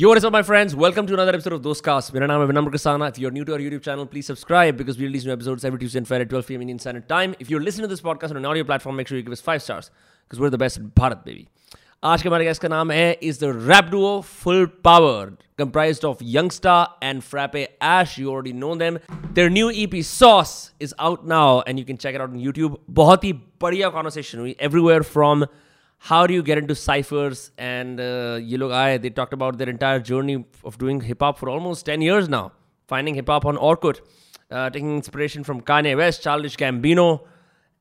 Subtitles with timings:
[0.00, 0.74] Yo, what is up, my friends?
[0.76, 2.12] Welcome to another episode of Dostcast.
[2.14, 3.08] मेरा नाम है विनम्र Kasana.
[3.08, 5.78] If you're new to our YouTube channel, please subscribe because we release new episodes every
[5.78, 6.60] Tuesday and Friday at 12 p.m.
[6.62, 7.34] Indian Standard Time.
[7.40, 9.40] If you're listening to this podcast on an audio platform, make sure you give us
[9.40, 9.90] five stars
[10.24, 11.46] because we're the best in Bharat, baby.
[12.04, 16.18] आज के हमारे guest का नाम है is the rap duo Full Power, comprised of
[16.18, 16.74] Youngsta
[17.10, 18.18] and Frappe Ash.
[18.18, 18.98] You already know them.
[19.38, 20.56] Their new EP Sauce
[20.88, 22.76] is out now and you can check it out on YouTube.
[22.98, 25.46] बहुत ही बढ़िया conversation हुई everywhere from
[26.03, 28.97] how do you get into ciphers and uh, Yellow Eye?
[28.97, 32.53] They talked about their entire journey of doing hip hop for almost 10 years now,
[32.87, 33.99] finding hip hop on Orkut,
[34.49, 37.21] uh, taking inspiration from Kanye West, Childish Gambino,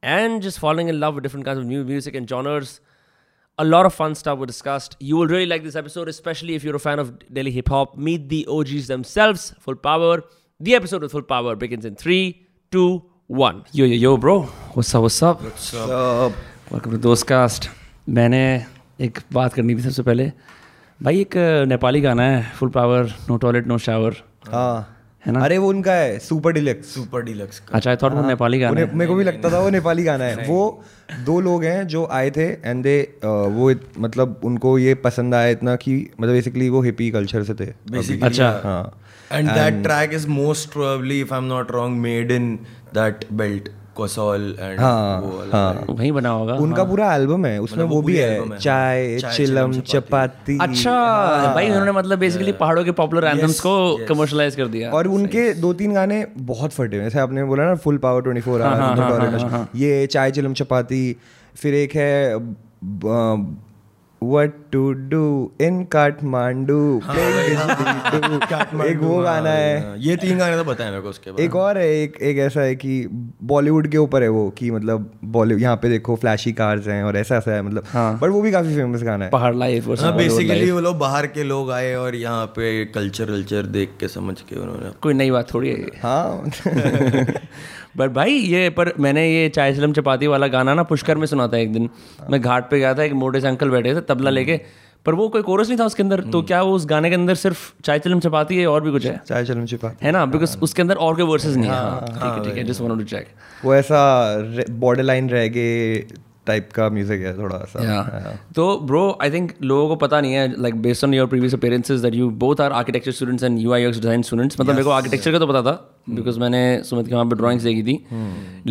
[0.02, 2.83] and just falling in love with different kinds of new music and genres.
[3.56, 4.96] A lot of fun stuff was discussed.
[5.01, 7.96] You will really like this episode, especially if you're a fan of Delhi hip hop.
[7.96, 10.23] Meet the OGs themselves, Full Power.
[10.60, 13.65] The episode with Full Power begins in 3, 2, 1.
[13.73, 14.43] Yo, yo, yo, bro.
[14.74, 15.41] What's up, what's up?
[15.41, 15.88] What's up?
[15.88, 16.32] What's up?
[16.71, 17.80] Welcome to Dosecast.
[18.10, 18.42] मैंने
[19.00, 20.30] एक बात करनी थी सबसे पहले।
[21.01, 21.34] भाई एक
[21.68, 24.14] नेपाली गाना है Full Power no toilet no shower
[24.48, 25.41] हाँ। है ना?
[25.45, 28.95] अरे वो उनका है सुपर डिलक्स सुपर डिलक्स अच्छा आई थॉट वो नेपाली गाना है।
[28.95, 30.82] मेरे को भी लगता था वो नेपाली गाना है। वो
[31.26, 35.76] दो लोग हैं जो आए थे एंड दे वो मतलब उनको ये पसंद आया इतना
[35.76, 37.66] कि मतलब बेसिकली वो हिपी कल्चर से थे
[38.23, 38.82] अच्छा। हाँ।
[39.32, 42.54] And that track is most probably if I am not wrong made in
[42.95, 47.77] that belt कोसोल and हाँ, वो हाँ। वही बना होगा। उनका पूरा एल्बम है उसमें
[47.77, 50.93] मतलब वो वो भी है है, चाय चाय, चिलम चपाती। अच्छा
[51.55, 53.74] भाई उन्होंने मतलब बेसिकली पहाड़ों के पॉपुलर एंथम्स को
[54.09, 57.74] कमर्शलाइज कर दिया। और उनके दो तीन गाने बहुत फटे हुए जैसे आपने बोला ना
[57.85, 61.16] फुल पावर ट्वेंटी फोर हाँ, ये चाय चिलम चपाती
[61.54, 62.37] फिर एक है
[64.22, 67.16] what to do in Kathmandu हाँ,
[68.87, 71.56] एक वो गाना है। हाँ, ये तीन गाने तो बताए मेरे को उसके बाद एक
[71.56, 73.06] और है एक एक ऐसा है कि
[73.43, 77.16] बॉलीवुड के ऊपर है वो कि मतलब बॉलीवुड यहाँ पे देखो फ्लैशी कार्स हैं और
[77.16, 79.98] ऐसा ऐसा है मतलब। हाँ। बट वो भी काफ़ी फ़ेमस गाना है। पहाड़ लाइफ और
[80.00, 84.09] हाँ बेसिकली वो लोग बाहर के लोग आए और यहाँ पे कल्चर वल्चर देख के
[84.09, 86.50] समझ के उन्होंने कोई नई बात थोड़ी है हाँ।
[87.94, 91.47] बट भाई ये पर मैंने ये चाय सलम चपाती वाला गाना ना पुष्कर में सुना
[91.48, 91.88] था एक दिन।
[92.31, 94.60] मैं घाट पे गया था एक मोटे से अंकल बैठे थे तबला लेके।
[95.06, 97.34] पर वो कोई कोरस नहीं था उसके अंदर। तो क्या वो उस गाने के अंदर
[97.34, 99.20] सिर्फ़ चाय चलम चपाती है और भी कुछ है?
[99.26, 100.25] चाय चलम चपाती। है ना?
[100.26, 102.98] बिकॉज़ उसके अंदर और कोई वर्सेस नहीं है। हाँ, ठीक है ठीक है जस्ट वांटेड
[102.98, 103.28] टू चेक
[103.64, 105.94] वो ऐसा बॉर्डर लाइन रह गए
[106.46, 108.54] टाइप का म्यूज़िक है थोड़ा सा। Yeah.
[108.54, 112.00] तो ब्रो आई थिंक लोगों को पता नहीं है like based on your previous appearances
[112.00, 115.32] that you both are architecture students and UI UX design students मतलब मेरे को आर्किटेक्चर
[115.32, 115.74] का तो पता था
[116.10, 117.98] बिकॉज़ मैंने सुमित के वहाँ पे ड्राइंग्स देखी थी।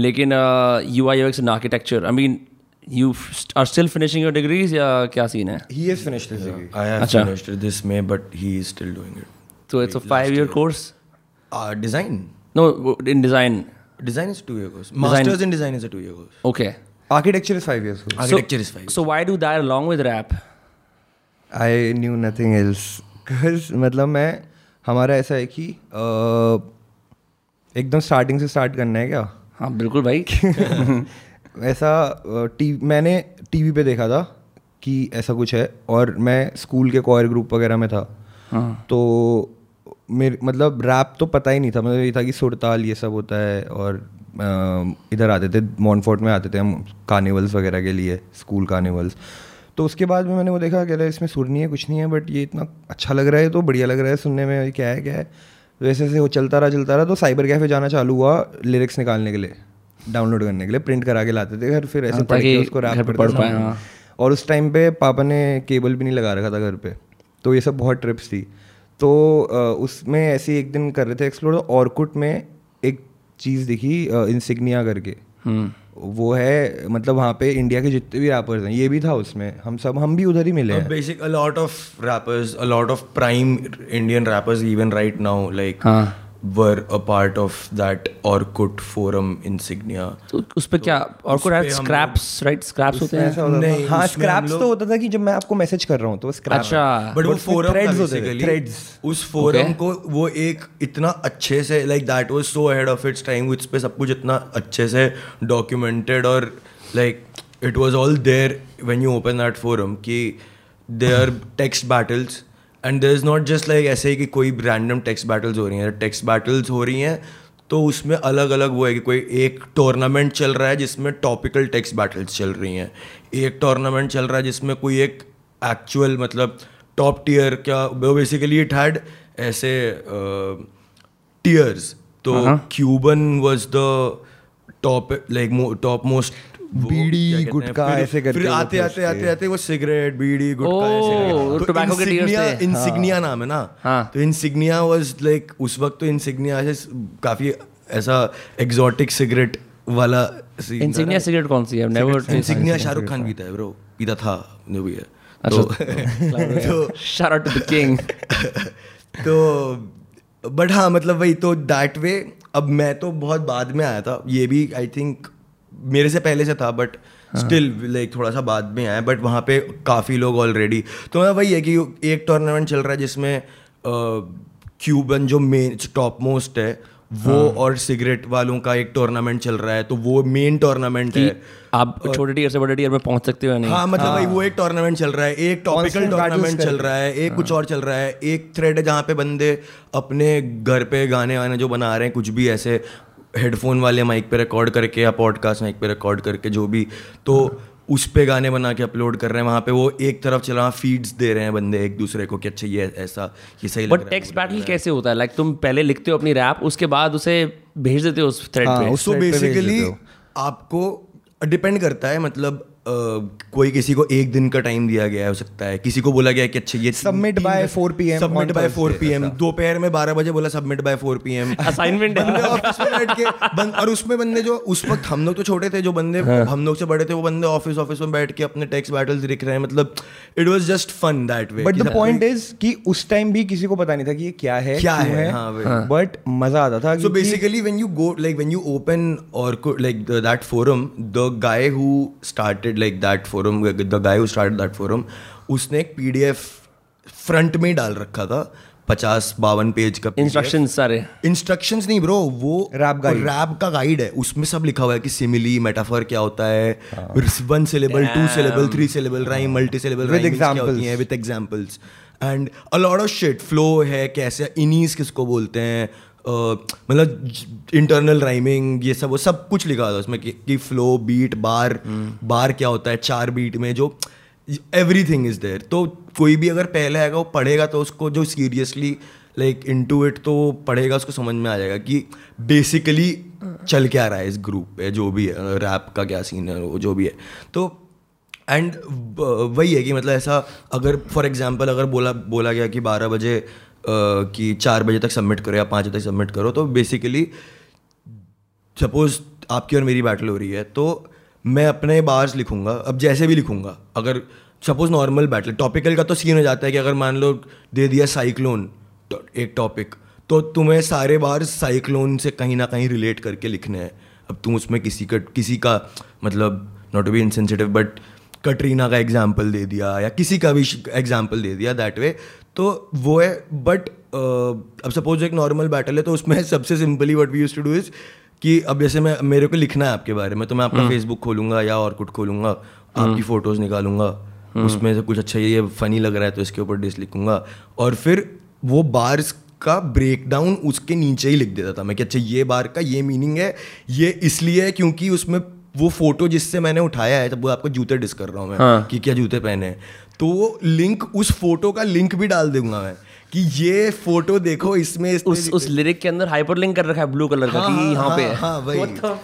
[0.02, 2.40] लेकिन uh, UI UX and architecture I mean
[2.88, 3.14] you
[3.58, 5.60] are still finishing your degrees या क्या सीन है?
[5.72, 8.94] He is finished his degree I have अच्छा। फिनिश्ड दिस में but he is still
[8.96, 9.26] doing it
[9.70, 10.94] तो it's a five year course
[11.78, 12.24] design
[12.58, 13.64] no in design
[14.04, 16.76] design is two year course masters in design is a two year
[17.10, 20.06] course okay architecture is five years architecture is five so why do that along with
[20.06, 20.36] rap?
[21.56, 23.02] I knew nothing else
[23.74, 24.44] मतलब मैं
[24.88, 25.76] हमारा ऐसा है कि
[27.80, 29.30] एकदम starting से start करना है क्या?
[29.60, 30.26] हाँ बिल्कुल भाई।
[31.64, 34.36] ऐसा टी मैंने टीवी पे देखा था
[34.84, 38.18] कि ऐसा कुछ है और मैं स्कूल के कोयर ग्रुप वगैरह में था।
[38.52, 39.56] हाँ। तो
[40.10, 43.12] मेरे मतलब रैप तो पता ही नहीं था मतलब ये था कि सुरताल ये सब
[43.12, 43.96] होता है और
[44.42, 49.16] अ, इधर आते थे मॉनफोर्ट में आते थे हम कार्निवल्स वगैरह के लिए स्कूल कार्निवल्स
[49.78, 52.00] तो उसके बाद में मैंने वो देखा कि अरे इसमें सुर नहीं है कुछ नहीं
[52.00, 54.66] है बट ये इतना अच्छा लग रहा है तो बढ़िया लग रहा है सुनने में
[54.66, 57.48] ये क्या है क्या है तो वैसे ऐसे वो चलता रहा चलता रहा तो साइबर
[57.48, 58.34] कैफ़े जाना चालू हुआ
[58.66, 59.54] लिरिक्स निकालने के लिए
[60.12, 62.56] डाउनलोड करने के लिए प्रिंट करा के लाते थे घर फिर ऐसे हाँ, पढ़ के
[62.58, 63.78] उसको रैप पढ़। पाएँ, हाँ।
[64.20, 66.94] और उस टाइम पे पापा ने केबल भी नहीं लगा रखा था घर पे
[67.44, 68.48] तो ये सब बहुत ट्रिप्स थी
[69.00, 69.42] तो
[69.80, 72.48] उसमें ऐसे एक दिन कर रहे थे एक्सप्लोर तो ऑर्कुट में
[72.84, 73.00] एक
[73.40, 75.16] चीज़ दिखी इंसिग्निया करके।
[75.46, 79.14] हम्म। वो है मतलब वहाँ पे इंडिया के जितने भी रैपर्स हैं ये भी था
[79.14, 83.04] उसमें। हम सब हम भी उधर ही मिले हैं। Basic a lot of rappers a lot of
[83.16, 83.58] prime
[83.92, 88.80] Indian rappers even right now like now like हाँ। Were a part of that orkut
[88.80, 90.06] forum insignia.
[90.32, 90.98] तो उस पे क्या
[93.02, 93.48] होते हैं?
[93.50, 94.08] नहीं, हाँ
[94.50, 97.26] तो होता था कि जब मैं आपको मैसेज कर रहा हूँ तो स्क्रैप अच्छा। बट
[97.26, 98.80] वो फोरम threads था होते थे, basically threads.
[99.04, 103.26] उस फोरम को वो एक इतना अच्छे से like that was so ahead of its
[103.26, 105.14] time उस पे सब कुछ इतना अच्छे से
[105.44, 106.52] डॉक्यूमेंटेड और
[106.96, 107.26] like
[107.64, 110.38] it was all there when you open that forum कि
[110.90, 112.44] they are text battles
[112.86, 115.78] and there is not just like ऐसे ही कि कोई रैंडम टेक्स्ट बैटल्स हो रही
[115.78, 117.22] हैं। टेक्स्ट बैटल्स हो रही हैं
[117.70, 121.66] तो उसमें अलग अलग वो है कि कोई एक टूर्नामेंट चल रहा है जिसमें टॉपिकल
[121.74, 122.92] टेक्स्ट बैटल्स चल रही हैं।
[123.34, 125.24] एक टूर्नामेंट चल रहा है जिसमें कोई एक
[125.62, 126.58] एक्चुअल मतलब
[126.98, 129.00] टॉप टीयर क्या बेसिकली इट हैड
[129.40, 129.72] ऐसे
[131.46, 131.94] टीयर्स
[132.26, 132.34] तो
[132.72, 133.84] Cuban was the
[134.84, 136.34] top like top most
[136.76, 141.66] बीड़ी, गुटखा ऐसे करके फिर आते आते आते आते वो सिगरेट बीड़ी गुटखा ऐसे करके।
[141.66, 145.98] तो के इंसिग्निया थे। इंसिग्निया नाम है ना। हाँ। तो इंसिग्निया वाज लाइक उस वक्त
[146.00, 146.88] तो इंसिग्निया ऐसे
[147.24, 147.54] काफ़ी
[147.92, 149.58] ऐसा एग्जॉटिक सिगरेट
[149.90, 150.24] वाला
[150.72, 151.88] इंसिग्निया सिगरेट कौन सी है?
[151.90, 155.06] नेवर इंसिग्निया शाहरुख खान पीता है ब्रो पीता था जो भी है।
[155.44, 155.64] अच्छा, तो
[156.88, 157.98] तो shout out to the king
[159.20, 159.36] तो
[160.44, 164.24] बट हाँ मतलब वही तो दैट वे अब मैं तो बहुत बाद में आया था।
[164.28, 165.28] ये भी आई थिंक
[165.84, 166.98] मेरे से पहले से था बट
[167.34, 170.84] स्टिल लाइक थोड़ा सा बाद में आया बट वहाँ पे काफ़ी लोग ऑलरेडी
[171.14, 173.42] तो मैं वही है कि एक टूर्नामेंट चल रहा है जिसमें
[173.86, 179.58] क्यूबन जो मेन टॉप मोस्ट है वो हाँ। और सिगरेट वालों का एक टूर्नामेंट चल
[179.58, 181.42] रहा है तो वो मेन टूर्नामेंट है
[181.74, 184.26] आप छोटे टीयर से बड़े टीयर में पहुँच सकते हो नहीं हाँ मतलब हाँ। भाई
[184.26, 187.52] वो एक टूर्नामेंट चल रहा है एक टॉपिकल टूर्नामेंट चल रहा है एक हाँ। कुछ
[187.52, 189.52] और चल रहा है एक थ्रेड है जहाँ पे बंदे
[189.96, 192.84] अपने घर पे गाने वाने जो बना रहे हैं कुछ भी ऐसे
[193.38, 196.88] हेडफोन वाले माइक पे रिकॉर्ड करके या पॉडकास्ट माइक पे रिकॉर्ड करके जो भी
[197.26, 200.42] तो उस पे गाने बना के अपलोड कर रहे हैं। वहाँ पे वो एक तरफ़
[200.42, 203.70] चल रहा फीड्स दे रहे हैं बंदे एक दूसरे को कि अच्छा ये ऐसा ये
[203.70, 205.16] सही बट रहा टेक्स्ट बैटल कैसे होता है?
[205.16, 208.68] लाइक तुम पहले लिखते हो अपनी रैप उसके बाद उसे भेज देते हो उस थ्रेड
[208.68, 209.92] हाँ, पे। सो बेसिकली
[210.38, 211.12] आपको
[211.46, 212.66] डिपेंड करता है मतलब
[213.54, 216.32] कोई किसी को एक दिन का टाइम दिया गया हो सकता है। किसी को बोला
[216.32, 219.90] गया कि अच्छा ये Submit by 4 PM submit by 4 Thursday, PM दोपहर में
[219.90, 223.26] 12 बजे बोला सबमिट बाय 4 पीएम Assignment है। बंदे ऑफ़िस में बैठ के
[223.58, 226.46] बंद, और उसमें बंदे जो उस वक्त हम लोग तो छोटे थे जो बंदे हाँ।
[226.46, 229.24] हम लोग से बड़े थे वो बंदे ऑफ़िस ऑफ़िस में बैठ के अपने टेक्स्ट बैटल्स
[229.24, 229.96] लिख रहे हैं। मतलब
[230.38, 233.66] it was just fun that way but the point is कि उस टाइम भी किसी
[233.66, 236.98] को पता नहीं था कि ये क्या है क्या है, हाँ, बट मज़ा आता था
[237.20, 240.84] basically, when you go, like when you open or co- like the, that forum,
[241.18, 241.88] the guy who
[242.80, 245.04] started like that forum, the guy who started that forum,
[245.50, 246.38] उसने एक पीडीएफ
[247.28, 248.54] फ्रंट में डाल रखा था
[248.88, 253.16] पचास बावन पेज का इंस्ट्रक्शन सारे। इंस्ट्रक्शंस नहीं ब्रो वो Rap guide.
[253.16, 256.80] रैप का गाइड है। उसमें सब लिखा हुआ है कि सिमिली मेटाफर क्या होता है
[257.42, 260.84] one syllable two syllable three syllable rhyme multi syllable With क्या examples.
[260.84, 261.80] हैं with examples
[262.24, 265.90] and a lot of shit flow है कैसे इनीस किसको बोलते हैं
[266.28, 267.32] मतलब
[267.74, 271.80] इंटरनल राइमिंग ये सब वो सब कुछ लिखा था उसमें कि, फ्लो बीट बार
[272.24, 273.98] बार क्या होता है चार बीट में जो
[274.74, 275.86] एवरी थिंग इज़ देयर तो
[276.18, 278.98] कोई भी अगर पहले आएगा वो पढ़ेगा तो उसको जो सीरियसली
[279.40, 282.08] लाइक इनटू इट तो पढ़ेगा उसको समझ में आ जाएगा कि
[282.42, 283.26] बेसिकली
[283.68, 286.62] चल क्या रहा है इस ग्रुप पे जो भी है रैप का क्या सीन है
[286.62, 287.14] वो जो भी है।
[287.54, 287.90] तो
[288.50, 288.76] एंड
[289.58, 293.46] वही है कि मतलब ऐसा अगर फॉर एग्ज़ाम्पल अगर बोला बोला गया कि बारह बजे
[294.36, 297.28] कि चार बजे तक सबमिट करो या पाँच बजे तक सबमिट करो तो बेसिकली
[298.78, 299.20] सपोज़
[299.52, 300.86] आपकी और मेरी बैटल हो रही है तो
[301.46, 304.22] मैं अपने बार्स लिखूँगा, अब जैसे भी लिखूँगा, अगर
[304.64, 307.34] सपोज़ नॉर्मल बैटल टॉपिकल का तो सीन हो जाता है कि अगर मान लो
[307.76, 308.70] दे दिया साइक्लोन
[309.12, 309.96] तो एक टॉपिक
[310.30, 313.92] तो तुम्हें सारे बार साइक्लोन से कहीं ना कहीं रिलेट करके लिखने हैं।
[314.30, 315.74] अब तुम उसमें किसी का किसी का
[316.24, 318.00] मतलब not to be insensitive but
[318.46, 322.16] Katrina का एग्ज़ाम्पल दे दिया, या किसी का भी एग्ज़ाम्पल दे दिया दैट वे
[322.60, 323.30] तो वो है
[323.64, 327.62] बट अब सपोज़ एक नॉर्मल बैटल है तो उसमें सबसे simply what we use to
[327.62, 327.90] do is
[328.42, 331.20] कि अब जैसे मैं मेरे को लिखना है आपके बारे में तो मैं आपका फेसबुक
[331.20, 332.50] खोलूँगा या और कुछ खोलूँगा
[332.98, 334.10] आपकी फ़ोटोज़ निकालूँगा
[334.58, 337.44] उसमें से कुछ अच्छा ये फनी लग रहा है तो इसके ऊपर डिस लिखूँगा
[337.78, 338.24] और फिर
[338.66, 342.68] वो बार्स का ब्रेकडाउन उसके नीचे ही लिख देता था मैं कि अच्छा ये बार
[342.68, 343.56] का ये मीनिंग है
[343.92, 345.40] ये इसलिए है क्योंकि उसमें
[345.80, 348.58] वो फ़ोटो जिससे मैंने उठाया है तब वो आपको जूते डिस कर रहा हूँ मैं
[348.58, 349.80] हाँ। कि क्या जूते पहने हैं।
[350.20, 352.96] तो वो लिंक उस फ़ोटो का लिंक भी डाल दूँगा मैं
[353.32, 357.08] कि ये फ़ोटो देखो इसमें इसने उस उस लिरिक के अंदर हाइपरलिंक कर रखा है
[357.08, 358.80] ब्लू कलर का हाँ, कि यहाँ पे। हाँ, है हाँ, वही।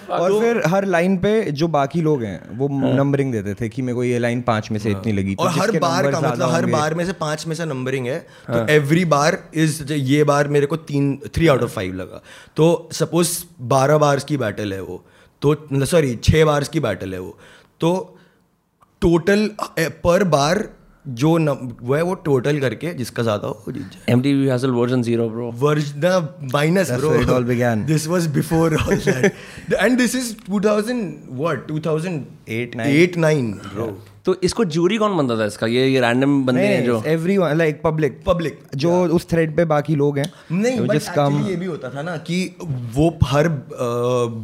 [0.10, 3.96] और फिर हर लाइन पे जो बाकी लोग हैं वो नंबरिंग देते थे कि मेरे
[3.96, 6.66] को ये लाइन पाँच में से इतनी लगी तो और हर बार का मतलब हर
[6.66, 10.66] बार में से पाँच में से नंबरिंग है तो एवरी बार इज़ ये बार मेरे
[10.66, 12.22] को तीन थ्री आउट ऑफ़ फाइव लगा।
[12.56, 15.04] तो सपोज़ बारह बार्स की बैटल है वो
[15.42, 17.38] तो सॉरी छः बार्स की बैटल है वो।
[17.82, 17.92] तो
[19.02, 19.50] टोटल
[20.04, 20.68] पर बार
[21.08, 21.50] जो न,
[21.82, 25.28] वो है वो टोटल करके जिसका ज़्यादा हो जीत जाए। एम टी हासिल version zero
[25.30, 28.78] bro version minus bro it all began this was before
[29.74, 33.88] and this is 2000 what 2008 eight 8 9 bro.
[34.26, 37.82] तो इसको ज्यूरी कौन बनता था इसका ये ये रैंडम बंदे हैं जो एवरीवन लाइक
[37.84, 38.54] पब्लिक Public.
[38.76, 42.16] जो उस थ्रेड पे बाकी लोग हैं नहीं बट एक्चुअली ये भी होता था ना
[42.18, 42.40] कि
[42.96, 43.50] वो हर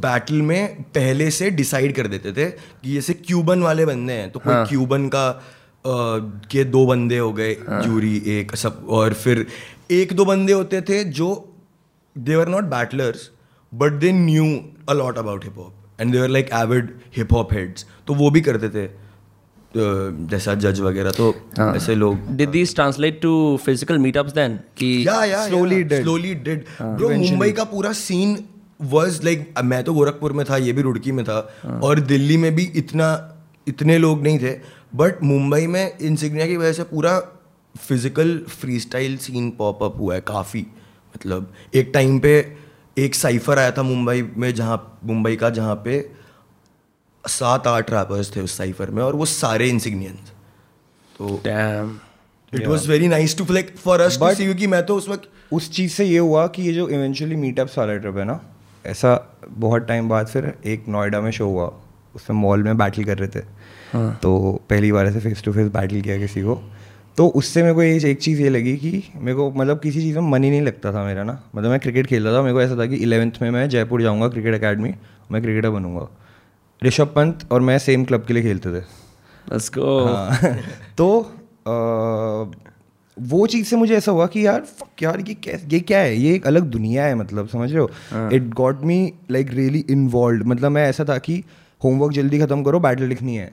[0.05, 4.39] बैटल में पहले से डिसाइड कर देते थे कि जैसे क्यूबन वाले बंदे हैं तो
[4.39, 5.89] कोई हाँ। क्यूबन का अ,
[6.51, 7.81] के दो बंदे हो गए हाँ.
[7.81, 9.45] जूरी एक सब और फिर
[9.91, 11.29] एक दो बंदे होते थे जो
[12.15, 13.29] they were not battlers
[13.73, 14.45] but they knew
[14.89, 18.29] a lot about hip hop and they were like avid hip hop heads तो वो
[18.29, 18.87] भी करते थे
[19.75, 24.91] जैसा जज वगैरह तो हाँ। ऐसे लोग did these translate to physical meetups then कि
[25.07, 28.37] या या Slowly it slowly did bro Mumbai का पूरा सीन
[28.91, 31.39] वॉज़ लाइक मैं तो गोरखपुर में था ये भी रुड़की में था
[31.83, 33.09] और दिल्ली में भी इतना
[33.67, 34.51] इतने लोग नहीं थे।
[34.95, 37.19] बट मुंबई में इंसिग्निया की वजह से पूरा
[37.75, 38.37] physical
[38.79, 40.65] freestyle scene pop up हुआ है काफ़ी।
[41.15, 42.33] मतलब एक टाइम पे
[42.97, 45.99] एक साइफर आया था मुंबई में जहाँ मुंबई का जहाँ पे
[47.27, 50.31] सात आठ रैपर्स थे उस साइफर में और वो सारे इंसिग्नियंस
[51.17, 51.99] तो damn
[52.53, 55.09] it was very nice to like for us to But- see क्योंकि मैं तो उस
[55.09, 58.39] वक्त उस चीज़ से ये हुआ कि ये जो इवेंचुअली मीटअप्स वाला ट्रिप है ना
[58.85, 61.71] ऐसा बहुत टाइम बाद फिर एक नोएडा में शो हुआ
[62.15, 63.39] उसमें मॉल में बैटल कर रहे थे।
[64.21, 66.55] तो पहली बार ऐसे फेस टू फेस बैटल किया किसी को।
[67.17, 70.19] तो उससे मेरे को ये एक चीज़ ये लगी कि मेरे को मतलब किसी चीज़
[70.19, 72.61] में मन ही नहीं लगता था मेरा ना। मतलब मैं क्रिकेट खेलता था मेरे को
[72.61, 74.93] ऐसा था कि इलेवंथ में मैं जयपुर जाऊँगा क्रिकेट अकेडमी
[75.31, 76.07] मैं क्रिकेटर बनूँगा।
[76.85, 78.83] ऋषभ पंत और मैं सेम क्लब के लिए खेलते थे।
[79.51, 80.57] गो हाँ,
[80.97, 81.19] तो
[81.67, 82.61] अ,
[83.19, 86.17] वो चीज़ से मुझे ऐसा हुआ कि यार fuck यार ये क्या ये क्या है?
[86.17, 87.89] ये एक अलग दुनिया है मतलब समझ रहे हो?
[88.33, 91.43] It got me like really involve मतलब मैं ऐसा था कि
[91.83, 93.51] होमवर्क जल्दी ख़त्म करो बैटल लिखनी है।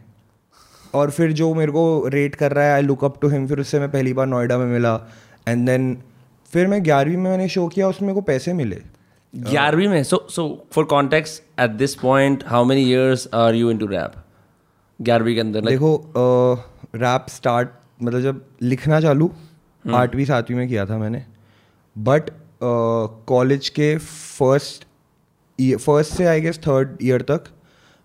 [0.95, 3.61] और फिर जो मेरे को रेट कर रहा है I look up to him फिर
[3.61, 5.01] उससे मैं पहली बार नोएडा में मिला।
[5.49, 5.99] एंड देन
[6.53, 8.83] फिर मैं ग्यारहवीं में मैंने शो किया उसमें मेरे को पैसे मिले।
[9.37, 13.87] ग्यारहवीं में so so for context at this point how many years are you into
[13.87, 14.13] rap
[15.03, 16.15] ग्यारहवीं के अंदर देखो
[16.97, 17.69] रैप स्टार्ट
[18.03, 19.31] मतलब जब लिखना चालू
[19.95, 21.25] आठवीं सातवीं में किया था मैंने।
[21.99, 22.31] बट
[23.29, 24.87] कॉलेज के फ़र्स्ट
[25.79, 27.45] फ़र्स्ट से आई गेस थर्ड ईयर तक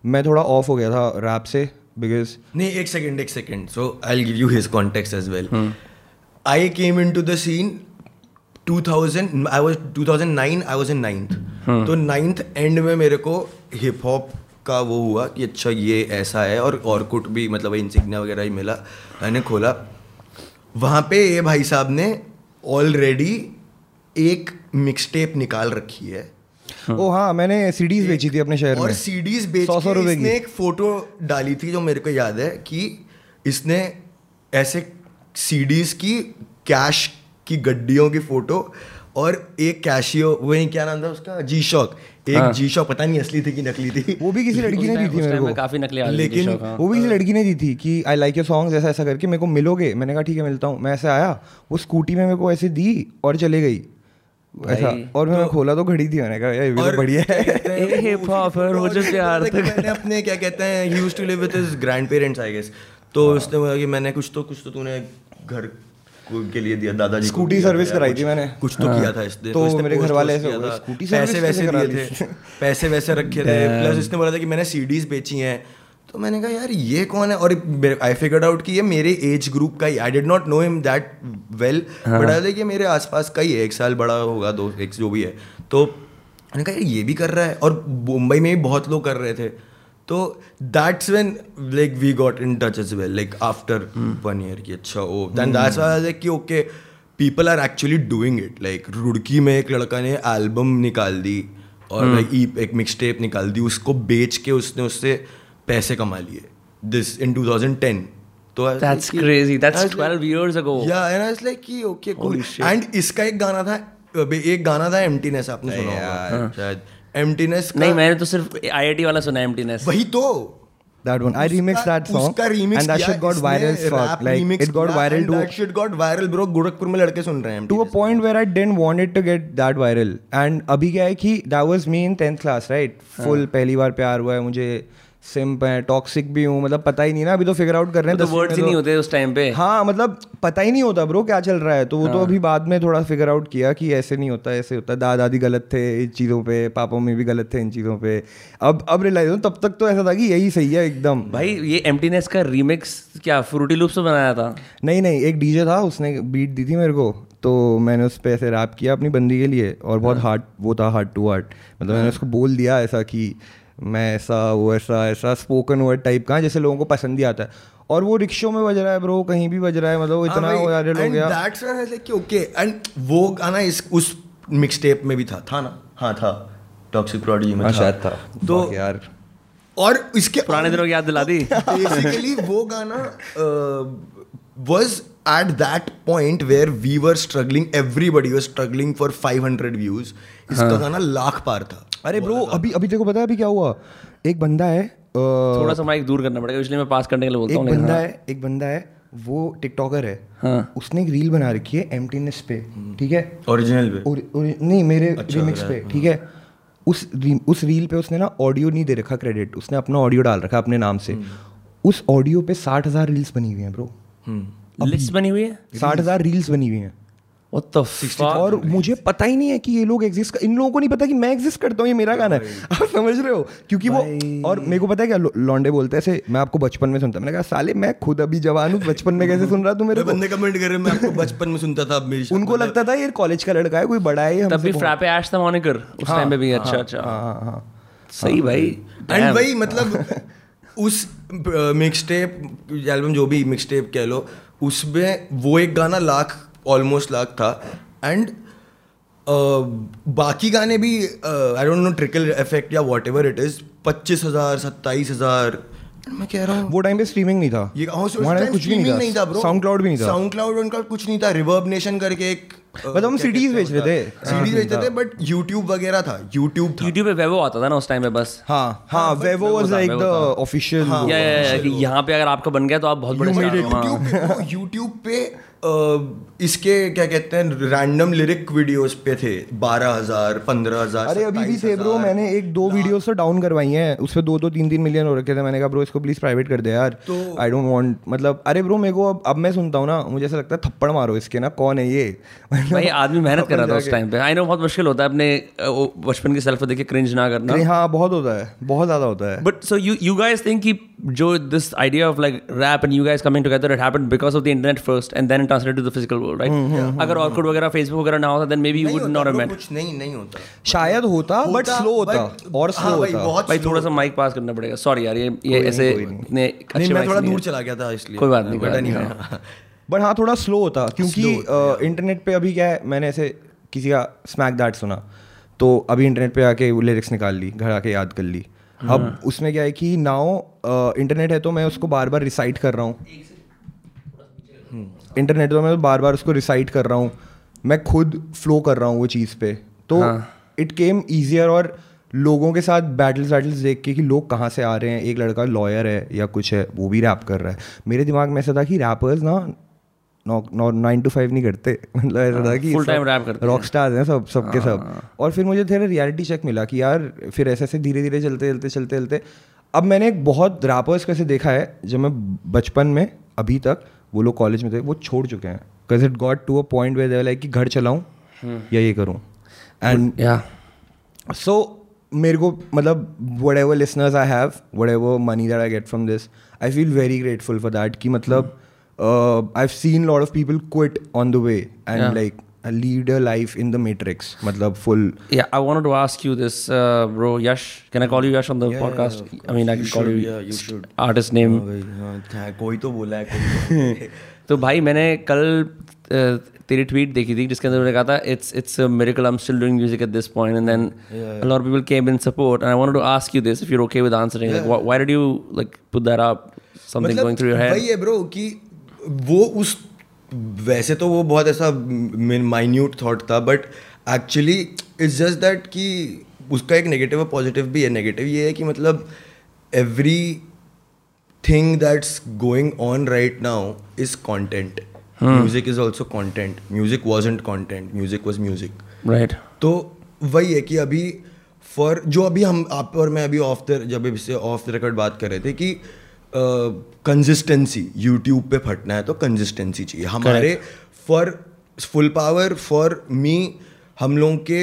[0.05, 4.01] मैं थोड़ा ऑफ़ हो गया था रैप से बिकॉज़ नहीं एक सेकेंड एक second so
[4.05, 5.73] I give you his context as well
[6.47, 7.79] I came into the scene
[8.69, 11.33] 2000 I was 2009 I was in ninth
[11.87, 14.31] तो नाइन्थ एंड में मेरे को हिप हॉप
[14.65, 18.49] का वो हुआ कि अच्छा ये ऐसा है और ऑर्कुट भी मतलब इंसिग्निया वगैरह ही
[18.49, 18.73] मिला
[19.23, 19.75] मैंने खोला।
[20.77, 22.21] वहाँ पे ये भाई साहब ने
[22.65, 23.55] ऑलरेडी
[24.17, 26.31] एक मिक्सटेप निकाल रखी है।
[26.91, 29.99] ओ हाँ मैंने सीडीज बेची थी अपने शहर और में। सीडीज बेच सौ- सौ के
[29.99, 33.05] रुपए इसने की। एक फ़ोटो डाली थी जो मेरे को याद है कि
[33.45, 33.93] इसने
[34.53, 34.93] ऐसे
[35.35, 36.19] सीडीज की
[36.67, 37.11] कैश
[37.47, 38.73] की गड्डियों की फ़ोटो
[39.15, 41.39] और एक कैशियो वही क्या नाम था उसका?
[41.41, 41.95] जी शॉक
[42.29, 44.95] एक जी शॉक पता नहीं असली थी कि नकली थी। वो भी किसी लड़की ने
[44.97, 47.55] दी थी मेरे को। काफ़ी नकली आ लेकिन हाँ। वो भी किसी लड़की ने दी
[47.55, 49.93] थी कि आई लाइक योर सॉन्ग्स ऐसा ऐसा करके मेरे को मिलोगे?
[49.93, 51.31] मैंने कहा ठीक है मिलता हूँ। मैं ऐसे आया
[51.71, 53.81] वो स्कूटी में मेरे को ऐसे दी और चले गई।
[54.53, 57.39] ऐसा। और फिर मैं खोला तो घड़ी थी मैंने कहा ये भी तो बढ़िया है।
[57.67, 61.17] ए हिप हॉप और वो जो प्यार तो मैंने अपने क्या कहते हैं he used
[61.17, 62.71] to live with his grandparents I guess
[63.15, 64.99] तो हाँ। उसने बोला कि मैंने कुछ तो कुछ तो तूने
[65.45, 65.69] घर
[66.31, 69.51] को- लिए दिया दादाजी को स्कूटी सर्विस कराई थी मैंने। कुछ तो किया था इसने
[69.51, 70.39] तो मेरे घर वाले
[70.75, 72.25] स्कूटी पैसे वैसे दिए थे
[72.59, 75.65] पैसे वैसे रखे थे। प्लस इसने बोला था कि मैंने सीडीज बेची हैं।
[76.13, 77.37] तो मैंने कहा यार ये कौन है?
[77.37, 77.51] और
[78.03, 80.81] आई फिगर्ड आउट कि ये मेरे एज ग्रुप का ही I did not know him
[80.81, 81.19] that
[81.51, 84.91] well but I कि मेरे आसपास का ही है एक साल बड़ा होगा दो एक
[84.91, 85.33] जो भी है।
[85.71, 85.85] तो
[86.55, 89.15] मैंने कहा यार ये भी कर रहा है। और मुंबई में भी बहुत लोग कर
[89.15, 89.72] रहे थे।
[90.13, 90.21] तो
[90.77, 91.35] that's when
[91.75, 93.89] like we got in touch as well like after
[94.23, 96.61] one year की अच्छा ओ देन दैट्स लाइक कि okay
[97.19, 101.37] people are actually doing it like Roorkee में एक लड़का ने एल्बम निकाल दी
[101.91, 105.15] और लाइक एक मिक्स टेप निकाल दी उसको बेच के उसने उससे
[105.67, 106.41] पैसे कमा लिए
[106.95, 108.01] दिस इन 2010
[108.57, 109.57] तो I was That's like crazy.
[109.57, 110.73] That's I was like- 12 years ago.
[110.87, 112.33] Yeah, and I was like कि okay cool.
[112.33, 112.43] Holy.
[112.71, 113.77] And इसका एक गाना था
[114.33, 116.81] एक गाना था एम्प्टीनेस आपने सुना होगा शायद
[117.15, 120.59] एम्प्टीनेस नहीं मैंने तो सिर्फ़ आईआईटी वाला सुना एम्प्टीनेस वही तो।
[121.05, 123.75] That one I remix that song उसका remix and that shit got viral
[124.23, 127.53] like it got viral to that shit got viral bro Gorakhpur में लड़के सुन रहे
[127.53, 130.91] हैं to a point where I didn't want it to get that viral and अभी
[130.91, 134.33] क्या है कि that was me in 10th class right full पहली बार प्यार हुआ
[134.33, 134.69] है मुझे।
[135.23, 138.03] सिम्प है टॉक्सिक भी हूँ मतलब पता ही नहीं ना अभी तो फिगर आउट कर
[138.05, 140.71] रहे हैं तो वर्ड्स ही तो- नहीं होते उस टाइम पे। हाँ मतलब पता ही
[140.71, 142.13] नहीं होता ब्रो क्या चल रहा है तो वो हाँ.
[142.13, 145.15] तो अभी बाद में थोड़ा फिगर आउट किया कि ऐसे नहीं होता ऐसे होता। दादा
[145.17, 148.23] दादी गलत थे इन चीज़ों पे पापा मम्मी भी गलत थे इन चीज़ों पे।
[148.61, 151.55] अब अब रिलाइज हो तब तक तो ऐसा था कि यही सही है एकदम। भाई
[151.63, 154.55] ये एम्प्टीनेस का रीमिक्स क्या फ्रूटी लूप से बनाया था?
[154.83, 157.11] नहीं नहीं एक डीजे था उसने बीट दी थी मेरे को
[157.43, 160.75] तो मैंने उस पर ऐसे रैप किया अपनी बंदी के लिए और बहुत हार्ड वो
[160.75, 161.45] था हार्ड टू हार्ड
[161.81, 163.35] मतलब मैंने उसको बोल दिया ऐसा कि
[163.79, 167.43] मैं ऐसा वो ऐसा ऐसा स्पोकन वर्ड टाइप का जैसे लोगों को पसंद ही आता
[167.43, 167.49] है।
[167.89, 170.25] और वो रिक्शो में बज रहा है ब्रो कहीं भी बज रहा है मतलब वो
[170.25, 173.27] हाँ इतना वायरल हो and गया। that's when I was like कि okay and वो
[173.29, 174.17] गाना इस उस
[174.49, 175.77] मिक्स टेप में भी था था ना?
[175.95, 176.31] हाँ था।
[176.93, 178.09] टॉक्सिक प्रोडिजी में हाँ शायद था।
[178.47, 178.99] तो यार।
[179.77, 182.95] और इसके पुराने दिनों की याद दिला दी। बेसिकली वो गाना
[184.69, 190.13] was at that point where we were struggling everybody was struggling for 500 views
[190.51, 193.75] इसका गाना लाख पार था। अरे ब्रो अभी अभी देखो पता है अभी क्या हुआ?
[194.25, 197.37] एक बंदा है थोड़ा सा माइक दूर करना पड़ेगा इसलिए मैं पास करने के लिए
[197.37, 198.95] बोलता एक हूँ लेकिन बंदा हाँ। है एक बंदा है
[199.25, 202.59] वो टिकटॉकर है। हाँ। उसने एक रील बना रखी है एम्प्टीनेस पे
[202.99, 203.39] ठीक है?
[203.49, 204.09] ओरिजिनल पे?
[204.09, 206.19] और, और नहीं मेरे अच्छा रिमिक्स पे है, ठीक है?
[206.87, 210.21] उस री- उस रील पे उसने ना ऑडियो नहीं दे रखा क्रेडिट उसने अपना ऑडियो
[210.21, 211.17] डाल रखा अपने नाम से।
[211.85, 213.89] उस ऑडियो पे साठ हज़ार रील्स बनी हुई हैं ब्रो
[214.85, 215.57] लिस्ट बनी हुई है?
[215.75, 216.93] साठ हज़ार रील्स बनी हुई हैं?
[217.53, 221.05] और मुझे पता ही नहीं है कि ये लोग एग्जिस्ट इन लोगों को नहीं पता
[221.05, 222.41] कि मैं एग्जिस्ट करता हूँ ये मेरा गाना है।
[222.71, 223.41] आप समझ रहे हो?
[223.69, 223.99] क्योंकि वो
[224.49, 226.99] और मेरे को पता है क्या लो- लौंडे बोलते हैं ऐसे मैं आपको बचपन में
[226.99, 229.83] सुनता मैंने कहा साले मैं खुद अभी जवान हूँ बचपन में कैसे सुन रहा तू
[229.83, 232.93] मेरे बंदे कमेंट कर रहे मैं आपको बचपन में सुनता था मेरी उनको लगता था
[232.93, 235.75] ये कॉलेज का लड़का है कोई बड़ा है तब हमसे भी फ्रैपे ऐश था मॉनिकर
[235.75, 237.81] उस टाइम पे भी अच्छा अच्छा। हाँ हाँ हाँ।
[238.11, 238.77] सही भाई।
[239.11, 239.33] एंड.
[239.35, 240.05] वही मतलब
[240.77, 241.07] उस
[241.75, 242.41] मिक्स टेप
[242.87, 244.25] एल्बम जो भी मिक्स टेप कह लो
[244.61, 247.49] उसमें वो एक गाना लाख ऑलमोस्ट लाख था
[248.03, 248.31] एंड
[249.27, 254.57] बाकी गाने भी I don't know trickle effect या वॉट एवर इट इज़ पच्चीस हज़ार
[254.59, 255.57] सत्ताईस हज़ार।
[256.09, 258.97] मैं कह रहा हूँ। वो टाइम पे स्ट्रीमिंग नहीं था। ये हाँ, कुछ भी streaming
[258.97, 261.67] नहीं था ब्रो साउंड क्लाउड भी नहीं था। साउंड क्लाउड उनका कुछ नहीं था। रिवर्ब
[261.67, 266.01] नेशन करके एक मतलब हम CDs बेच रहे थे। सीडीज बेचते थे। बट यूट्यूब वगैरह
[266.01, 269.13] था। यूट्यूब था। YouTube पे वेवो आता था ना उस टाइम पे बस। हाँ हाँ
[269.15, 270.03] Vevo was like the
[270.39, 270.83] official
[271.81, 275.17] यहाँ पे अगर आपका बन गया तो आप बहुत बड़े star हो। हाँ। यूट्यूब पे
[275.21, 281.23] यूट्यूब इसके क्या कहते हैं रैंडम लिरिक वीडियोस पे थे बारह हज़ार पंद्रह हज़ार अरे
[281.23, 284.37] अभी भी थे ब्रो मैंने एक दो वीडियोस तो डाउन करवाई हैं उस पे दो
[284.39, 286.69] दो तीन तीन मिलियन हो रखे थे मैंने कहा ब्रो इसको प्लीज़ प्राइवेट कर दे
[286.69, 286.97] यार.
[287.39, 290.25] आई डोंट वांट मतलब अरे ब्रो मेरे को अब अब मैं सुनता हूँ ना मुझे
[290.25, 292.05] ऐसा लगता है थप्पड़ मारो इसके ना कौन है ये?
[292.53, 295.09] भाई आदमी मेहनत कर रहा था उस टाइम पे। आई नो बहुत मुश्किल होता है
[295.09, 295.27] अपने
[296.07, 299.05] बचपन की सेल्फ को देख के क्रिंज ना करना। हाँ बहुत होता है बहुत ज़्यादा
[299.05, 300.79] होता है। But so you you guys think कि
[301.13, 304.43] जो this idea of like rap and you guys coming together it happened because of
[304.43, 306.53] the internet first and then it translated to the physical world right?
[307.01, 309.35] अगर Orkut वगैरह Facebook वगैरह ना होता then maybe you नहीं would होता not have
[309.35, 309.55] bro, met.
[309.55, 310.39] कुछ नहीं नहीं होता।
[310.71, 312.13] शायद होता बट स्लो होता
[312.55, 315.61] और हाँ स्लो होता। भाई थोड़ा सा माइक पास करना पड़ेगा। सॉरी यार ये ये
[315.67, 319.41] ऐसे इतने अच्छे मैं थोड़ा दूर चला गया था इसलिए। कोई बात नहीं, हाँ।
[319.89, 321.23] बट हाँ थोड़ा स्लो होता क्योंकि
[321.87, 323.29] इंटरनेट पे अभी क्या है मैंने ऐसे
[323.73, 324.95] किसी का स्मैक दैट सुना
[325.59, 328.45] तो अभी इंटरनेट पे आके वो लिरिक्स निकाल ली घर आके याद कर ली।
[328.79, 330.39] अब उसमें क्या है कि नाउ
[330.99, 332.95] इंटरनेट है तो मैं उसको बार बार रिसाइट कर रहा हूँ।
[335.17, 337.11] इंटरनेट पर मैं बार बार उसको रिसाइट कर रहा हूँ।
[337.65, 339.53] मैं खुद फ्लो कर रहा हूँ वो चीज़ पे।
[339.89, 340.21] तो
[340.59, 341.79] इट केम ईजियर और
[342.15, 345.19] लोगों के साथ बैटल्स वैटल्स देख के कि लोग कहाँ से आ रहे हैं एक
[345.19, 347.57] लड़का लॉयर है या कुछ है वो भी रैप कर रहा है।
[347.87, 349.53] मेरे दिमाग में ऐसा था कि रैपर्स ना
[350.71, 353.95] नाइन टू फाइव नहीं करते। मतलब ऐसा था कि full time rap करते रॉक स्टार्स
[353.95, 357.63] हैं सब सबके सब। और फिर मुझे थोड़ा रियलिटी चेक मिला कि यार फिर ऐसे
[357.63, 359.21] ऐसे धीरे धीरे चलते चलते चलते चलते।
[359.75, 363.83] अब मैंने एक बहुत रैपर्स कैसे देखा है जब मैं बचपन में अभी तक
[364.13, 366.97] वो लोग कॉलेज में थे वो छोड़ चुके हैं। Because it got to a point
[366.97, 368.03] where like कि घर चलाऊँ
[368.43, 369.15] या ये करूँ।
[369.83, 370.41] एंड या
[371.35, 371.55] सो
[372.11, 374.51] मेरे को मतलब whatever listeners I have
[374.89, 376.29] whatever money that I get from this
[376.63, 378.57] I feel very grateful for that कि मतलब
[378.99, 381.55] I have seen lot of people quit on the way
[381.89, 386.23] and like lead a life in the matrix मतलब full Yeah, I wanted to ask
[386.27, 387.31] you this, uh, bro.
[387.47, 389.25] Yash, can I call you Yash on the podcast?
[389.49, 390.87] I mean, I can call you, yeah, you should.
[391.07, 391.59] artist name.
[391.59, 394.09] हाँ भाई, हाँ, था, कोई तो बोला है कोई
[394.49, 395.45] तो भाई मैंने कल
[396.11, 399.31] uh, तेरी ट्वीट देखी थी जिसके अंदर उन्होंने कहा था it's it's a miracle I
[399.31, 400.85] am still doing music at this point and then
[401.43, 403.73] a lot of people came in support and I wanted to ask you this if
[403.73, 405.25] you're okay with answering like why, why did you
[405.59, 406.45] like put that up
[406.93, 408.45] something मतलब going through your head वही है bro कि
[409.31, 409.75] वो उस
[410.65, 411.71] वैसे तो वो बहुत ऐसा
[412.43, 413.65] माइन्यूट थॉट था but
[414.09, 414.59] actually
[415.01, 418.63] it's just that कि उसका एक नेगेटिव और पॉजिटिव भी है। नेगेटिव ये है कि
[418.63, 419.07] मतलब
[421.49, 424.81] everything that's going on right now is content
[425.23, 428.71] music is also content music was wasn't content music was music
[429.07, 431.19] right तो वही है कि अभी
[431.75, 434.95] फॉर जो अभी हम आप और मैं अभी ऑफ़ द जब इससे ऑफ़ द रिकॉर्ड
[434.95, 435.75] बात कर रहे थे कि
[436.35, 440.55] कंसिस्टेंसी यूट्यूब पे फटना है तो कंसिस्टेंसी चाहिए। हमारे
[441.07, 441.37] for
[441.81, 443.35] full power for me
[443.99, 444.61] हम लोगों के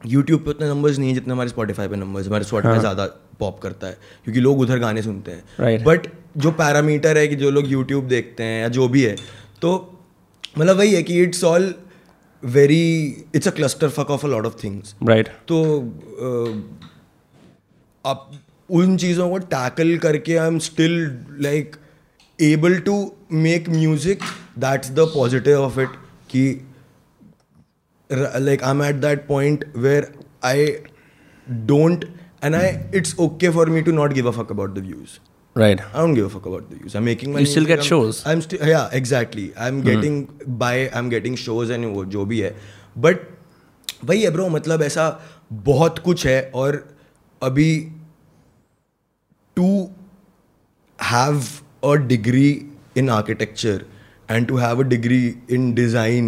[0.00, 3.06] यूट्यूब पे उतने नंबर्स नहीं है जितने हमारे स्पॉटिफाई पे नंबर्स हमारे स्पॉट स्पॉटिफाई ज़्यादा
[3.40, 5.86] पॉप करता है क्योंकि लोग उधर गाने सुनते हैं। Right.
[5.86, 9.16] बट जो पैरामीटर है कि जो लोग यूट्यूब देखते हैं या जो भी है
[9.62, 9.72] तो
[10.58, 11.74] मतलब वही है कि it's all
[12.42, 12.84] very
[13.34, 15.62] it's a cluster fuck of a lot of things right तो
[16.20, 16.30] अ,
[18.04, 18.30] आप
[18.68, 20.96] उन चीज़ों को टैकल करके I am still
[21.42, 21.76] like
[22.38, 22.96] able to
[23.32, 24.22] make music
[24.58, 25.96] that's the positive of it
[26.30, 26.48] कि
[28.10, 30.12] like I am at that point where
[30.44, 30.66] I
[31.66, 32.04] don't
[32.44, 35.18] and I it's okay for me to not give a fuck about the views
[35.56, 36.94] right I don't give a fuck about the views.
[36.94, 38.16] I'm making my You still get I'm- shows?
[38.26, 39.44] I'm still yeah, exactly.
[39.66, 40.18] I'm getting
[40.62, 40.72] by.
[40.92, 42.54] I'm getting shows and वो जो भी है.
[42.98, 43.22] But
[44.04, 45.08] वही है bro मतलब ऐसा
[45.68, 46.82] बहुत कुछ है और
[47.42, 47.70] अभी
[49.56, 49.90] to
[50.98, 53.86] have a degree in architecture
[54.28, 56.26] and to have a degree in design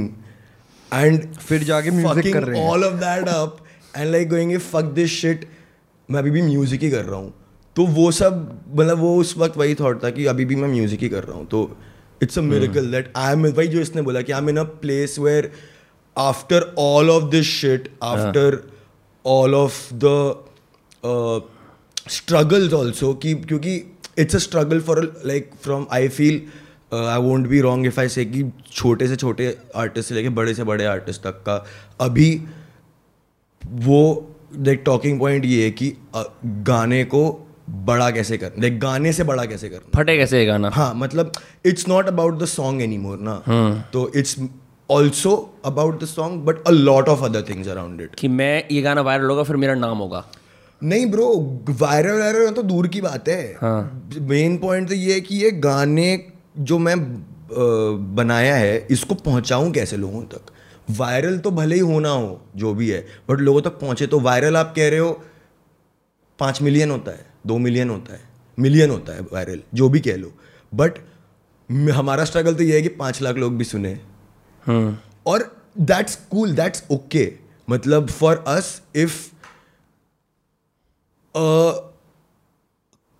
[0.92, 1.90] and फिर जाके
[2.32, 3.58] कर रहे हैं। all of that up
[3.96, 5.44] and like going fuck this shit
[6.08, 7.32] मैं अभी भी म्यूज़िक ही कर रहा हूँ।
[7.76, 8.34] तो वो सब
[8.68, 11.36] मतलब वो उस वक्त वही थॉट था कि अभी भी मैं म्यूज़िक ही कर रहा
[11.36, 11.76] हूँ। तो
[12.22, 14.64] it's a miracle that I am वही जो इसने बोला कि I am in a
[14.82, 15.50] place where
[16.16, 18.58] after all of this shit after
[19.24, 20.06] all of the
[22.10, 23.74] struggles also कि क्योंकि
[24.18, 26.40] it's a struggle for like from I feel
[26.94, 30.54] I won't be wrong if I say कि छोटे से छोटे artist से लेके बड़े
[30.54, 31.64] से बड़े आर्टिस्ट तक का
[32.00, 32.30] अभी
[33.86, 34.00] वो
[34.56, 37.22] लाइक टॉकिंग पॉइंट ये है कि अ, गाने को
[37.70, 40.70] बड़ा कैसे कर लाइक गाने से बड़ा कैसे कर फटे कैसे गाना?
[40.74, 41.32] हाँ मतलब
[41.66, 43.42] it's not about the song anymore ना
[43.92, 44.36] तो it's
[44.90, 48.82] also about the song but a lot of other things around it कि मैं ये
[48.82, 50.24] गाना वायरल होगा फिर मेरा नाम होगा।
[50.80, 51.28] नहीं ब्रो
[51.70, 53.56] वायरल वायरल तो दूर की बात है।
[54.22, 56.06] मेन पॉइंट तो ये है कि ये गाने
[56.58, 56.96] जो मैं
[58.16, 60.52] बनाया है इसको पहुंचाऊं कैसे लोगों तक?
[60.90, 64.56] वायरल तो भले ही होना हो जो भी है बट लोगों तक पहुँचे तो वायरल
[64.56, 65.10] आप कह रहे हो
[66.38, 68.20] पाँच मिलियन होता है दो मिलियन होता है
[68.58, 70.32] मिलियन होता है वायरल जो भी कह लो।
[70.72, 70.98] बट
[71.92, 73.92] हमारा स्ट्रगल तो ये है कि पाँच लाख लोग भी सुने।
[74.66, 77.32] हम्म और दैट्स कूल दैट्स ओके
[77.68, 79.16] मतलब for us if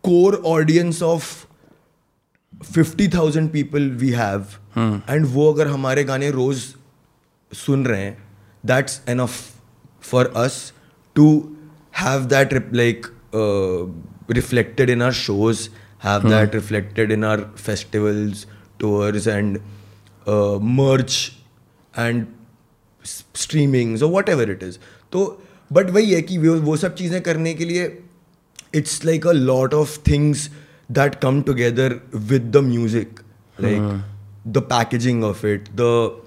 [0.05, 1.47] core audience of
[2.63, 4.59] 50,000 people we have
[5.15, 6.63] and वो अगर हमारे गाने रोज
[7.53, 8.17] सुन रहे हैं
[8.65, 9.37] that's enough
[10.11, 10.57] for us
[11.17, 11.27] to
[12.03, 13.87] have that rep- like uh,
[14.39, 15.69] reflected in our shows
[16.07, 18.45] have that reflected in our festivals
[18.83, 19.61] tours and
[20.27, 21.21] uh, merch
[22.07, 22.27] and
[23.05, 24.79] streamings और whatever it is
[25.13, 25.21] तो
[25.73, 27.87] बट वही है कि वो वो सब चीज़ें करने के लिए
[28.75, 30.49] it's like a lot of things
[30.93, 33.21] that come together with the music
[33.59, 34.05] like
[34.49, 36.21] the packaging of it the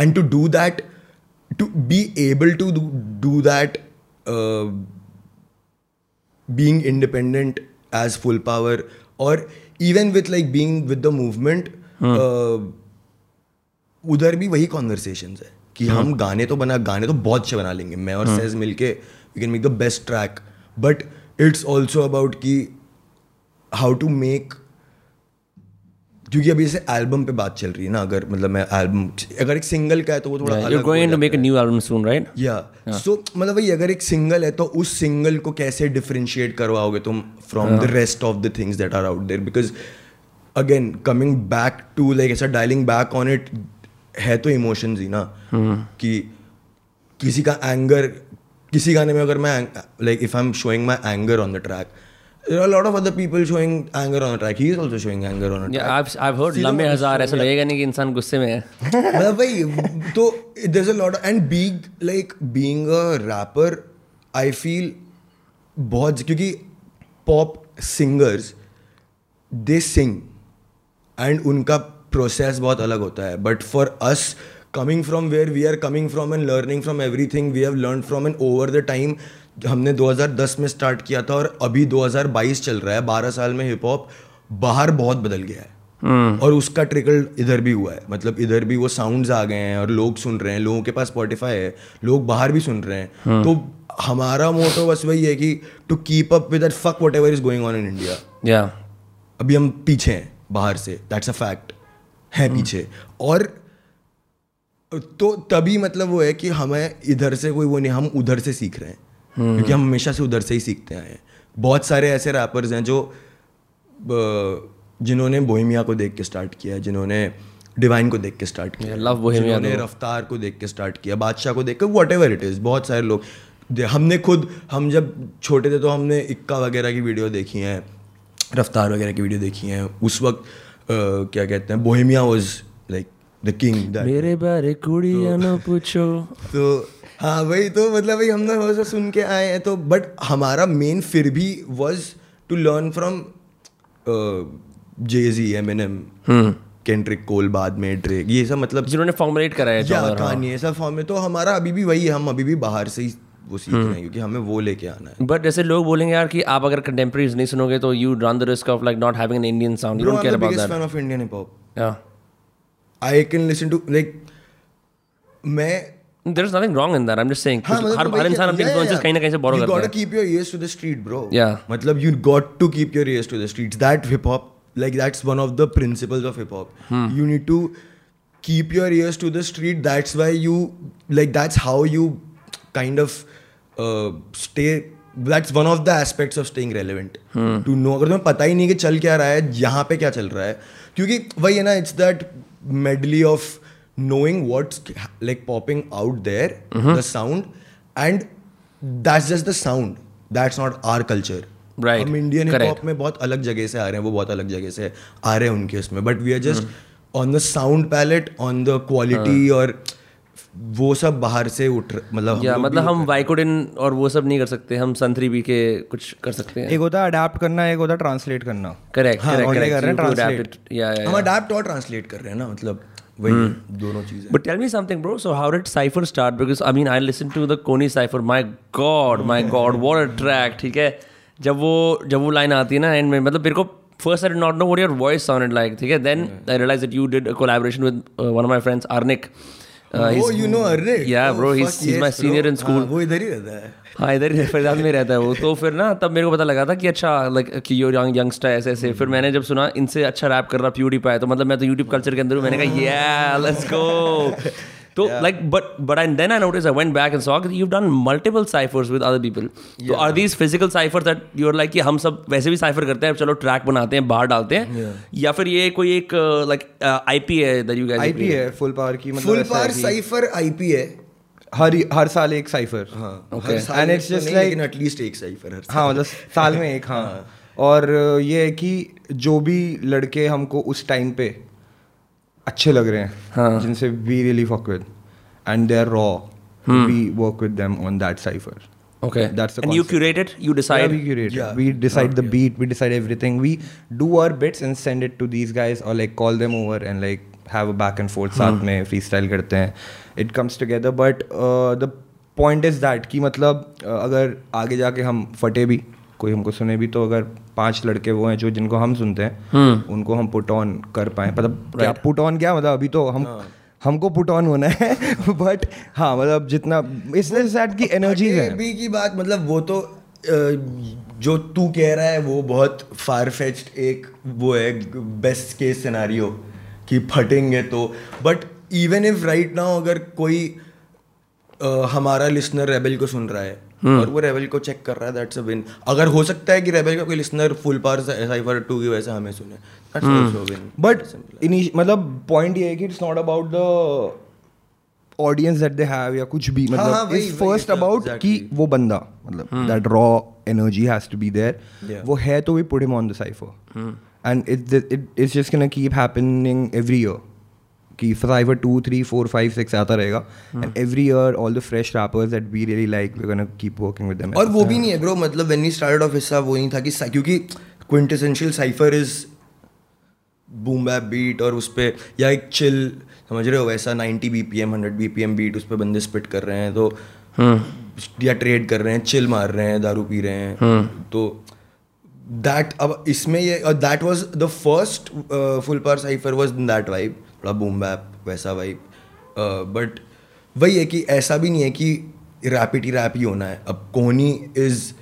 [0.00, 0.82] end to do that
[1.58, 2.70] to be able to
[3.20, 3.78] do that
[6.48, 7.60] being independent
[7.94, 8.84] as full power
[9.20, 9.48] और
[9.82, 11.68] even with like being with the movement
[12.02, 12.58] uh,
[14.04, 17.72] उधर भी वही conversation है। कि हम गाने तो बना गाने तो बहुत अच्छे बना
[17.72, 20.40] लेंगे मैं और सेज मिलके we can make the best track
[20.76, 21.02] but
[21.40, 22.56] it's also about कि
[23.72, 24.54] हाउ टू मेक
[26.28, 29.08] क्योंकि अभी जैसे एल्बम पे बात चल रही है ना अगर मतलब मैं एल्बम
[29.40, 31.84] अगर एक सिंगल का है तो वो थोड़ा अलग हो जाता make a new album
[31.86, 32.26] soon right?
[32.38, 32.56] या
[32.88, 37.22] सो मतलब वही अगर एक सिंगल है तो उस सिंगल को कैसे डिफरेंशिएट करवाओगे तुम
[37.50, 39.72] from the rest of the things that are out there because
[40.56, 43.50] again coming back to like ऐसा डायलिंग बैक ऑन इट
[44.20, 45.22] है तो इमोशंस ही ना
[46.00, 46.18] कि
[47.20, 48.06] किसी का एंगर
[48.72, 49.60] किसी गाने में अगर मैं
[50.04, 51.96] like if I am showing my anger on the track
[52.44, 54.98] there are a lot of other people showing anger on a track he is also
[54.98, 57.82] showing anger on a track yeah I've I've heard लंबे हज़ार ऐसा लगेगा नहीं कि
[57.82, 60.24] इंसान गुस्से में है मतलब वही तो
[60.76, 61.76] there's a lot of and being
[62.10, 63.68] like being a rapper
[64.34, 64.90] I feel
[65.76, 66.50] बहुत क्योंकि
[67.26, 68.52] pop singers
[69.52, 70.20] they sing
[71.18, 71.78] and उनका
[72.12, 74.36] प्रोसेस बहुत अलग होता है। But for us
[74.74, 78.26] coming from where we are coming from and learning from everything we have learn from
[78.26, 79.16] and over the time
[79.66, 83.68] हमने 2010 में start किया था और अभी 2022 चल रहा है। 12 साल में
[83.70, 84.08] हिप हॉप
[84.52, 86.42] बाहर बहुत बदल गया है। Hmm.
[86.42, 89.78] और उसका ट्रिकल इधर भी हुआ है। मतलब इधर भी वो साउंड्स आ गए हैं
[89.78, 92.98] और लोग सुन रहे हैं। लोगों के पास स्पॉटिफाई है। लोग बाहर भी सुन रहे
[92.98, 93.44] हैं। hmm.
[93.44, 97.64] तो हमारा मोटो बस वही है कि to keep up with fuck whatever is going
[97.64, 98.14] on in India
[99.40, 101.72] अभी हम पीछे हैं बाहर से। दैट्स अ फैक्ट
[102.32, 102.86] है पीछे।
[103.20, 103.42] और
[104.92, 108.52] तो तभी मतलब वो है कि हमें इधर से कोई वो नहीं हम उधर से
[108.52, 108.98] सीख रहे हैं।
[109.34, 111.20] क्योंकि हम हमेशा से उधर से ही सीखते आए हैं।
[111.56, 113.00] बहुत सारे ऐसे रैपर्स हैं जो
[115.02, 117.32] जिन्होंने बोहिमिया को देख के स्टार्ट किया है जिन्होंने
[117.78, 121.16] डिवाइन को देख के स्टार्ट किया love Bohemia जिन्होंने रफ्तार को देख के स्टार्ट किया
[121.16, 125.12] बादशाह को देख के वट एवर इट इज़ बहुत सारे लोग। हमने खुद हम जब
[125.42, 127.82] छोटे थे तो हमने इक्का वगैरह की वीडियो देखी हैं
[128.56, 130.44] रफ्तार वगैरह की वीडियो देखी हैं। उस वक्त
[130.90, 132.50] क्या कहते हैं Bohemia was
[132.90, 133.06] like
[133.42, 136.06] the king मेरे बारे कुड़िया न पूछो।
[136.52, 136.88] तो
[137.20, 140.66] हाँ वही तो मतलब वही हमने वो सब सुन के आए हैं तो बट हमारा
[140.66, 142.04] मेन फिर भी was
[142.50, 143.24] to learn from
[145.06, 145.98] Jay Z Eminem
[146.86, 150.72] Kendrick Cole बाद में ड्रेक ये सब मतलब जिन्होंने फॉर्मुलेट कराया है हाँ। कहानी ऐसा
[150.72, 153.14] फॉर्म में तो हमारा अभी भी वही है हम अभी भी बाहर से ही
[153.50, 156.28] वो सीख रहे हैं क्योंकि हमें वो लेके आना है। बट जैसे लोग बोलेंगे यार
[156.28, 159.44] कि आप अगर कंटेम्प्रेरीज नहीं सुनोगे तो you run the risk of like not having
[159.44, 161.54] an Indian sound you don't care about that of Indian hip hop
[163.02, 164.20] I can listen to like
[165.44, 165.70] मैं
[166.26, 169.00] there is nothing wrong in that I am just saying हर हर इंसान अपनी influences
[169.00, 170.66] कहीं ना कहीं से borrow करता है। You got to keep your ears to the
[170.66, 174.26] street bro या मतलब you got to keep your ears to the streets that hip
[174.26, 176.70] hop like that's one of the principles of hip hop
[177.18, 177.66] you need to
[178.44, 180.56] keep your ears to the street that's why you
[181.10, 182.08] like that's how you
[182.74, 183.24] kind of
[183.80, 184.66] stay
[185.28, 188.68] that's one of the aspects of staying relevant to know अगर तुम्हें पता ही नहीं
[188.68, 190.60] कि चल क्या रहा है यहाँ पे क्या चल रहा है
[190.96, 192.28] क्योंकि वही है ना it's that
[192.86, 193.56] medley of
[194.00, 194.80] knowing what's
[195.20, 197.46] like popping out there the sound
[197.96, 198.26] and
[198.82, 199.96] that's just the sound.
[200.30, 201.44] That's not our culture.
[201.78, 202.06] Right.
[202.06, 204.48] हम इंडियन हिप हॉप में बहुत अलग जगह से आ रहे हैं वो बहुत अलग
[204.48, 204.92] जगह से
[205.24, 206.66] आ रहे हैं उनके उसमें but we are just
[207.14, 209.72] on the sound palette on the quality और
[210.78, 214.38] वो सब बाहर से उठ मतलब हम, yeah, मतलब हम वाइकोडिन और वो सब नहीं
[214.38, 215.58] कर सकते हम संतरी भी के
[215.90, 219.24] कुछ कर सकते हैं। एक होता है अडेप्ट करना एक होता है ट्रांसलेट करना। करेक्ट
[219.24, 222.80] हाँ, करेक्ट कर रहे हैं ट्रांसलेट और ट्रांसलेट कर रहे हैं ना मतलब
[223.20, 223.34] वही
[223.78, 226.88] दोनों चीज़ें। But tell me something bro so how did cypher start because I mean
[226.88, 228.42] I listen to the Kony cypher my
[228.76, 230.98] god my god what a track ठीक है?
[231.40, 233.64] जब वो जब वो लाइन आती है ना एंड में मतलब मेरे को
[234.00, 235.98] first I not know what your voice sound like ठीक है?
[235.98, 239.26] Then I realize that you did collaboration with one of my friends Arnik
[239.94, 241.52] oh you you know Arnik Yeah, he bro.
[241.58, 242.86] He's senior he's school my senior in school.
[242.88, 245.72] वो इधर ही रहता है। हाँ इधर ही फरीदाबाद में रहता है वो। तो फिर
[245.72, 248.72] ना तब मेरे को पता लगा था कि अच्छा लाइक कि यो यंग यंगस्टर ऐसे
[248.72, 251.58] ऐसे। फिर मैंने जब सुना इनसे अच्छा रैप कर रहा प्यूडी पाया तो मतलब मैं
[251.58, 253.82] तो यूट्यूब कल्चर के अंदर हूँ। मैंने कहा या लेट्स गो
[254.98, 257.88] तो like but but I then I notice I went back and saw you done
[258.06, 259.48] multiple cyphers with other people
[259.88, 262.84] तो are these physical cypher that you are like कि हम सब वैसे भी साइफर
[262.84, 264.66] करते हैं चलो ट्रैक बनाते हैं बाहर डालते हैं?
[264.76, 265.18] Yeah.
[265.24, 266.14] या फिर ये कोई एक
[266.48, 266.68] लाइक
[267.08, 270.30] आईपी है दैट यू गाइस आईपी है फुल पावर की मतलब फुल पावर है साइफर
[270.34, 271.08] आईपी है।
[271.54, 275.54] हर हर साल एक साइफर हाँ And तो just नहीं, like- लेकिन एटलीस्ट एक साइफर
[275.54, 277.90] हर हाँ मतलब साल में एक हाँ। और
[278.22, 278.72] ये है कि
[279.12, 281.28] जो भी लड़के हमको उस टाइम पे
[282.58, 283.60] अच्छे लग रहे हैं हाँ.
[283.60, 284.84] जिनसे we really fuck with
[285.48, 286.08] and they are raw
[286.68, 288.66] we work with them on that cypher
[289.06, 289.24] Okay.
[289.38, 289.74] That's the and concept.
[289.76, 290.30] you curate it.
[290.44, 290.80] You decide.
[290.80, 291.34] Yeah, we curate.
[291.34, 291.50] Yeah.
[291.58, 292.56] We decide the beat.
[292.62, 293.36] We decide everything.
[293.42, 293.50] We
[294.00, 297.04] do our bits and send it to these guys or like call them over and
[297.06, 299.68] like have a back and forth साथ में freestyle करते हैं.
[300.24, 300.92] It comes together.
[301.02, 301.90] But uh, the
[302.42, 305.80] point is that कि मतलब uh, अगर आगे जाके हम फटे भी
[306.24, 307.26] कोई हमको सुने भी तो अगर
[307.58, 311.30] पाँच लड़के वो हैं जो जिनको हम सुनते हैं उनको हम पुट ऑन कर पाए।
[311.30, 312.54] मतलब क्या पुट ऑन क्या?
[312.54, 313.26] मतलब अभी तो हम
[313.82, 314.94] हमको पुट ऑन होना है
[315.30, 315.66] बट
[315.96, 316.82] हाँ मतलब जितना
[317.16, 319.76] इसलिए सैड की एनर्जीज है। भी की बात मतलब वो तो
[321.20, 324.72] जो तू कह रहा है वो बहुत फार फेच्ड एक वो है
[325.22, 326.26] बेस्ट केस सिनारियो
[326.88, 327.86] कि फटेंगे तो।
[328.22, 328.44] But
[328.76, 330.40] even if right now अगर कोई
[331.92, 335.14] हमारा लिसनर रेबल को सुन रहा है और वो रेबल को चेक कर रहा है
[335.14, 338.60] दैट्स अ विन अगर हो सकता है कि रेबल का कोई listener full power cypher
[338.60, 341.02] two की वजह से हमें सुने दैट्स आल्सो विन बट
[341.76, 343.62] मतलब पॉइंट ये है कि it's not about the
[345.18, 349.66] audience that they have या कुछ भी मतलब इट्स फ़र्स्ट अबाउट कि वो बंदा मतलब
[349.68, 350.08] that raw
[350.48, 354.48] energy has to be there वो है तो we put him on the cypher and
[354.48, 357.27] it it it's just gonna keep happening every year
[358.00, 361.96] कि cypher two three four five six आता रहेगा। And every year all the fresh
[361.96, 364.90] rappers that we really like we gonna keep working with them और वो भी नहीं
[364.90, 367.38] है bro मतलब when we started of हिस्सा वो नहीं था कि क्योंकि
[367.90, 369.14] quintessential cypher is
[370.48, 372.88] boom bap beat और उस पे या एक चिल
[373.28, 376.58] समझ रहे हो वैसा 90 बीपीएम 100 बीपीएम बीट उस पर बंदे स्पिट कर रहे
[376.58, 376.98] हैं तो
[378.22, 381.44] या ट्रेड कर रहे हैं चिल मार रहे हैं दारू पी रहे हैं। तो
[382.46, 385.08] दैट अब इसमें ये that was the first
[385.66, 387.16] full power cypher was that vibe
[387.48, 388.78] थोड़ा बूम बैप वैसा वाइब
[389.74, 390.00] बट
[390.56, 392.14] वही है कि ऐसा भी नहीं है कि
[392.46, 394.92] रैपिड ही रैप ही होना है। अब कोहनी इज़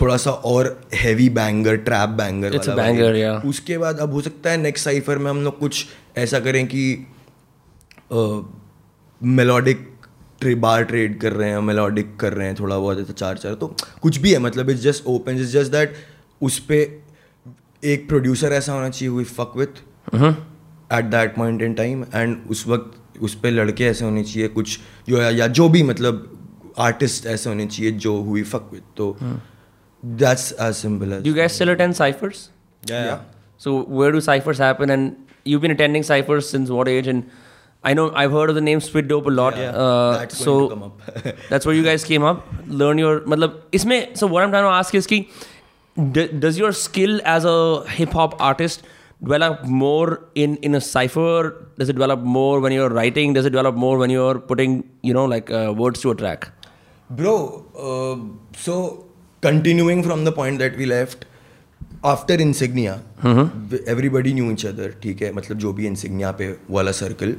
[0.00, 3.44] थोड़ा सा और heavy banger trap banger a banger, yeah.
[3.46, 5.86] उसके बाद अब हो सकता है नेक्स्ट साइफर में हम लोग कुछ
[6.16, 7.06] ऐसा करें कि
[9.22, 9.88] मेलोडिक
[10.58, 13.66] बार ट्रेड कर रहे हैं मेलोडिक कर रहे हैं थोड़ा बहुत ऐसा चार चार। तो
[14.02, 15.94] कुछ भी है मतलब it's just open it's just that
[16.42, 17.00] उस पे
[17.84, 19.82] एक प्रोड्यूसर ऐसा होना चाहिए who we fuck with
[20.98, 24.78] at that point in time and उस वक्त उस पे लड़के ऐसे होने चाहिए कुछ
[25.08, 26.28] जो है या जो भी मतलब
[26.88, 29.16] आर्टिस्ट ऐसे होने चाहिए जो हुई फक विथ तो
[30.02, 32.42] that's as simple Do you guys still attend ciphers?
[32.90, 33.18] Yeah.
[33.64, 34.90] So where do ciphers happen?
[34.96, 37.10] And you've been attending ciphers since what age?
[37.12, 37.28] And
[37.90, 39.56] I know I've heard of the name Spit Dope a lot.
[39.60, 41.04] Yeah, Uh, that's so come up.
[41.52, 42.42] that's where you guys came up.
[42.82, 45.20] Learn your मतलब इसमें so what I'm trying to ask is कि
[46.18, 47.56] d- does your skill as a
[48.00, 48.84] hip hop artist
[49.22, 51.68] develop more in in a cipher?
[51.78, 53.32] Does it develop more when you're writing?
[53.32, 56.48] Does it develop more when you're putting you know like uh, words to a track?
[57.10, 57.34] Bro,
[57.88, 58.16] uh,
[58.56, 59.04] so
[59.42, 61.26] continuing from the point that we left,
[62.04, 62.94] after Insignia,
[63.86, 67.36] everybody knew each other, ठीक है मतलब जो भी Insignia पे वाला circle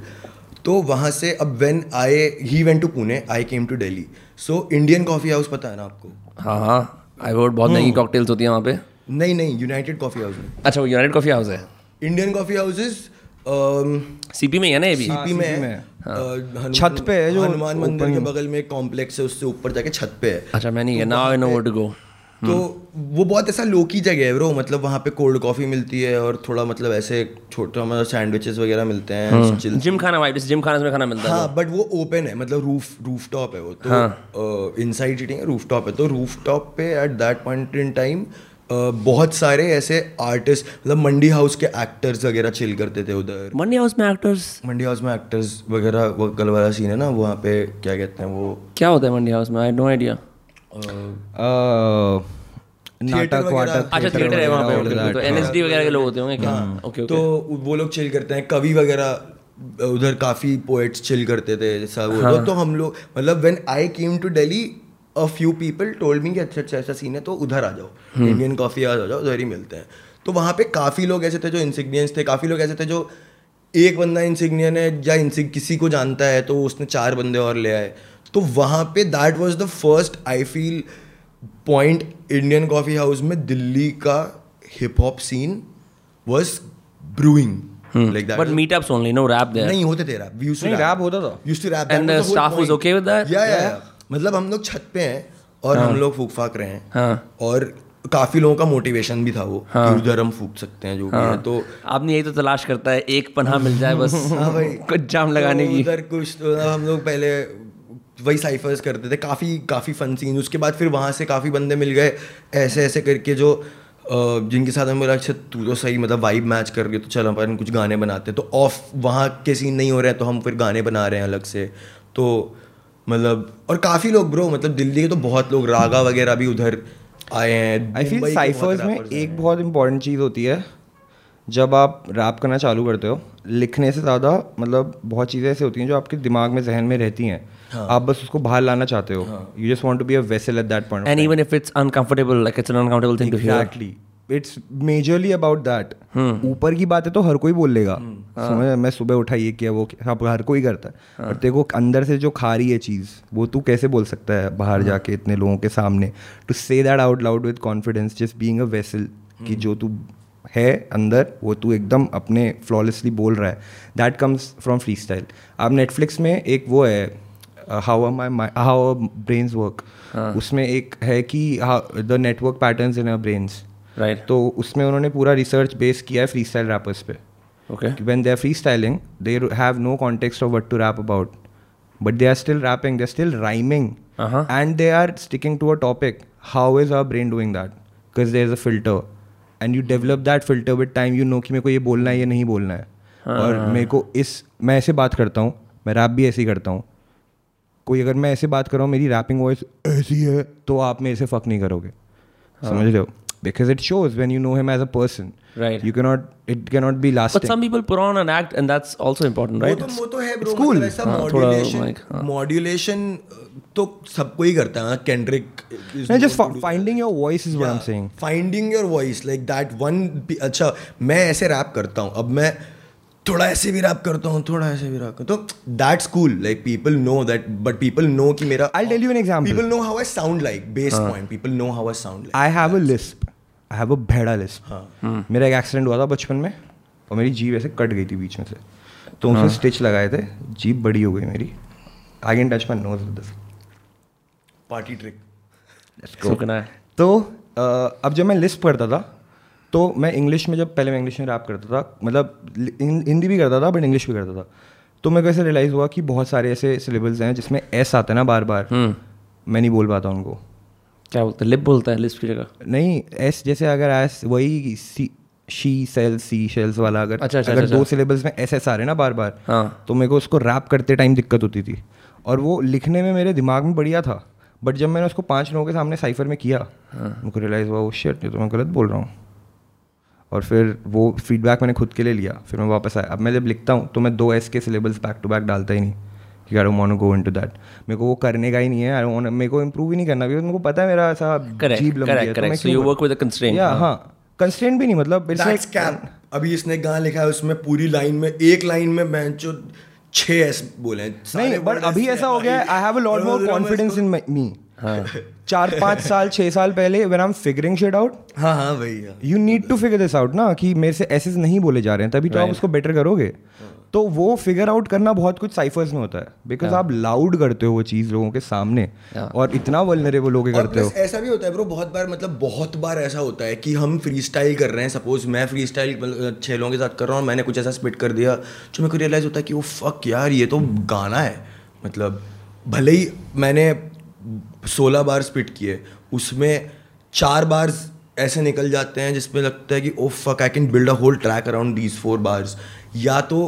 [0.66, 2.10] तो वहाँ से अब when I
[2.52, 4.08] he went to Pune, I came to Delhi.
[4.38, 6.82] So Indian coffee house पता है ना आपको हाँ हाँ
[7.22, 10.52] आई heard बहुत महँगी cocktails होती हैं वहाँ पे नहीं नहीं यूनाइटेड कॉफ़ी हाउस में
[10.66, 11.58] अच्छा वो यूनाइटेड कॉफ़ी हाउस है
[12.04, 12.98] इंडियन कॉफ़ी हाउसेज
[14.36, 15.06] सीपी में है ना ये भी?
[15.06, 18.58] सीपी में है। में है। हनुमान- छत पे है जो हनुमान मंदिर के बगल में
[18.60, 21.38] एक कॉम्प्लेक्स है उससे ऊपर जाके छत पे है। अच्छा मैं नहीं गया now I
[21.38, 21.94] know to go
[22.42, 22.56] तो
[22.96, 26.42] वो बहुत ऐसा लोकी जगह है ब्रो मतलब वहाँ पे कोल्ड कॉफ़ी मिलती है और
[26.50, 27.20] थोड़ा मतलब ऐसे
[27.52, 31.40] छोटा मतलब सैंडविचेस वगैरह मिलते हैं जिम खाना वाइब जिम खाना में खाना मिलता है।
[31.40, 35.46] हाँ बट वो ओपन है मतलब रूफ रूफ टॉप है वो। तो इनसाइड सीटिंग है
[35.46, 38.26] रूफ टॉप है। तो रूफ टॉप पे at that point in time
[39.04, 43.78] बहुत सारे ऐसे आर्टिस्ट मतलब मंडी हाउस के एक्टर्स वगैरह चिल करते थे उधर। मंडी
[43.78, 47.36] हाउस में एक्टर्स मंडी हाउस में एक्टर्स वगैरह वो कल वाला सीन है ना वहाँ
[47.44, 48.58] पे क्या कहते हैं वो?
[48.78, 49.62] क्या होता है मंडी हाउस में?
[49.62, 50.18] आई नो आइडिया
[53.04, 56.54] नाटक वाटक अच्छा थिएटर है वहाँ पे तो एनएसडी वगैरह के लोग होते होंगे क्या?
[56.86, 57.06] Okay okay.
[57.06, 62.14] तो वो लोग चिल करते हैं कवि वगैरह उधर काफ़ी पोएट्स चिल करते थे सब
[62.14, 64.64] वो। तो, तो हम लोग मतलब when I came to Delhi
[65.18, 67.90] a few people told me कि अच्छा अच्छा ऐसा सीन है तो उधर आ जाओ।
[68.20, 69.86] इंडियन कॉफ़ी आ जाओ उधर ही मिलते हैं।
[70.26, 73.10] तो वहाँ पे काफ़ी लोग ऐसे थे जो इंसिग्नियंस थे काफ़ी लोग ऐसे थे जो
[73.74, 77.56] एक बंदा इंसिग्नियन है या इंसिग किसी को जानता है तो उसने चार बंदे और
[77.58, 77.94] ले आए।
[78.34, 80.84] तो वहाँ पे that was the first I feel
[81.68, 84.18] point Indian coffee house में दिल्ली का
[84.80, 85.62] hip hop scene
[86.28, 86.60] was
[87.16, 87.62] brewing
[87.96, 92.10] no rap there नहीं होते थे रैप नहीं रैप होता था। Used to rap And
[92.10, 93.28] the staff was okay with that?
[94.14, 95.26] मतलब हम लोग छत पे हैं
[95.64, 97.64] और हाँ। हम लोग फूक फाक रहे हैं। हाँ। और
[98.12, 101.22] काफ़ी लोगों का मोटिवेशन भी था वो कि उधर हम फूक सकते हैं जो हाँ।
[101.22, 104.52] भी है। तो आपने यही तो तलाश करता है एक पन्हा मिल जाए बस हाँ
[104.54, 107.32] भाई। कुछ जाम लगाने तो की। उधर कुछ तो हम लोग पहले
[108.24, 111.76] वही साइफर्स करते थे काफ़ी काफ़ी फन सीन उसके बाद फिर वहाँ से काफ़ी बंदे
[111.76, 112.12] मिल गए
[112.56, 113.50] ऐसे ऐसे करके जो
[114.12, 117.10] जिनके साथ हमें बोला अच्छा तू तो सही मतलब वाइब मैच कर रही है तो
[117.10, 120.20] चल अपन कुछ गाने बनाते हैं। तो ऑफ़ वहाँ के सीन नहीं हो रहे हैं
[120.20, 121.66] तो हम फिर गाने बना रहे हैं अलग से।
[122.16, 122.26] तो
[123.08, 126.78] मतलब और काफ़ी लोग ब्रो मतलब दिल्ली के तो बहुत लोग रागा वगैरह भी उधर
[127.34, 130.64] आए हैं आई फील साइफर्स में एक बहुत इंपॉर्टेंट चीज़ होती है
[131.48, 135.80] जब आप रैप करना चालू करते हो लिखने से ज़्यादा मतलब बहुत चीज़ें ऐसी होती
[135.80, 137.40] हैं जो आपके दिमाग में जहन में रहती हैं।
[137.72, 137.88] हाँ.
[137.90, 140.66] आप बस उसको बाहर लाना चाहते हो। You just want to be a vessel at
[140.66, 143.94] that point and even if it's uncomfortable like it's an uncomfortable thing to hear
[144.30, 145.94] it's majorly about that
[146.46, 147.96] ऊपर की बातें तो हर कोई बोल लेगा
[148.38, 151.52] समझ मैं सुबह उठा ये किया वो किया हाँ, हर कोई करता है। पर तेरे
[151.52, 154.84] को अंदर से जो खा रही है चीज़ वो तू कैसे बोल सकता है बाहर
[154.84, 156.12] जाके इतने लोगों के सामने?
[156.48, 159.08] To say that out loud with confidence just being a vessel
[159.48, 159.92] कि जो तू
[160.56, 163.62] है अंदर वो तू एकदम अपने फ्लॉलेसली बोल रहा है।
[163.98, 165.26] That comes from free style
[165.60, 167.06] आप नेटफ्लिक्स में एक वो है
[167.82, 169.84] how my how brains work
[170.38, 173.64] उसमें एक है कि the network patterns in our brains
[173.98, 177.16] right तो उसमें उन्होंने पूरा रिसर्च बेस किया है फ्री स्टाइल रैपर्स पे।
[177.70, 181.34] Okay when they are free styling they have no context of what to rap about
[182.02, 185.76] but they are still rapping they are still rhyming and they are sticking to a
[185.82, 186.20] topic
[186.54, 189.02] how is our brain doing that because there is a filter
[189.62, 192.20] and you develop that filter with time you know कि मेरे को ये बोलना है
[192.20, 192.88] या नहीं बोलना है।
[193.26, 195.54] और हाँ। मेरे को इस मैं ऐसे बात करता हूँ
[195.88, 196.84] मैं रैप भी ऐसे ही करता हूँ।
[197.88, 201.02] कोई अगर मैं ऐसे बात कर रहा हूँ मेरी रैपिंग वॉइस ऐसी है तो आप
[201.02, 203.08] मेरे से फक नहीं करोगे। हाँ। समझ रहे हो?
[203.44, 205.84] Because it shows when you know him as a person Right.
[205.86, 208.94] You cannot it cannot be But lasting some people put on an act, and that's
[209.08, 209.82] also important, right?
[209.82, 210.70] वो तो वो तो है ब्रो cool.
[210.70, 213.04] मतलब ऐसा हाँ, थोड़ा modulation like, हाँ। मॉड्यूलेशन
[213.76, 215.62] तो सबको ही करता है Kendrick
[216.10, 218.08] No, just fi- finding your voice is what I'm saying.
[218.22, 220.02] Finding your voice like that one
[220.42, 220.74] अच्छा
[221.12, 222.52] मैं ऐसे रैप करता हूँ अब मैं
[223.26, 226.40] थोड़ा ऐसे भी रैप करता हूँ थोड़ा ऐसे भी रैप करता हूँ तो that's cool
[226.44, 229.52] like people know that but people know कि मेरा I'll tell you an example.
[229.52, 232.58] People know how I sound like base point people know how I sound like I
[232.58, 233.30] have a lisp.
[233.74, 234.36] I have a भेड़ा.
[234.66, 236.54] हाँ। मेरा एक accident हुआ था बचपन में
[237.12, 238.56] और मेरी जीभ ऐसे कट गई थी बीच में से।
[239.22, 240.22] तो उसमें स्टिच लगाए थे।
[240.54, 241.52] जीप बड़ी हो गई मेरी।
[242.26, 243.32] I can touch my nose with this
[244.70, 245.18] party trick
[246.24, 246.62] So can I?
[246.98, 247.20] तो
[247.58, 248.98] अब जब मैं लिस्ट करता था
[249.74, 253.38] तो मैं इंग्लिश में जब पहले मैं इंग्लिश में रैप करता था मतलब हिंदी भी
[253.38, 254.46] करता था बट इंग्लिश भी करता था।
[255.04, 258.14] तो मेरे को ऐसे रियलाइज़ हुआ कि बहुत सारे ऐसे सिलेबल्स हैं जिसमें एस आता
[258.14, 260.40] है ना बार बार। मैं नहीं बोल पाता उनको।
[261.14, 261.50] क्या बोलते हैं?
[261.50, 262.46] लिप बोलता है लिस्ट की जगह?
[262.68, 265.10] नहीं एस जैसे अगर एस वही sea
[265.48, 268.68] she sell sea shells वाला अगर अच्छा, अच्छा, अगर अच्छा, दो सिलेबल्स में एस एस
[268.68, 271.64] आ रहे ना बार बार हाँ। तो मेरे को उसको रैप करते टाइम दिक्कत होती
[271.64, 271.78] थी।
[272.26, 274.24] और वो लिखने में मेरे दिमाग में बढ़िया था
[274.62, 277.80] बट जब मैंने उसको पाँच लोगों के सामने साइफर में किया हाँ। मेरे रियलाइज़ हुआ
[277.80, 279.10] वो शिट ये तो मैं गलत बोल रहा हूँ।
[280.32, 283.34] और फिर वो फीडबैक मैंने खुद के लिए लिया फिर मैं वापस आया। अब मैं
[283.34, 285.94] जब लिखता हूँ तो मैं दो एस के सिलेबल्स बैक टू बैक डालता ही नहीं।
[286.50, 287.50] कि I want to go into that
[287.90, 290.08] मेरे को वो करने का ही नहीं है। आई डोंट मेरे को इम्प्रूव ही नहीं
[290.08, 292.64] करना। क्योंकि मेरे को पता है मेरा ऐसा Correct, जीभ लंबी है तो मैं you
[292.64, 292.86] करूँ?
[292.86, 294.16] work with a constraint, या हाँ.
[294.40, 296.02] कंस्ट्रेंट भी नहीं मतलब it's दैट्स like- कैप
[296.34, 299.64] अभी इसने गाना लिखा है उसमें पूरी लाइन में एक लाइन में मैं जो
[300.14, 303.48] छह एस बोले नहीं बट अभी ऐसा हो गया है I have a lot more
[303.48, 305.06] confidence in me हाँ।
[305.48, 309.14] चार पाँच साल छः साल पहले when I am figuring shit out हाँ हाँ। भैया
[309.24, 312.08] you need to figure this out ना कि मेरे से ऐसे नहीं बोले जा रहे
[312.08, 313.34] हैं तभी तो आप उसको बेटर करोगे।
[313.94, 317.66] तो वो फिगर आउट करना बहुत कुछ साइफर्स में होता है। बिकॉज़ आप लाउड करते
[317.66, 318.90] हो वो चीज़ लोगों के सामने
[319.36, 322.38] और इतना वल्नरेबल होके और करते हो। ऐसा भी होता है ब्रो बहुत बार मतलब
[322.40, 325.66] बहुत बार ऐसा होता है कि हम फ्री स्टाइल कर रहे हैं सपोज़ मैं फ्री
[325.68, 328.36] स्टाइल छः लोगों के साथ कर रहा हूँ और मैंने कुछ ऐसा स्पिट कर दिया
[328.36, 331.36] जो मेरे को रियलाइज़ होता है कि वो फक यार ये तो गाना है।
[331.86, 332.22] मतलब
[332.68, 333.74] भले ही मैंने
[334.68, 335.80] सोलह बार स्पिट किए
[336.14, 336.72] उसमें
[337.14, 337.74] चार बार
[338.20, 341.16] ऐसे निकल जाते हैं जिसमें लगता है कि ओ fuck I can build a whole
[341.18, 342.56] track around these four bars
[342.96, 343.40] या तो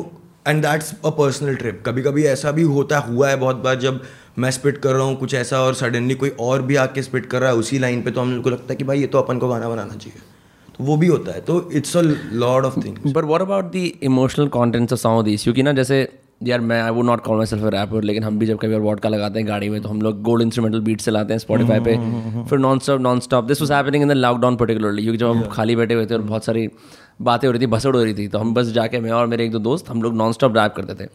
[0.48, 3.76] and that's a personal trip कभी कभी ऐसा भी होता है हुआ है बहुत बार
[3.80, 4.02] जब
[4.40, 7.42] मैं स्पिट कर रहा हूँ कुछ ऐसा और सडनली कोई और भी आके स्पिट कर
[7.42, 9.18] रहा है उसी लाइन पे तो हम लोग को लगता है कि भाई ये तो
[9.18, 10.20] अपन को गाना बनाना चाहिए।
[10.78, 12.02] तो वो भी होता है। तो it's a
[12.34, 16.08] lord of things but what about the emotional contents of song this क्योंकि ना जैसे
[16.44, 19.10] यार मैं I would not call myself rapper लेकिन हम भी जब कभी और वॉडका
[19.10, 21.96] लगाते हैं गाड़ी में तो हम लोग गोल्ड इंस्ट्रूमेंटल बीट से लाते हैं स्पॉटीफाई पे।
[22.50, 25.48] फिर non stop non stop this was happening in the lockdown particularly क्योंकि जब हम
[25.52, 26.68] खाली बैठे हुए थे और बहुत सारी
[27.20, 29.46] बातें हो रही थी भसड़ हो रही थी तो हम बस जाके मैं और मेरे
[29.46, 31.10] एक दो दोस्त हम लोग नॉन स्टॉप ड्राइव करते थे।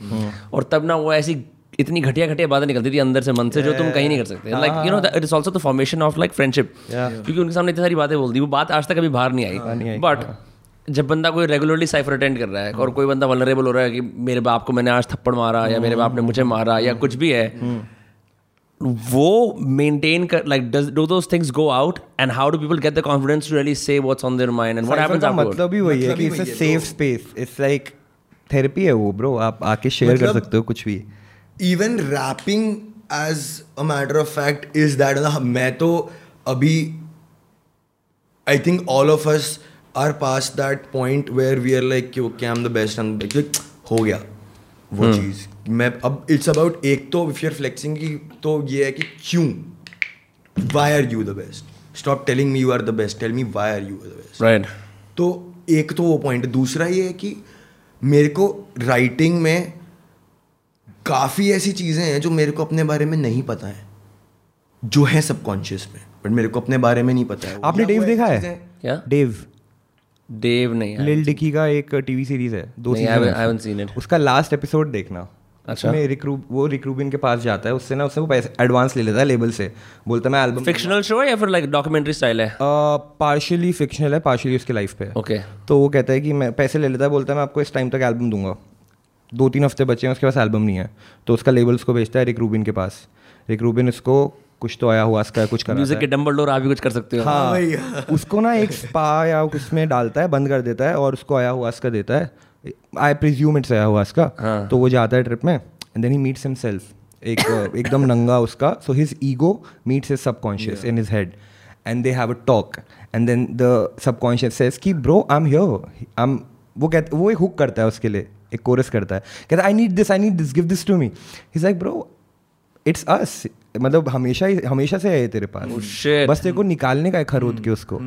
[0.53, 1.45] और तब ना वो ऐसी
[1.79, 4.25] इतनी घटिया घटिया बातें निकलती थी अंदर से मन से जो तुम कहीं नहीं कर
[4.25, 7.73] सकते। Like you know it is also the formation of like friendship क्योंकि उनके सामने
[7.73, 10.25] इतनी सारी बातें बोल दी। वो बात आज तक कभी बाहर नहीं आई। बट
[10.89, 13.83] जब बंदा कोई रेगुलरली साइफर अटेंड कर रहा है और कोई बंदा वलरेबल हो रहा
[13.83, 16.79] है कि मेरे बाप को मैंने आज थप्पड़ मारा या मेरे बाप ने मुझे मारा
[16.79, 17.47] या कुछ भी है।
[18.81, 22.95] वो मेंटेन कर like does do those things go out and how do people get
[22.95, 25.75] the confidence to really say what's on their mind and what happens का आफ्टरवर्ड मतलब
[25.75, 27.89] ही वही है कि it's a safe space it's like
[28.53, 31.03] therapy है वो bro आप आके शेयर कर मतलब- सकते हो कुछ भी।
[31.73, 32.73] Even rapping
[33.13, 33.45] as
[33.79, 35.91] a matter of fact is that मैं तो
[36.49, 36.75] अभी
[38.47, 39.59] I think all of us
[39.97, 43.23] are past that point where we are like okay I am the best and
[43.91, 44.21] हो गया।
[44.93, 48.09] वो चीज़। मैं अब इट्स अबाउट एक तो इफ़ यूर फ्लेक्सिंग की
[48.43, 49.47] तो ये है कि क्यों?
[50.57, 53.73] Why are you the best stop telling me you are the best tell me why
[53.73, 54.67] are you the best right
[55.17, 55.29] तो
[55.71, 57.37] एक तो वो पॉइंट दूसरा ये है कि
[58.03, 58.47] मेरे को
[58.79, 59.73] राइटिंग में
[61.07, 63.89] काफ़ी ऐसी चीज़ें हैं जो मेरे को अपने बारे में नहीं पता है।
[64.83, 68.05] जो है सबकॉन्शियस में बट मेरे को अपने बारे में नहीं पता है। आपने डेव
[68.05, 68.55] देखा है?
[68.81, 69.03] क्या?
[69.09, 69.37] डेव
[70.31, 74.53] देव नहीं लिल डिकी का एक टीवी सीरीज़ है दो सीज़न haven't seen उसका लास्ट
[74.53, 75.29] एपिसोड देखना।
[75.65, 78.97] अच्छा। उसमें रिक्रू वो रिक्रूबिन के पास जाता है उससे ना उससे वो पैसे एडवांस
[78.97, 79.71] ले लेता है लेबल से।
[80.09, 82.57] बोलता है मैं एल्बम फिक्शनल शो है या फिर लाइक डॉक्यूमेंट्री स्टाइल है?
[82.61, 86.79] पार्शियली फिक्शनल है पार्शियली उसके लाइफ पे। ओके तो वो कहता है कि मैं पैसे
[86.79, 88.57] ले लेता है बोलता है मैं आपको इस टाइम तक एल्बम दूँगा।
[89.33, 90.91] दो तीन हफ़्ते बचे हैं उसके पास एल्बम नहीं है।
[91.27, 93.07] तो उसका लेबल उसको भेजता है रिक्रूबिन के पास।
[93.49, 94.17] रिक रूबिन उसको
[94.61, 96.91] कुछ तो आया हुआ उसका कुछ कर म्यूज़िक के डम्बल डोर आप भी कुछ कर
[96.91, 97.59] सकते हो। हाँ
[98.13, 101.51] उसको ना एक स्पा या उसमें डालता है बंद कर देता है और उसको आया
[101.51, 102.31] हुआ उसका देता है।
[102.99, 104.27] आई प्रिज्यूम इट्स आया हुआ उसका।
[104.71, 106.93] तो वो जाता है ट्रिप में and then he meets himself
[107.23, 107.41] एक
[107.77, 109.53] एकदम नंगा उसका। So his ego
[109.87, 111.33] meets his subconscious in his head
[111.87, 112.77] and they have a talk
[113.15, 116.39] and then the subconscious says कि bro I am here I am
[116.79, 119.67] वो कहते वो एक हुक करता है उसके लिए एक कोरस करता है। कहता है
[119.67, 121.11] I need this I need this give this to me
[121.57, 122.09] is like bro
[122.87, 123.43] it's us
[123.75, 126.29] मतलब हमेशा ही हमेशा से है तेरे पास। Shit.
[126.29, 128.01] बस तेरे को निकालने का है खरोद के उसको।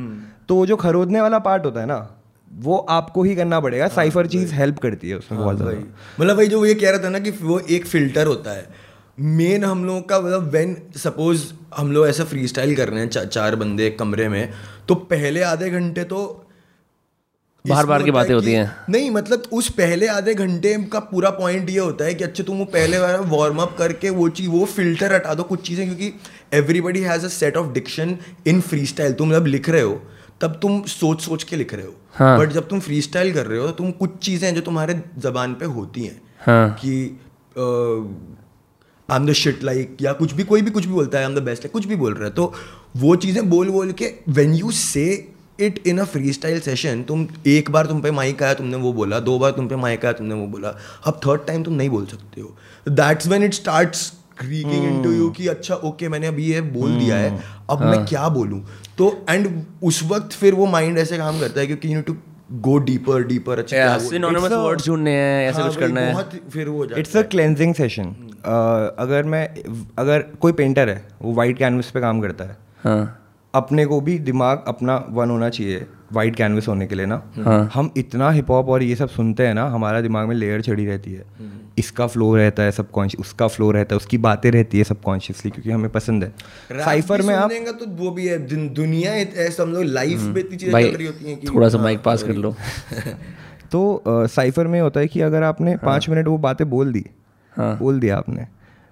[0.48, 4.26] तो वो जो खरोदने वाला पार्ट होता है ना वो आपको ही करना पड़ेगा। साइफर
[4.26, 5.78] चीज़ हेल्प करती है उसमें बहुत ज़्यादा।
[6.20, 9.64] मतलब भाई जो ये कह रहा था ना कि वो एक फ़िल्टर होता है। मेन
[9.64, 13.24] हम लोगों का मतलब वेन सपोज़ हम लोग ऐसा फ्री स्टाइल कर रहे हैं चा,
[13.24, 14.52] चार बंदे एक कमरे में
[14.88, 16.43] तो पहले आधे घंटे तो
[17.64, 21.70] बाहर बार की बातें होती हैं। नहीं मतलब उस पहले आधे घंटे का पूरा पॉइंट
[21.70, 24.64] ये होता है कि अच्छा तुम वो पहले बार वार्म अप करके वो चीज़ वो
[24.66, 26.12] फ़िल्टर हटा दो कुछ चीज़ें क्योंकि
[26.58, 30.00] everybody has a set of diction in free style तुम जब लिख रहे हो
[30.40, 33.46] तब तुम सोच सोच के लिख रहे हो हाँ। बट जब तुम फ्री स्टाइल कर
[33.46, 36.94] रहे हो तो तुम कुछ चीज़ें जो तुम्हारे जबान पे होती हैं हाँ कि
[39.08, 41.30] I am the shit like या कुछ भी कोई भी कुछ भी बोलता है आई
[41.30, 42.52] एम द बेस्ट कुछ भी बोल रहा है तो
[42.96, 45.06] वो चीज़ें बोल बोल के when you say
[45.60, 48.92] it in a free style session तुम एक बार तुम पे माइक आया तुमने वो
[48.92, 50.76] बोला दो बार तुम पे माइक आया तुमने वो बोला।
[51.06, 52.56] अब थर्ड टाइम तुम नहीं बोल सकते हो।
[52.88, 53.96] That's when it start
[54.38, 56.98] creaking into you कि अच्छा ओके okay, मैंने अभी ये बोल hmm.
[57.00, 57.38] दिया है
[57.70, 58.60] अब मैं क्या बोलूँ?
[58.98, 59.48] तो एंड
[59.82, 62.16] उस वक्त फिर वो माइंड ऐसे काम करता है क्योंकि you to
[62.52, 66.40] go deeper deeper अच्छा सिनोनिमस It's a- वर्ड्स ढूँढने हैं ऐसे हाँ कुछ करना है।
[66.52, 68.14] फिर वो इट्स अ क्लेंजिंग सेशन
[68.98, 69.46] अगर मैं
[69.98, 73.23] अगर कोई पेंटर है वो वाइट कैनवस पे काम करता है। हाँ।
[73.54, 77.70] अपने को भी दिमाग अपना वन होना चाहिए वाइट कैनवस होने के लिए ना। हाँ।
[77.74, 80.86] हम इतना हिप हॉप और ये सब सुनते हैं ना हमारा दिमाग में लेयर चढ़ी
[80.86, 81.24] रहती है।
[81.78, 85.70] इसका फ्लो रहता है सबकॉन्शियस उसका फ्लो रहता है उसकी बातें रहती है सबकॉन्शियसली क्योंकि
[85.70, 86.34] हमें पसंद है।
[86.72, 90.56] साइफर में आप तो वो भी है दुन- दुनिया इत- हम लोग लाइफ में इतनी
[90.56, 92.52] चीज़ें चल रही होती हैं कि थोड़ा सा हाँ, माइक पास कर लो।
[93.72, 97.06] तो साइफर में होता है कि अगर आपने पाँच मिनट वो बातें बोल दी
[97.56, 98.46] हाँ। बोल दिया आपने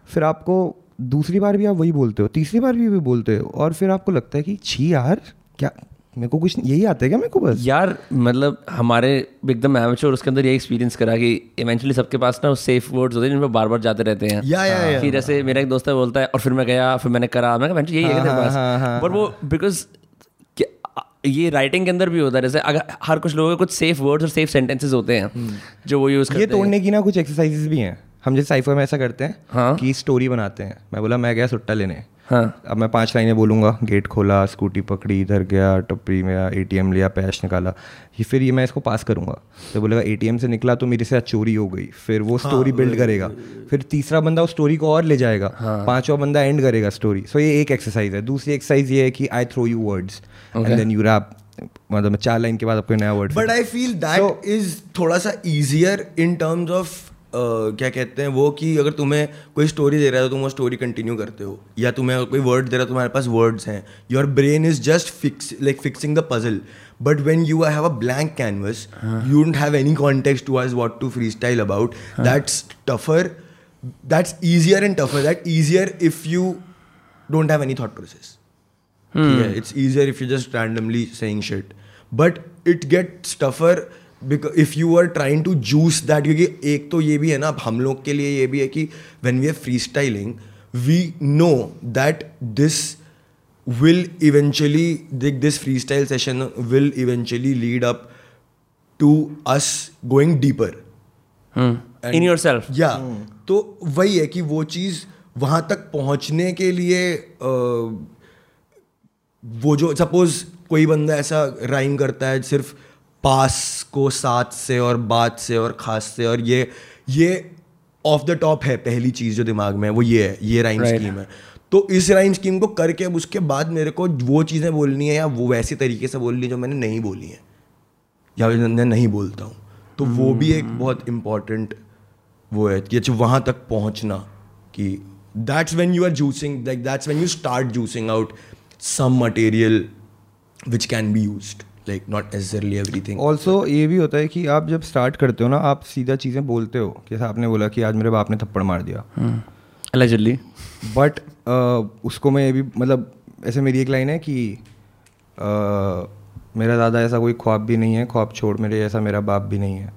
[0.07, 3.51] फिर आपको दूसरी बार भी आप वही बोलते हो तीसरी बार भी वही बोलते हो
[3.55, 5.21] और फिर आपको लगता है कि छी यार
[5.59, 5.71] क्या
[6.19, 7.57] मेरे को कुछ यही आता है क्या मेरे को बस?
[7.61, 12.55] यार मतलब हमारे एकदम एमेच्योर उसके अंदर ये एक्सपीरियंस करा कि इवेंचुअली सबके पास ना
[12.55, 15.43] सेफ़ वर्ड्स होते हैं जिनमें बार बार जाते रहते हैं। या या या। कि जैसे
[15.43, 17.81] मेरा एक दोस्त है बोलता है और फिर मैं गया फिर मैंने करा। मैं कहा
[17.81, 18.53] यही है हाँ, पास?
[18.53, 19.87] हाँ, हाँ, पर वो बिकॉज़
[21.27, 24.01] ये राइटिंग के अंदर भी होता है जैसे अगर हर कुछ लोगों के कुछ सेफ़
[24.03, 27.01] वर्ड्स और सेफ़ सेंटेंसेस होते हैं जो वो यूज़ ये करते हैं। तोड़ने की ना
[27.01, 30.63] कुछ एक्सरसाइजेस भी हैं। हम जैसे साइफर में ऐसा करते हैं हाँ। कि स्टोरी बनाते
[30.63, 34.45] हैं। मैं बोला मैं गया सुट्टा लेने। हाँ। अब मैं पाँच लाइनें बोलूँगा। गेट खोला
[34.47, 37.71] स्कूटी पकड़ी इधर गया टपरी में एटीएम लिया पैश निकाला।
[38.19, 39.39] ये फिर ये मैं इसको पास करूँगा।
[39.75, 42.97] तो बोलेगा एटीएम से निकला तो मेरे से चोरी हो गई। फिर वो स्टोरी बिल्ड
[42.97, 43.31] करेगा।
[43.71, 47.39] फिर तीसरा बंदा उस स्टोरी को और ले जाएगा। पांचवा बंदा एंड करेगा स्टोरी सो
[47.39, 50.23] ये एक एक्सरसाइज है। दूसरी एक्सरसाइज ये है कि I throw you words
[50.57, 51.31] and then you rap
[51.93, 55.33] मतलब चार लाइन के बाद आपको नया word but I feel that is थोड़ा सा
[55.47, 60.23] इजियर इन टर्म्स ऑफ़ क्या कहते हैं वो कि अगर तुम्हें कोई स्टोरी दे रहा
[60.23, 62.89] है तो तुम वो स्टोरी कंटिन्यू करते हो। या तुम्हें कोई वर्ड दे रहा है
[62.89, 66.61] तुम्हारे पास वर्ड्स हैं। Your brain is just fix like fixing the puzzle
[67.03, 71.01] but when you have a blank canvas you don't have any context to ask what
[71.01, 73.31] to free style about that's tougher
[73.85, 76.57] that's easier and tougher that easier if you
[77.31, 78.39] don't have any thought process
[79.57, 81.75] it's easier if you just randomly randomly saying shit.
[82.13, 83.35] But it gets
[84.29, 87.49] because if you are trying to juice that क्योंकि एक तो ये भी है ना
[87.49, 88.89] अब हम लोग के लिए ये भी है कि
[89.25, 90.35] when we are free styling
[90.75, 91.53] we know
[91.85, 92.81] that this
[93.67, 98.09] will eventually dig this free style session will eventually lead up
[99.01, 99.15] to
[99.47, 100.83] us going deeper
[102.15, 102.95] in yourself या
[103.49, 105.05] तो वही है कि वो चीज़
[105.39, 107.97] वहाँ तक पहुँचने के लिए uh,
[109.43, 112.73] वो जो सपोज़ कोई बंदा ऐसा राइम करता है सिर्फ़
[113.25, 116.71] पास को साथ से और बात से और खास से और ये
[117.09, 117.51] ये
[118.05, 120.83] ऑफ़ द टॉप है पहली चीज़ जो दिमाग में है वो ये है ये राइम
[120.83, 120.97] Right.
[120.97, 121.29] स्कीम है।
[121.73, 125.15] तो इस राइम स्कीम को करके अब उसके बाद मेरे को वो चीज़ें बोलनी है
[125.15, 127.41] या वो वैसे तरीके से बोलनी है जो मैंने नहीं बोली है
[128.37, 129.57] या मैं नहीं बोलता हूँ।
[129.99, 131.75] तो वो भी एक बहुत इंपॉर्टेंट
[132.53, 134.17] वो है कि अच्छा वहाँ तक पहुँचना
[134.75, 134.89] कि
[135.37, 138.33] that's when you are juicing like that's when you start juicing out
[138.81, 139.85] some material
[140.69, 144.69] which can be used like not necessarily everything also ये भी होता है कि आप
[144.69, 147.95] जब स्टार्ट करते हो ना आप सीधा चीज़ें बोलते हो जैसे आपने बोला कि आज
[147.95, 149.05] मेरे बाप ने थप्पड़ मार दिया।
[149.97, 150.37] allegedly
[150.97, 151.21] बट
[152.05, 153.13] उसको मैं ये भी मतलब
[153.47, 154.59] ऐसे मेरी एक लाइन है कि
[155.39, 156.09] uh,
[156.57, 159.59] मेरा दादा ऐसा कोई ख्वाब भी नहीं है ख्वाब छोड़ मेरे ऐसा मेरा बाप भी
[159.59, 159.93] नहीं है।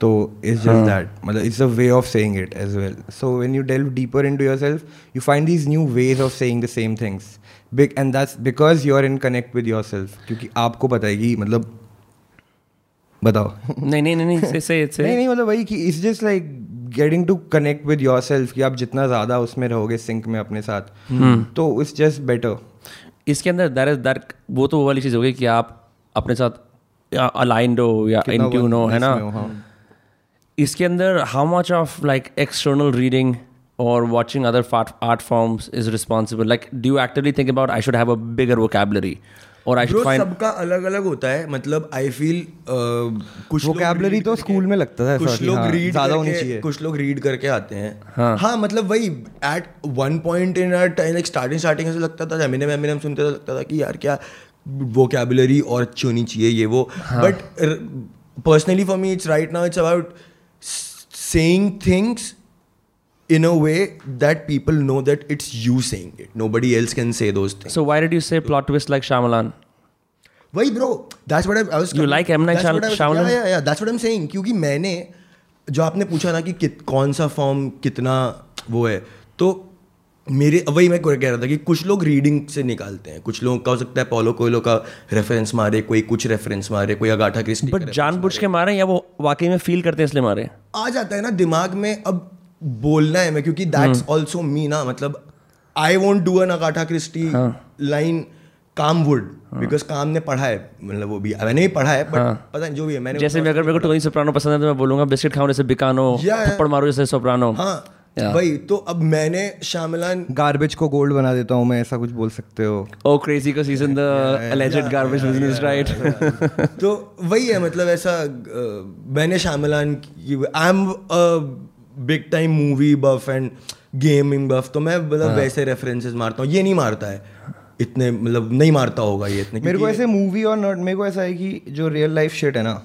[0.00, 0.08] तो
[0.44, 3.62] इट्स जस्ट दैट मतलब it's a way of saying it as well so when you
[3.62, 4.82] delve deeper into yourself
[5.16, 7.24] you find these new ways of saying the same things
[7.74, 11.78] big and that's because you are in connect with yourself क्योंकि आपको है मतलब
[13.24, 13.52] बताओ।
[13.82, 16.68] नहीं नहीं नहीं नहीं से से नहीं से नहीं मतलब वही कि it's just like
[16.88, 20.80] getting to connect with yourself कि आप जितना ज़्यादा उसमें रहोगे सिंक में अपने साथ
[21.54, 22.56] तो इट्स जस्ट बेटर
[23.28, 24.18] इसके अंदर दैट इज़ दैट
[24.50, 26.50] वो तो वो वाली चीज़ हो गई कि आप अपने साथ
[27.16, 29.06] अलाइंड हो या इन ट्यून हो है ना?
[29.06, 29.64] हाँ।
[30.58, 33.34] इसके अंदर how much of like external reading
[33.78, 36.46] और watching other fart, art forms is responsible.
[36.46, 39.12] Like do you actively think about i should have a bigger vocabulary
[39.64, 43.76] or i should Bro, find सबका अलग अलग होता है। मतलब आई फील कुछ लोग
[43.76, 46.60] Vocabulary read तो स्कूल में लगता था कुछ लोग हाँ, रीड ज़्यादा होनी करके चाहिए।
[46.60, 49.06] कुछ लोग रीड करके आते हैं। हाँ, हाँ मतलब वही
[49.44, 49.68] at
[50.00, 53.30] one point in our time like starting starting ऐसा लगता था एमिनेम एमिनेम सुनते तो
[53.30, 54.18] लगता था कि यार क्या
[54.98, 57.42] वोकेबुलरी और अच्छी होनी चाहिए ये वो। But
[58.46, 60.14] personally for me it's right now it's about
[61.22, 62.24] saying things
[63.30, 63.76] in a way
[64.22, 66.30] that people know that it's you saying it.
[66.34, 67.72] Nobody else can say those things.
[67.72, 69.52] So why did you say plot twist like Shyamalan?
[70.54, 72.46] वही bro that's what I was You like M.
[72.48, 73.30] Night Shyam- Shyamalan?
[73.30, 75.08] या या that's what I am saying क्योंकि मैंने
[75.70, 79.02] जो आपने पूछा ना कि कित, कौन सा फॉर्म कितना वो है
[79.38, 79.68] तो
[80.30, 83.58] मेरे वही मैं कह रहा था कि कुछ लोग रीडिंग से निकालते हैं। कुछ लोगों
[83.58, 84.74] का हो सकता है पोलो कोयलो का
[85.12, 89.06] रेफरेंस मारे कोई कुछ रेफरेंस मारे कोई अगाठा क्रिस्टी बट जानबूझ के मारे या वो
[89.20, 90.48] वाकई में फील करते हैं इसलिए मारे?
[90.76, 92.31] आ जाता है ना दिमाग में अब
[92.62, 95.24] बोलना है मैं क्योंकि दैट्स ऑल्सो मी ना मतलब
[95.76, 97.32] I want do an Agatha Christie
[97.80, 98.26] line
[98.76, 102.38] काम वुड बिकॉज़ काम ने पढ़ा है मतलब वो भी मैंने भी पढ़ा है बट
[102.54, 104.58] पता नहीं जो भी है मैंने जैसे भी अगर मेरे को टोनी सोप्रानो पसंद है
[104.58, 106.52] तो मैं बोलूँगा बिस्किट खाओ जैसे बिकानो Yeah, yeah.
[106.52, 107.84] थप्पड़ मारो जैसे सोप्रानो हाँ
[108.18, 108.34] Yeah.
[108.34, 112.30] वही तो अब मैंने शामिलान गार्बेज को गोल्ड बना देता हूँ मैं ऐसा कुछ बोल
[112.30, 114.08] सकते हो। Oh, crazy because he's in the
[114.52, 115.88] alleged garbage business, right?
[116.80, 118.24] तो वही है मतलब ऐसा
[119.06, 120.92] मैंने शामिलान की I am
[121.98, 123.50] big time movie buff and
[123.96, 127.22] gaming buff तो मैं मतलब हाँ। वैसे रेफरेंसेस मारता हूँ। ये नहीं मारता है।
[127.80, 131.06] इतने मतलब नहीं मारता होगा ये इतने मेरे को ऐसे मूवी और नॉट मेरे को
[131.06, 132.82] ऐसा है कि जो रियल लाइफ शिट है ना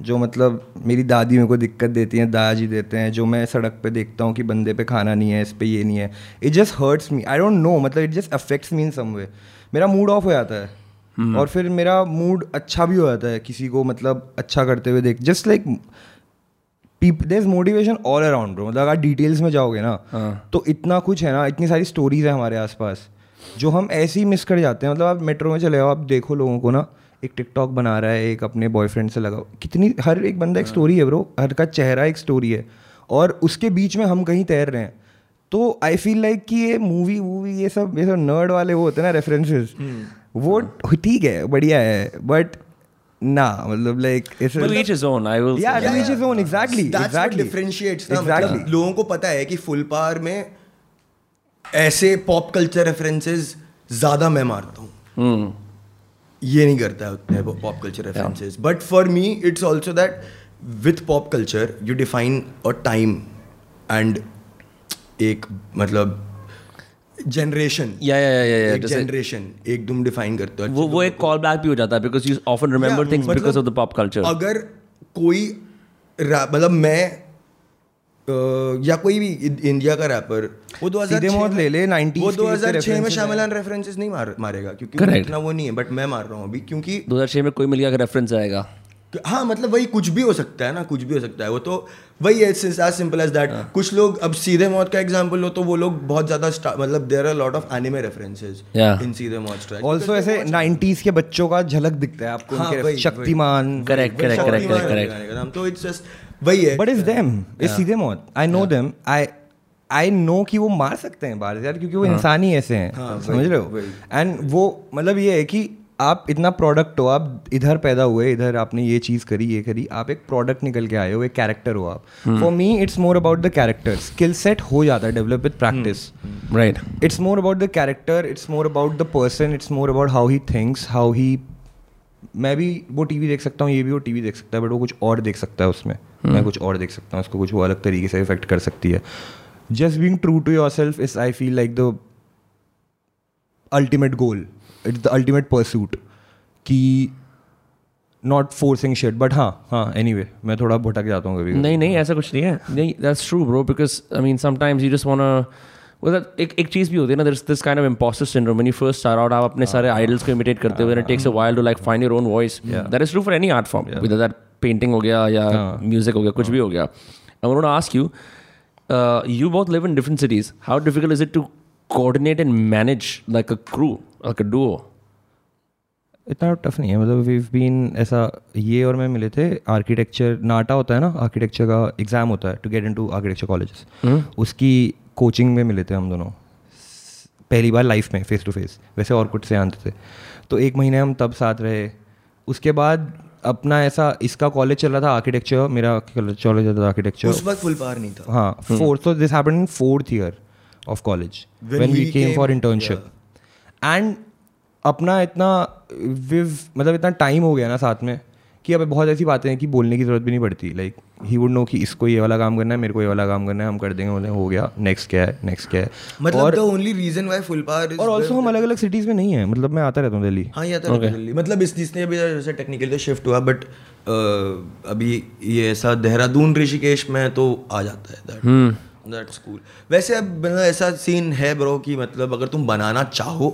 [0.00, 3.80] जो मतलब मेरी दादी मेरे को दिक्कत देती है दादाजी देते हैं जो मैं सड़क
[3.82, 6.10] पे देखता हूँ कि बंदे पे खाना नहीं है इस पे ये नहीं है
[6.42, 9.28] it just hurts me I don't know मतलब it just affects me in some way
[9.74, 10.78] मेरा मूड ऑफ़ हो जाता है।
[11.36, 15.00] और फिर मेरा मूड अच्छा भी हो जाता है किसी को मतलब अच्छा करते हुए
[15.00, 15.64] देख just like
[17.02, 19.94] there is motivation all around bro मतलब अगर डिटेल्स में जाओगे ना
[20.52, 23.08] तो इतना कुछ है ना इतनी सारी स्टोरीज है हमारे आसपास
[23.58, 25.98] जो हम ऐसे ही मिस कर जाते हैं। मतलब आप मेट्रो में चले जाओ आप
[25.98, 26.86] देखो लोगों को ना
[27.22, 30.66] एक टिकटॉक बना रहा है एक अपने बॉयफ्रेंड से लगाओ। कितनी हर एक बंदा एक
[30.66, 32.64] स्टोरी है ब्रो हर का चेहरा एक स्टोरी है।
[33.10, 34.92] और उसके बीच में हम कहीं तैर रहे हैं।
[35.52, 38.82] तो आई फील लाइक कि ये मूवी वूवी ये सब ये सब नर्ड वाले वो
[38.82, 39.74] होते हैं ना रेफरेंसेस
[40.36, 40.60] वो
[40.94, 42.56] ठीक है बढ़िया है बट
[43.22, 45.26] ना मतलब like But each his own.
[45.26, 45.58] I will.
[45.60, 45.88] Yeah, say.
[45.88, 46.84] to each his own, exactly.
[46.96, 47.38] That's exactly.
[47.38, 48.50] what differentiates ना Exactly.
[48.50, 50.50] मतलब लोगों को पता है कि फुल पावर में
[51.64, 53.54] ऐसे पॉप कल्चर रेफरेंसेस
[53.90, 55.48] ज़्यादा मैं मारता हूँ Hmm.
[56.42, 60.20] ये नहीं करता है उतने pop culture references but for me it's also that
[60.84, 63.16] with pop culture you define a time
[63.92, 64.22] and
[65.20, 65.46] एक
[65.76, 66.14] मतलब
[67.26, 68.74] जनरेशन yeah, yeah, yeah.
[68.74, 71.96] एक जनरेशन एक तुम डिफाइन करते हो वो वो एक कॉल बैक भी हो जाता
[71.96, 74.58] है because you often remember things because of the pop culture अगर
[75.14, 75.48] कोई
[76.18, 77.10] मतलब मैं
[78.28, 78.32] अ,
[78.84, 79.28] या कोई भी
[79.68, 83.00] इंडिया का रैपर वो 2006 सीधे मौत में- ले ले, 90s वो के जितने 2006
[83.00, 86.38] में शामिलान रेफरेंसेस नहीं मार, मारेगा क्योंकि इतना वो नहीं है बट मैं मार रहा
[86.38, 88.66] हूँ अभी क्योंकि 2006 में कोई मिल गया रेफरेंस आएगा।
[89.26, 91.58] हाँ मतलब वही कुछ भी हो सकता है ना कुछ भी हो सकता है। वो
[91.58, 91.76] तो
[92.22, 95.62] वही है एज सिंपल एज दैट कुछ लोग अब सीधे मौत का एग्जांपल लो तो
[95.64, 96.48] वो लोग बहुत ज़्यादा
[96.78, 101.10] मतलब there are lot of anime references in Seedhe Maut track also ऐसे 90s के
[101.10, 103.72] बच्चों का झलक दिखता है आपको हाँ, उनके Shaktimaan.
[103.84, 105.12] Correct, correct, correct, correct, correct.
[105.12, 108.26] correct तो इट्स जस्ट वही है। But is them is Seedhe Maut.
[108.36, 109.26] I know them I
[109.90, 112.76] I know कि वो मार सकते हैं बाहर से यार क्योंकि वो इंसान ही ऐसे
[112.76, 113.80] हैं। समझ रहे हो?
[114.12, 115.68] एंड वो मतलब ये है कि
[116.00, 119.86] आप इतना प्रोडक्ट हो आप इधर पैदा हुए इधर आपने ये चीज़ करी ये करी
[119.92, 123.16] आप एक प्रोडक्ट निकल के आए हो एक कैरेक्टर हो आप। For me it's more
[123.16, 126.12] about the character skill set हो जाता है develop with practice
[126.52, 130.28] right it's more about the character it's more about the person it's more about how
[130.28, 131.38] he thinks how he
[132.36, 134.70] मैं भी वो TV देख सकता हूँ ये भी वो टीवी देख सकता है बट
[134.70, 136.26] वो कुछ और देख सकता है उसमें। Hmm.
[136.26, 138.90] मैं कुछ और देख सकता हूँ उसको कुछ वो अलग तरीके से इफ़ेक्ट कर सकती
[138.90, 139.02] है।
[139.72, 141.98] Just being true to yourself is I feel like the
[143.72, 144.46] ultimate goal
[144.88, 145.96] it's the ultimate pursuit
[146.66, 146.78] कि
[148.22, 151.78] नॉट फोर्सिंग शिट बट हाँ हाँ एनी वे मैं थोड़ा भटक जाता हूँ कभी नहीं
[151.78, 155.06] नहीं ऐसा कुछ नहीं है। नहीं that's true bro because I mean sometimes you just
[155.06, 158.66] want एक एक चीज़ भी होती है ना this this kind of imposter syndrome when
[158.66, 161.56] you first start out आप अपने सारे आइडल्स को इमिटेट करते हुए takes a while
[161.56, 164.32] to like find your own voice that is true for any art form with that
[164.62, 165.48] painting हो गया या
[165.82, 166.82] music हो गया कुछ भी हो। गया.
[166.82, 168.10] I want to ask you
[169.34, 171.46] you both live in different cities how difficult is it to
[171.90, 173.94] coordinate and manage like a crew?
[174.20, 174.78] Like a duo?
[176.26, 178.18] इतना टफ नहीं है। मतलब वी बीन ऐसा
[178.56, 182.56] ये और मैं मिले थे आर्किटेक्चर नाटा होता है ना आर्किटेक्चर का एग्ज़ाम होता है
[182.62, 183.86] to get into architecture colleges
[184.38, 184.72] उसकी
[185.16, 186.30] कोचिंग में मिले थे हम दोनों।
[187.50, 189.94] पहली बार लाइफ में फेस टू फेस वैसे और कुछ से आते थे।
[190.50, 191.90] तो एक महीने हम तब साथ रहे।
[192.48, 193.12] उसके बाद
[193.44, 197.42] अपना ऐसा इसका कॉलेज चल रहा था आर्किटेक्चर मेरा कॉलेज चल रहा था आर्किटेक्चर उस
[197.46, 200.32] वक्त फुल पावर नहीं था। हाँ fourth so this happened in fourth year
[200.86, 202.12] of college When when, we, we
[203.82, 204.14] and
[204.84, 205.50] अपना इतना
[205.92, 208.18] विव मतलब इतना टाइम हो गया ना साथ में
[208.64, 211.36] कि अब बहुत ऐसी बातें हैं कि बोलने की ज़रूरत भी नहीं पड़ती। लाइक ही
[211.36, 213.64] वुड नो कि इसको ये वाला काम करना है मेरे को ये वाला काम करना
[213.64, 215.90] है हम कर देंगे। बोले हो गया नेक्स्ट क्या है नेक्स्ट क्या है।
[216.22, 219.32] मतलब और only reason why full power और ऑल्सो हम अलग अलग सिटीज़ में नहीं
[219.34, 222.16] है। मतलब मैं आता रहता हूँ दिल्ली। हाँ ये था दिल्ली। मतलब इस जिसने अभी
[222.16, 223.64] जैसे टेक्निकली तो शिफ्ट हुआ बट
[224.88, 228.76] अभी ये ऐसा देहरादून ऋषिकेश में तो आ जाता है दैट
[229.14, 229.58] दैट्स कूल
[229.90, 233.50] वैसे अब मतलब ऐसा सीन है ब्रो कि मतलब अगर तुम बनाना चाहो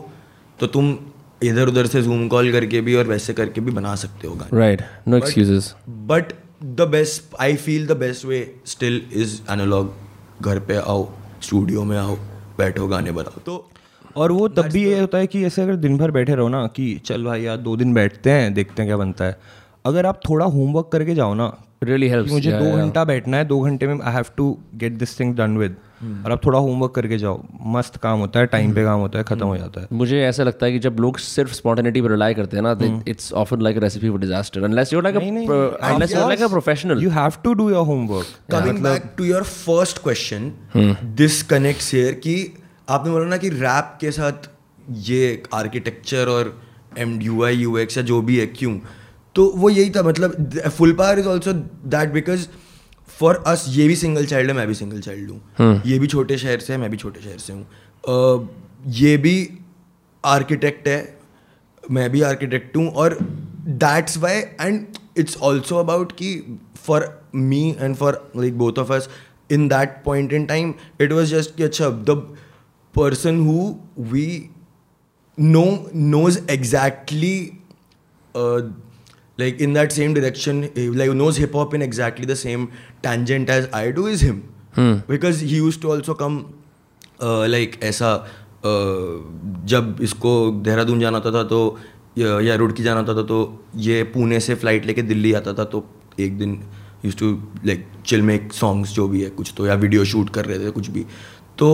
[0.61, 0.99] तो तुम
[1.43, 4.83] इधर उधर से जूम कॉल करके भी और वैसे करके भी बना सकते हो right
[5.09, 5.65] no no excuses.
[5.89, 6.33] But
[6.65, 9.95] the best I feel the best way still is analog
[10.43, 11.09] घर पे आओ
[11.43, 12.17] स्टूडियो में आओ
[12.59, 13.71] बैठो गाने बनाओ। तो
[14.17, 16.67] और वो तब भी ये होता है कि ऐसे अगर दिन भर बैठे रहो ना
[16.67, 19.41] कि चल भाई यार दो दिन बैठते हैं देखते हैं क्या बनता है।
[19.87, 22.77] अगर आप थोड़ा होमवर्क करके जाओ ना रियली really helps कि मुझे Yeah, दो घंटा
[22.77, 22.87] yeah.
[22.87, 26.33] घंटा बैठना है दो घंटे में I have to get this thing done with और
[26.33, 27.43] आप थोड़ा होमवर्क करके जाओ।
[27.75, 30.43] मस्त काम होता है टाइम पे काम होता है खत्म हो जाता है। मुझे ऐसा
[30.43, 33.79] लगता है कि जब लोग सिर्फ़ स्पॉन्टेनिटी पर रिलाई करते हैं ना it's often like
[33.79, 37.69] recipe for disaster unless you like unless you like a professional you have to do
[37.71, 40.53] your homework coming back to your first question
[41.19, 42.37] this connects here कि
[42.89, 44.51] आपने बोला ना कि rap के साथ
[45.07, 46.53] ये आर्किटेक्चर और
[46.99, 48.79] um you I you x या जो भी है क्यों?
[49.35, 51.53] तो वो यही था मतलब full power is also
[51.93, 52.47] that because
[53.19, 56.39] for us ये भी सिंगल चाइल्ड है मैं भी सिंगल चाइल्ड हूँ। ये भी छोटे
[56.39, 58.49] शहर से है मैं भी छोटे शहर से हूँ।
[58.97, 59.37] ये भी
[60.25, 61.03] आर्किटेक्ट है
[61.91, 63.19] मैं भी आर्किटेक्ट हूँ और
[63.85, 64.87] that's why and
[65.19, 69.09] it's also about कि for me and for like both of us
[69.53, 72.17] in that point in time it was just कि अच्छा the
[72.95, 73.75] person who
[74.13, 74.27] we
[75.39, 77.37] know knows exactly
[78.35, 78.61] uh,
[79.39, 82.71] like in that same direction eh, like knows hip hop in exactly the same
[83.03, 84.43] tangent as I do is him
[84.75, 84.99] hmm.
[85.09, 86.39] because he used to also come
[87.21, 88.13] uh, like ऐसा
[88.65, 89.23] uh,
[89.67, 91.61] जब इसको देहरादून जाना होता था तो
[92.19, 93.39] या, या रुड़की जाना होता था तो
[93.77, 95.85] ये पुणे से फ़्लाइट लेके दिल्ली आता था तो
[96.21, 96.61] एक दिन
[97.05, 97.31] use to
[97.67, 100.71] like chill make songs जो भी है कुछ तो या वीडियो शूट कर रहे थे
[100.71, 101.05] कुछ भी
[101.59, 101.69] तो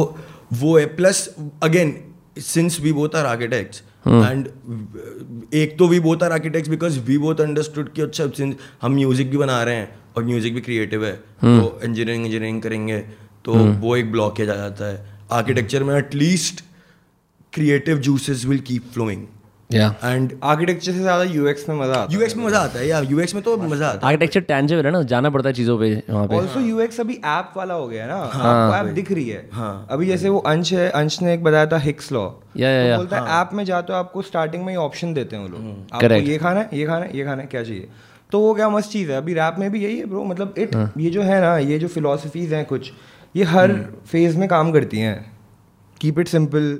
[0.53, 1.29] वो है plus
[1.63, 1.97] again
[2.41, 4.49] since we both are architects and
[5.55, 9.31] एक तो we both are architects because we both understood कि अच्छा सिंस हम म्यूज़िक
[9.31, 11.13] भी बना रहे हैं और म्यूज़िक भी क्रिएटिव है
[11.43, 12.99] तो इंजीनियरिंग इंजीनियरिंग करेंगे
[13.45, 16.65] तो वो एक ब्लॉक किया जाता है। आर्किटेक्चर में at least
[17.53, 19.27] creative juices will keep flowing
[19.73, 23.01] and architecture से ज़्यादा यूएक्स में मज़ा आता है। यूएक्स में मज़ा आता है या
[23.01, 25.93] यूएक्स में तो मज़ा आता है। आर्किटेक्चर टेंजिबल है ना जाना पड़ता है चीज़ों पे
[26.11, 29.29] वहाँ पे। ऑल्सो यूएक्स अभी ऐप वाला हो गया है ना। आपको ऐप दिख रही
[29.29, 32.71] है। हाँ। अभी जैसे वो अंश है अंश ने एक बताया था हिक्स लॉ या
[32.71, 35.43] या या बोलता है ऐप में जाते हो आपको स्टार्टिंग में ही ऑप्शन देते हैं
[35.43, 37.89] वो लोग। आपको ये खाना है ये खाना है ये खाना है क्या चाहिए?
[38.33, 40.75] तो वो क्या मस्त चीज़ है। अभी रैप में भी यही है ब्रो मतलब इट
[40.99, 42.93] ये जो है ना ये जो फिलोसफीज हैं कुछ
[43.35, 43.73] ये हर
[44.07, 45.19] फ़ेज़ में काम करती हैं।
[46.01, 46.79] Keep it simple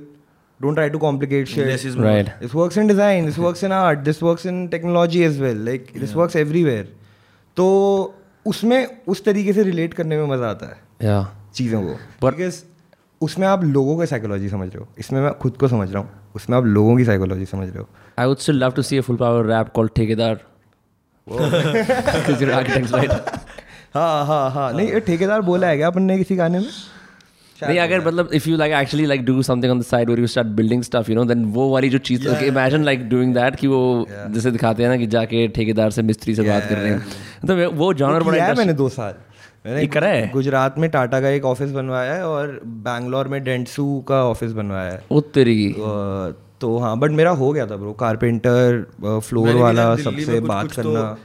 [0.61, 2.05] don't try to complicate Less is shit more.
[2.05, 5.61] Right this works in design this works in art this works in technology as well
[5.69, 6.85] like this works everywhere
[7.57, 7.67] तो
[8.47, 8.79] उसमें
[9.15, 11.17] उस तरीके से relate करने में मज़ा आता है या
[11.55, 11.95] चीज़ों को
[12.27, 12.63] But- बिकॉज़
[13.21, 16.09] उसमें आप लोगों की साइकोलॉजी समझ रहे हो इसमें मैं खुद को समझ रहा हूँ
[16.37, 17.89] उसमें आप लोगों की साइकोलॉजी समझ रहे हो
[18.23, 20.41] I would still love to see a full power rap called ठेकेदार
[21.27, 23.13] because you're architects right
[23.95, 26.69] हाँ हाँ हाँ नहीं ठेकेदार बोला है क्या अपन ने किसी गाने में
[27.69, 30.37] नहीं अगर मतलब if you like actually like do something on the side where you
[30.37, 33.67] start building stuff you know then वो वाली जो चीज़ imagine like doing that कि
[33.67, 36.99] वो जैसे दिखाते हैं ना कि जाके ठेकेदार से मिस्त्री से बात कर रहे हैं।
[37.47, 39.15] तो वो- जॉनर बड़ा है मैंने दो साल।
[39.67, 40.31] मैंने करा है?
[40.31, 44.93] गुजरात में टाटा का एक ऑफ़िस बनवाया है और बैंगलोर में डेंटसू का ऑफ़िस बनवाया
[44.93, 45.81] है। ओ तेरी अ,
[46.61, 48.87] तो हाँ बट मेरा हो गया था ब्रो कारपेंटर
[49.21, 51.17] फ्लोर वाला ना सबसे बात तो- करना।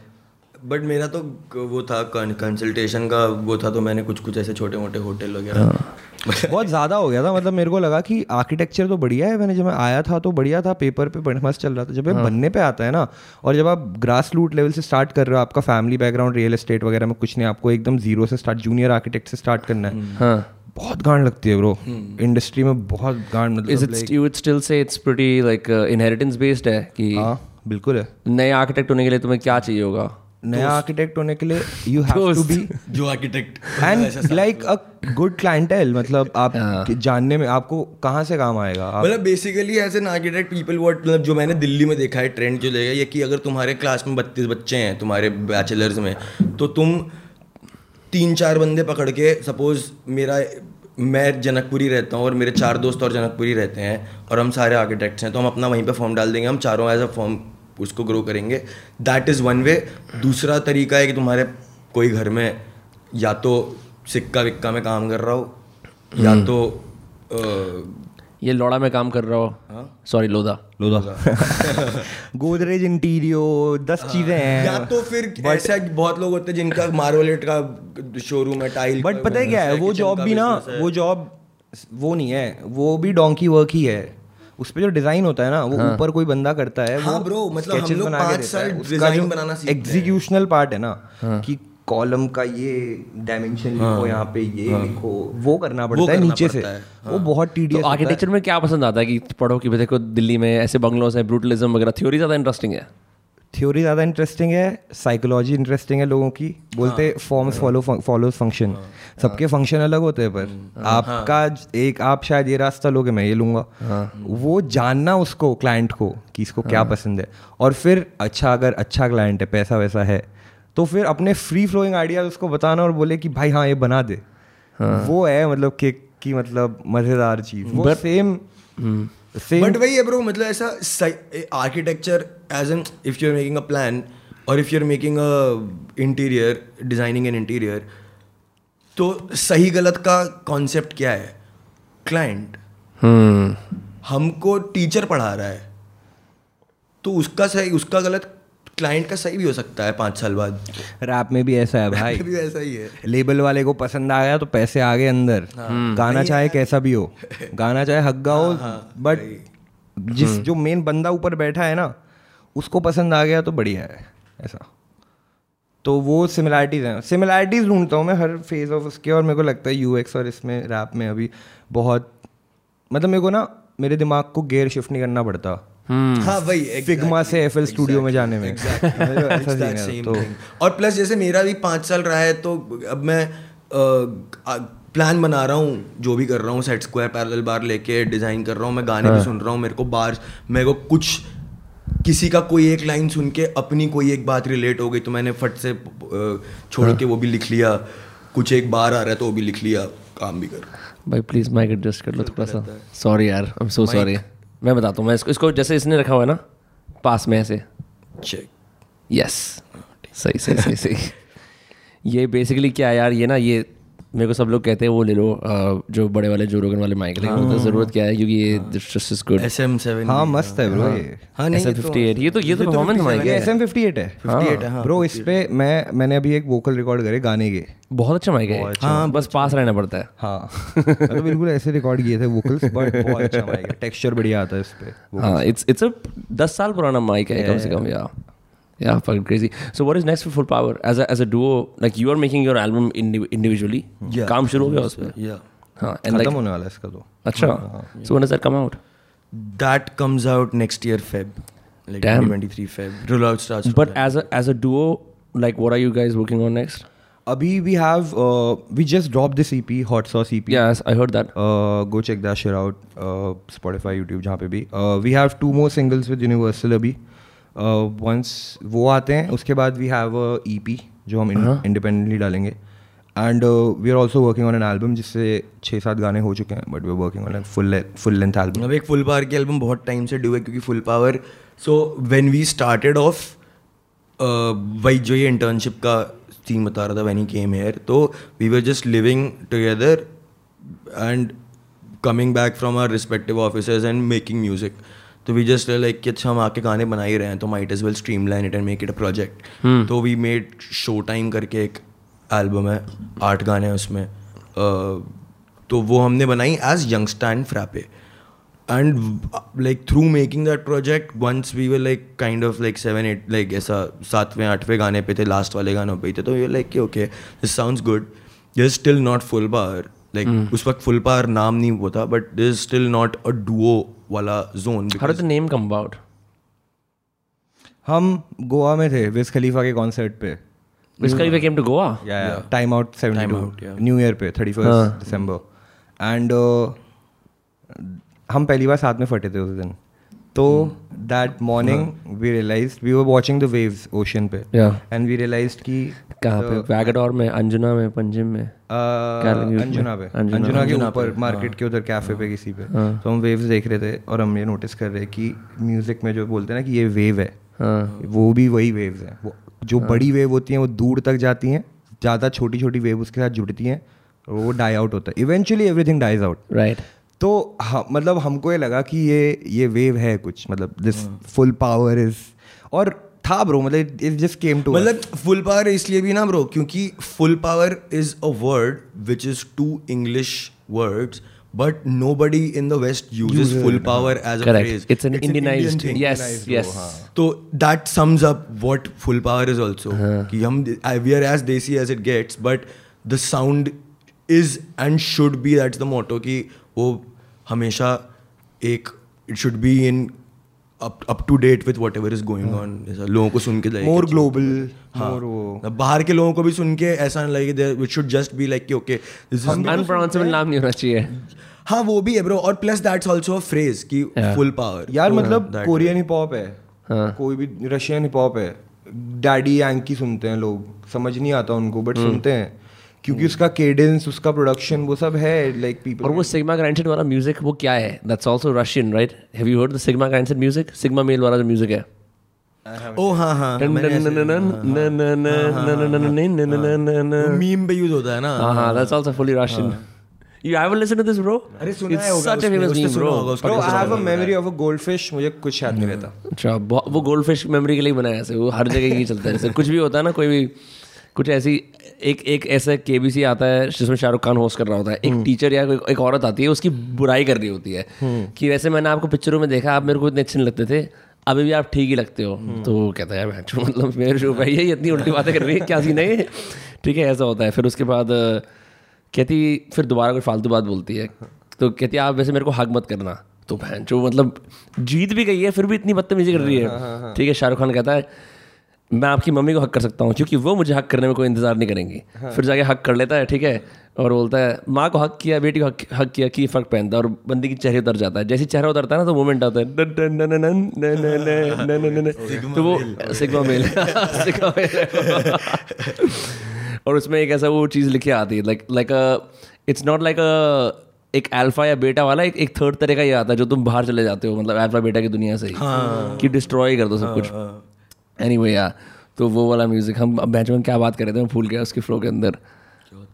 [0.66, 1.20] बट मेरा तो
[1.66, 5.60] वो था कंसल्टेशन का वो था तो मैंने कुछ कुछ ऐसे छोटे मोटे होटल वगैरह।
[5.60, 5.96] हाँ।
[6.28, 9.56] बहुत ज़्यादा हो गया था मतलब मेरे को लगा कि आर्किटेक्चर तो बढ़िया है मैंने
[9.56, 12.08] जब मैं आया था तो बढ़िया था पेपर पे बड़ा मस्त चल रहा था। जब
[12.08, 13.08] ये बनने पे आता है ना
[13.44, 16.54] और जब आप ग्रास रूट लेवल से स्टार्ट कर रहे हो आपका फैमिली बैकग्राउंड रियल
[16.54, 19.88] एस्टेट वगैरह में कुछ नहीं आपको एकदम ज़ीरो से स्टार्ट जूनियर आर्किटेक्ट से स्टार्ट करना
[19.88, 20.36] है। हाँ।
[20.78, 24.84] बहुत गांड लगती है ब्रो इंडस्ट्री में बहुत गांड मतलब it you would still say
[24.86, 29.10] it's pretty like uh, inheritance based है कि हाँ बिल्कुल है। नए आर्किटेक्ट होने के
[29.10, 30.12] लिए तुम्हें क्या चाहिए होगा?
[30.46, 32.58] नया आर्किटेक्ट होने के लिए यू हैव टू बी
[32.90, 34.76] जो architect and like a
[35.14, 36.54] good clientele मतलब आप
[36.88, 38.92] के जानने में आपको कहाँ से काम आएगा?
[39.02, 42.60] मतलब basically as an architect people what मतलब जो मैंने दिल्ली में देखा है ट्रेंड
[42.60, 46.16] जो लेगा ये कि अगर तुम्हारे क्लास में बत्तीस बच्चे हैं तुम्हारे बैचलर्स में
[46.58, 46.98] तो तुम
[48.14, 50.40] तीन चार बंदे पकड़ के सपोज़ मेरा
[51.00, 53.98] मैं जनकपुरी रहता हूँ और मेरे चार दोस्त और जनकपुरी रहते हैं
[54.32, 56.92] और हम सारे आर्किटेक्ट्स हैं तो हम अपना वहीं पे फॉर्म डाल देंगे हम चारों
[56.92, 57.36] एज अ फॉर्म
[57.80, 58.58] उसको ग्रो करेंगे।
[59.02, 59.76] दैट इज़ वन वे
[60.22, 61.44] दूसरा तरीका है कि तुम्हारे
[61.94, 62.62] कोई घर में
[63.16, 63.54] या तो
[64.08, 65.54] सिक्का विक्का में काम कर रहा हो
[66.20, 66.58] या तो
[67.32, 67.40] अ,
[68.44, 71.16] ये लोड़ा में काम कर रहा हो। सॉरी लोधा लोधा
[72.38, 73.44] गोदरेज इंटीरियो
[73.82, 78.62] दस चीज़ें हैं। या तो फिर ऐसा बहुत लोग होते हैं जिनका मार्वलेट का शोरूम
[78.64, 79.74] है टाइल बट पता है क्या है?
[79.76, 81.32] वो जॉब भी ना वो जॉब
[81.94, 84.02] वो नहीं है वो भी डोंकी वर्क ही है।
[84.60, 87.52] उस पर जो डिज़ाइन होता है ना वो ऊपर कोई बंदा करता है हाँ bro,
[87.54, 90.94] मतलब हम लोग पाँच साल design बनाना एग्जीक्यूशनल पार्ट है ना
[91.46, 92.74] कि कॉलम का ये
[93.16, 97.20] डायमेंशन लिखो यहाँ पे ये लिखो वो करना पड़ता है करना नीचे से। है, वो
[97.20, 100.58] बहुत टीडियस तो आर्किटेक्चर में क्या पसंद आता है कि पढ़ो कि देखो दिल्ली में
[100.60, 102.88] ऐसे बंगलों से ब्रूटलिज्म वगैरह थ्योरी ज़्यादा इंटरेस्टिंग है?
[103.56, 108.76] थ्योरी ज़्यादा इंटरेस्टिंग है साइकोलॉजी इंटरेस्टिंग है लोगों की। बोलते फॉर्म्स फॉलो फॉलोज फ़ंक्शन
[109.22, 111.44] सबके फ़ंक्शन अलग होते हैं पर। आपका
[111.78, 113.66] एक आप शायद ये रास्ता लोगे मैं ये लूँगा।
[114.22, 117.28] वो जानना उसको क्लाइंट को कि इसको क्या पसंद है।
[117.60, 120.24] और फिर अच्छा अगर अच्छा क्लाइंट है पैसा वैसा है
[120.78, 124.02] तो फिर अपने फ्री फ्लोइंग आइडियाज़ उसको बताना और बोले कि भाई हाँ ये बना
[124.02, 124.22] दे।
[124.80, 125.92] वो है मतलब कि
[126.22, 128.38] की मतलब मज़ेदार चीज़। वो सेम
[129.36, 130.66] बट वही है ब्रो मतलब ऐसा
[131.54, 134.04] architecture as an if you are making a plan
[134.50, 137.88] और if you are making a interior designing an interior
[138.98, 141.42] तो सही गलत का कॉन्सेप्ट क्या है?
[142.08, 142.58] क्लाइंट
[144.08, 145.74] हमको टीचर पढ़ा रहा है
[147.04, 148.35] तो उसका सही उसका गलत
[148.78, 150.60] क्लाइंट का सही भी हो सकता है पाँच साल बाद।
[151.04, 154.24] रैप में भी ऐसा है भाई। भी ऐसा ही है। लेबल वाले को पसंद आ
[154.24, 157.14] गया तो पैसे आ गए अंदर। हाँ, गाना चाहे कैसा भी हो
[157.54, 158.54] गाना चाहे हग्गा हो
[158.98, 159.20] बट
[160.00, 161.94] जिस जो मेन बंदा ऊपर बैठा है ना
[162.56, 164.06] उसको पसंद आ गया तो बढ़िया है
[164.42, 164.66] ऐसा।
[165.86, 169.42] तो वो सिमिलैरिटीज़ हैं। सिमिलैरिटीज़ ढूंढता हूँ मैं हर फ़ेज़ ऑफ़ उसके और मेरे को
[169.42, 171.30] लगता है यूएक्स और इसमें रैप में अभी
[171.72, 172.12] बहुत
[172.94, 173.48] मतलब मेरे को ना
[173.80, 178.12] मेरे दिमाग को गेयर शिफ्ट नहीं करना पड़ता। हाँ वही फिग्मा से एफएल स्टूडियो में
[178.12, 178.84] जाने में। Exactly.
[179.62, 180.16] है, तो
[180.62, 183.22] और प्लस जैसे मेरा भी पाँच साल रहा है तो अब मैं
[184.94, 188.44] प्लान बना रहा हूँ जो भी कर रहा हूँ सेट स्क्वायर पैरेलल बार लेके डिज़ाइन
[188.44, 190.18] कर रहा हूँ मैं गाने भी सुन रहा हूँ मेरे को बार
[190.52, 191.20] मेरे को कुछ
[192.06, 195.12] किसी का कोई एक लाइन सुन के अपनी कोई एक बात रिलेट हो गई तो
[195.12, 195.74] मैंने फट से
[196.72, 197.76] छोड़ के वो भी लिख लिया
[198.34, 199.86] कुछ एक बार आ रहा है तो वो भी लिख लिया
[200.20, 200.62] काम भी कर।
[201.10, 204.18] भाई प्लीज़ माइक एडजस्ट कर लो थोड़ा सा। सॉरी यार आई एम सो सॉरी
[204.64, 206.38] मैं बताता हूँ मैं इसको इसको जैसे इसने रखा हुआ है ना
[207.04, 207.62] पास में ऐसे।
[208.24, 208.48] चेक
[209.12, 209.34] यस
[210.14, 210.96] सही सही सही सही।
[212.06, 213.64] ये बेसिकली क्या है यार ये ना ये
[214.16, 215.28] मेरे को सब लोग कहते हैं वो ले लो
[215.92, 219.12] जो बड़े वाले जो रोगन वाले माइक लेकिन तो ज़रूरत क्या है क्योंकि ये just
[219.12, 222.30] is good S M seven हाँ मस्त है ब्रो ये। हाँ नहीं फिफ्टी एट ये
[222.30, 225.48] तो ये तो परफॉर्मेंस माइक ये है। एस एम फिफ्टी एट है। ब्रो इस पे
[225.52, 229.30] मैं मैंने अभी एक वोकल रिकॉर्ड करे गाने के। बहुत अच्छा माइक है। हाँ बस
[229.34, 233.46] पास रहना पड़ता है। हाँ। मतलब बिल्कुल ऐसे रिकॉर्ड किए थे वोकल्स बट बहुत अच्छा
[233.48, 235.90] माइक है। टेक्सचर बढ़िया आता है इस पे। हाँ इट्स इट्स अ
[236.34, 238.08] दस साल पुराना माइक है कम से कम या
[238.83, 239.49] Yeah, fucking crazy.
[239.79, 240.77] So what is next for Full Power?
[240.91, 241.49] As a as a duo,
[241.85, 243.81] like you are making your album indi- individually.
[244.19, 244.27] Yeah.
[244.29, 245.41] काम शुरू हो गया उस पे या
[245.81, 247.49] हाँ and like खत्म होने वाला है इसका तो अच्छा
[248.09, 248.79] so when does that come out?
[249.65, 251.35] That comes out next year Feb.
[251.89, 252.25] Like Damn.
[252.31, 252.95] 2023 Feb.
[253.13, 253.67] Rollout starts.
[253.69, 254.87] from But as a as a duo,
[255.47, 256.85] like what are you guys working on next?
[257.29, 261.13] अभी we have uh, we just dropped this EP Hot Sauce EP Yes, I heard
[261.19, 261.37] that.
[261.47, 265.39] uh, go check that shit out uh, Spotify YouTube जहाँ पे भी uh, we have
[265.45, 266.99] two more singles with Universal अभी uh,
[268.02, 268.28] Once
[268.64, 270.78] वो आते हैं उसके बाद we have a EP
[271.08, 271.30] जो हम
[271.62, 272.56] independently डालेंगे।
[273.18, 273.44] And
[273.80, 276.84] we are also working on an album जिससे छः सात गाने हो चुके हैं but
[276.84, 279.86] we are working on full full length album अब एक फुल पावर की एल्बम बहुत
[279.86, 281.20] टाइम से ड्यू है क्योंकि full power
[281.66, 283.36] so when we started off
[284.84, 288.50] वही जो ये इंटर्नशिप का सीन बता रहा था वैन ही केम हेयर तो we
[288.50, 290.08] were just living together
[290.98, 291.32] and
[292.04, 294.74] coming back from are respective officers and making music
[295.28, 297.72] तो वी जस्ट लाइक कि अच्छा हम आके गाने बना ही रहे हैं तो might
[297.72, 297.94] is well
[298.28, 299.44] streamline it and make it a project
[299.88, 301.80] तो वी मेड शो टाइम करके एक
[302.34, 302.86] एल्बम है
[303.24, 304.08] आठ गाने हैं उसमें।
[305.70, 307.86] तो वो हमने बनाई as youngster and frappe
[308.72, 309.20] and
[309.60, 313.54] like through making that project once we were like kind of like seven eight like
[313.54, 316.78] ऐसा सातवें आठवें गाने पे थे लास्ट वाले गानों पे ही थे तो ये like
[316.78, 318.08] okay this sounds good
[318.56, 322.34] this still not full power like उस वक्त फुल पावर नाम नहीं हुआ था but
[322.34, 325.96] this still not a duo वाला zone how did the name come about
[327.88, 330.38] हम गोवा में थे विस खलीफा के कॉन्सर्ट पे।
[331.00, 331.88] Wiz Khalifa came to Goa?
[332.06, 333.82] या time out seventy Time to Out, yeah.
[333.82, 335.34] New year पे थर्टी फ़र्स्ट दिसंबर
[336.02, 336.32] एंड
[338.30, 339.76] हम पहली बार साथ में फटे थे उस दिन।
[340.36, 340.46] तो
[341.10, 341.88] that morning
[342.22, 345.86] we realize we were watching the waves ocean पे एंड वी रियलाइज़ कि
[346.24, 346.58] कहाँ पे?
[346.74, 348.44] वैगडोर में अंजुना में पंजिम में?
[348.44, 350.06] अंजुना पे.
[350.20, 352.64] अंजुना। के ऊपर मार्केट के उधर कैफ़े पे किसी पे.
[352.64, 356.14] तो हम वेव्स देख रहे थे और हम ये नोटिस कर रहे कि म्यूज़िक में
[356.14, 358.00] जो बोलते हैं ना कि ये वेव है हाँ.
[358.06, 359.18] वो भी वही वेव्स हैं.
[359.24, 361.64] वो जो बड़ी वेव होती हैं वो दूर तक जाती हैं
[362.02, 363.82] ज़्यादा छोटी छोटी वेव उसके साथ जुड़ती हैं
[364.28, 365.24] और वो डाई आउट होता है.
[365.24, 366.78] Eventually everything dies out right
[367.22, 371.06] तो हाँ मतलब हमको ये लगा कि ये ये वेव है कुछ मतलब दिस
[371.36, 372.18] फुल पावर इज़
[372.74, 372.90] और
[373.26, 376.92] था ब्रो मतलब इट जस्ट केम टू मतलब फुल पावर इसलिए भी ना ब्रो क्योंकि
[377.02, 380.34] full power is a word which is two English
[380.72, 381.22] words
[381.54, 381.86] but
[382.16, 384.68] nobody in the west uses full power as a Correct.
[384.68, 385.86] Phrase It's an Indianized.
[386.00, 386.74] Yes, yes.
[387.16, 389.92] तो that sums up what full power is also
[390.32, 390.64] कि हम
[391.00, 392.66] we are as desi as it gets but
[393.08, 393.72] the sound
[394.30, 396.44] is and should be that's the motto कि
[396.78, 397.06] वो
[397.50, 397.90] हमेशा
[398.62, 398.90] एक
[399.30, 400.10] it should be in
[400.82, 405.10] up to date with whatever is going on लोगों को सुन के मोर global हाँ।
[405.12, 408.48] वो। बाहर के लोगों को भी सुन के ऐसा नहीं लगे it should just be
[408.48, 408.96] like कि ओके
[409.32, 411.08] दिस इज़ अनप्रोनाउंसिबल नाम नहीं होना चाहिए।
[411.66, 415.12] हाँ वो भी है ब्रो और plus that's also a phrase कि फुल पावर यार
[415.12, 416.46] मतलब कोरियन हिप हॉप है।
[416.92, 418.56] कोई भी रशियन हिप हॉप है।
[419.22, 422.65] डैडी एंकी सुनते हैं लोग। समझ नहीं आता उनको बट सुनते हैं।
[423.06, 427.04] क्योंकि उसका केडेंस उसका प्रोडक्शन वो सब है लाइक पीपल और वो सिग्मा ग्रांटेड वाला
[427.06, 430.72] म्यूज़िक वो क्या है that's also Russian right have you heard the sigma granted music
[430.76, 431.84] sigma male वाला जो म्यूज़िक है
[433.00, 433.58] ओ हाँ हाँ
[437.40, 439.74] मीम पे यूज़ होता है ना हाँ हाँ that's also fully Russian
[440.44, 442.90] you have listen to this bro अरे सुना है It's होगा such a famous meme,
[442.94, 443.42] सुना bro.
[443.42, 447.02] Bro I have a memory of a goldfish मुझे कुछ याद नहीं रहता अच्छा वो
[447.02, 449.68] गोल्ड फ़िश मेमोरी के लिए बनाया ऐसे वो हर जगह ही चलता है जैसे कुछ
[449.68, 450.42] भी होता है ना कोई भी
[451.16, 451.62] कुछ ऐसी
[452.04, 454.92] एक एक ऐसा के बी सी आता है जिसमें शाहरुख खान होस्ट कर रहा होता
[454.92, 457.86] है। एक टीचर या कोई एक औरत आती है उसकी बुराई कर रही होती है।
[458.38, 460.88] कि वैसे मैंने आपको पिक्चरों में देखा आप मेरे को इतने अच्छे नहीं लगते थे
[461.28, 462.36] अभी भी आप ठीक ही लगते हो।
[462.66, 465.56] तो वो कहता है मैं मतलब मेरे शो भाई ये इतनी उल्टी बातें कर रही
[465.56, 466.28] है क्या सीन है ये?
[466.84, 468.08] ठीक है ऐसा होता है। फिर उसके बाद
[469.14, 469.40] कहती
[469.74, 471.10] फिर दोबारा कोई फालतू बात बोलती है।
[471.60, 474.36] तो कहती है आप वैसे मेरे को हक मत करना। तो बहन जो मतलब
[474.80, 477.72] जीत भी गई है फिर भी इतनी बदतमीजी कर रही है। ठीक है शाहरुख खान
[477.72, 478.08] कहता है
[478.92, 481.28] मैं आपकी मम्मी को हक कर सकता हूँ क्योंकि वो मुझे हक करने में कोई
[481.28, 483.62] इंतज़ार नहीं करेंगी हाँ। फिर जाके हक कर लेता है ठीक है
[484.00, 486.98] और बोलता है माँ को हक किया बेटी को हक, हक किया कि फ़र्क पहनता
[486.98, 489.44] है और बंदी की चेहरे उतर जाता है जैसे चेहरा उतरता है ना तो मोमेंट
[489.44, 489.66] आता है
[492.54, 493.68] तो वो सिग्मा मेल
[494.24, 494.78] सिग्मा मेल
[496.88, 498.92] और उसमें एक ऐसा वो चीज़ लिखी आती है like like
[499.68, 500.82] it's not like a
[501.14, 503.86] एक अल्फ़ा या बेटा वाला एक थर्ड तरह का ये आता है जो तुम बाहर
[503.86, 505.56] चले जाते हो मतलब अल्फ़ा बेटा की दुनिया से ही
[506.22, 507.32] कि डिस्ट्रॉय कर दो सब कुछ
[508.20, 508.72] एनी वे या
[509.18, 511.18] तो वो वाला म्यूज़िक हम बैच में क्या बात कर रहे थे?
[511.18, 512.38] मैं भूल गया उसके फ्लो के अंदर।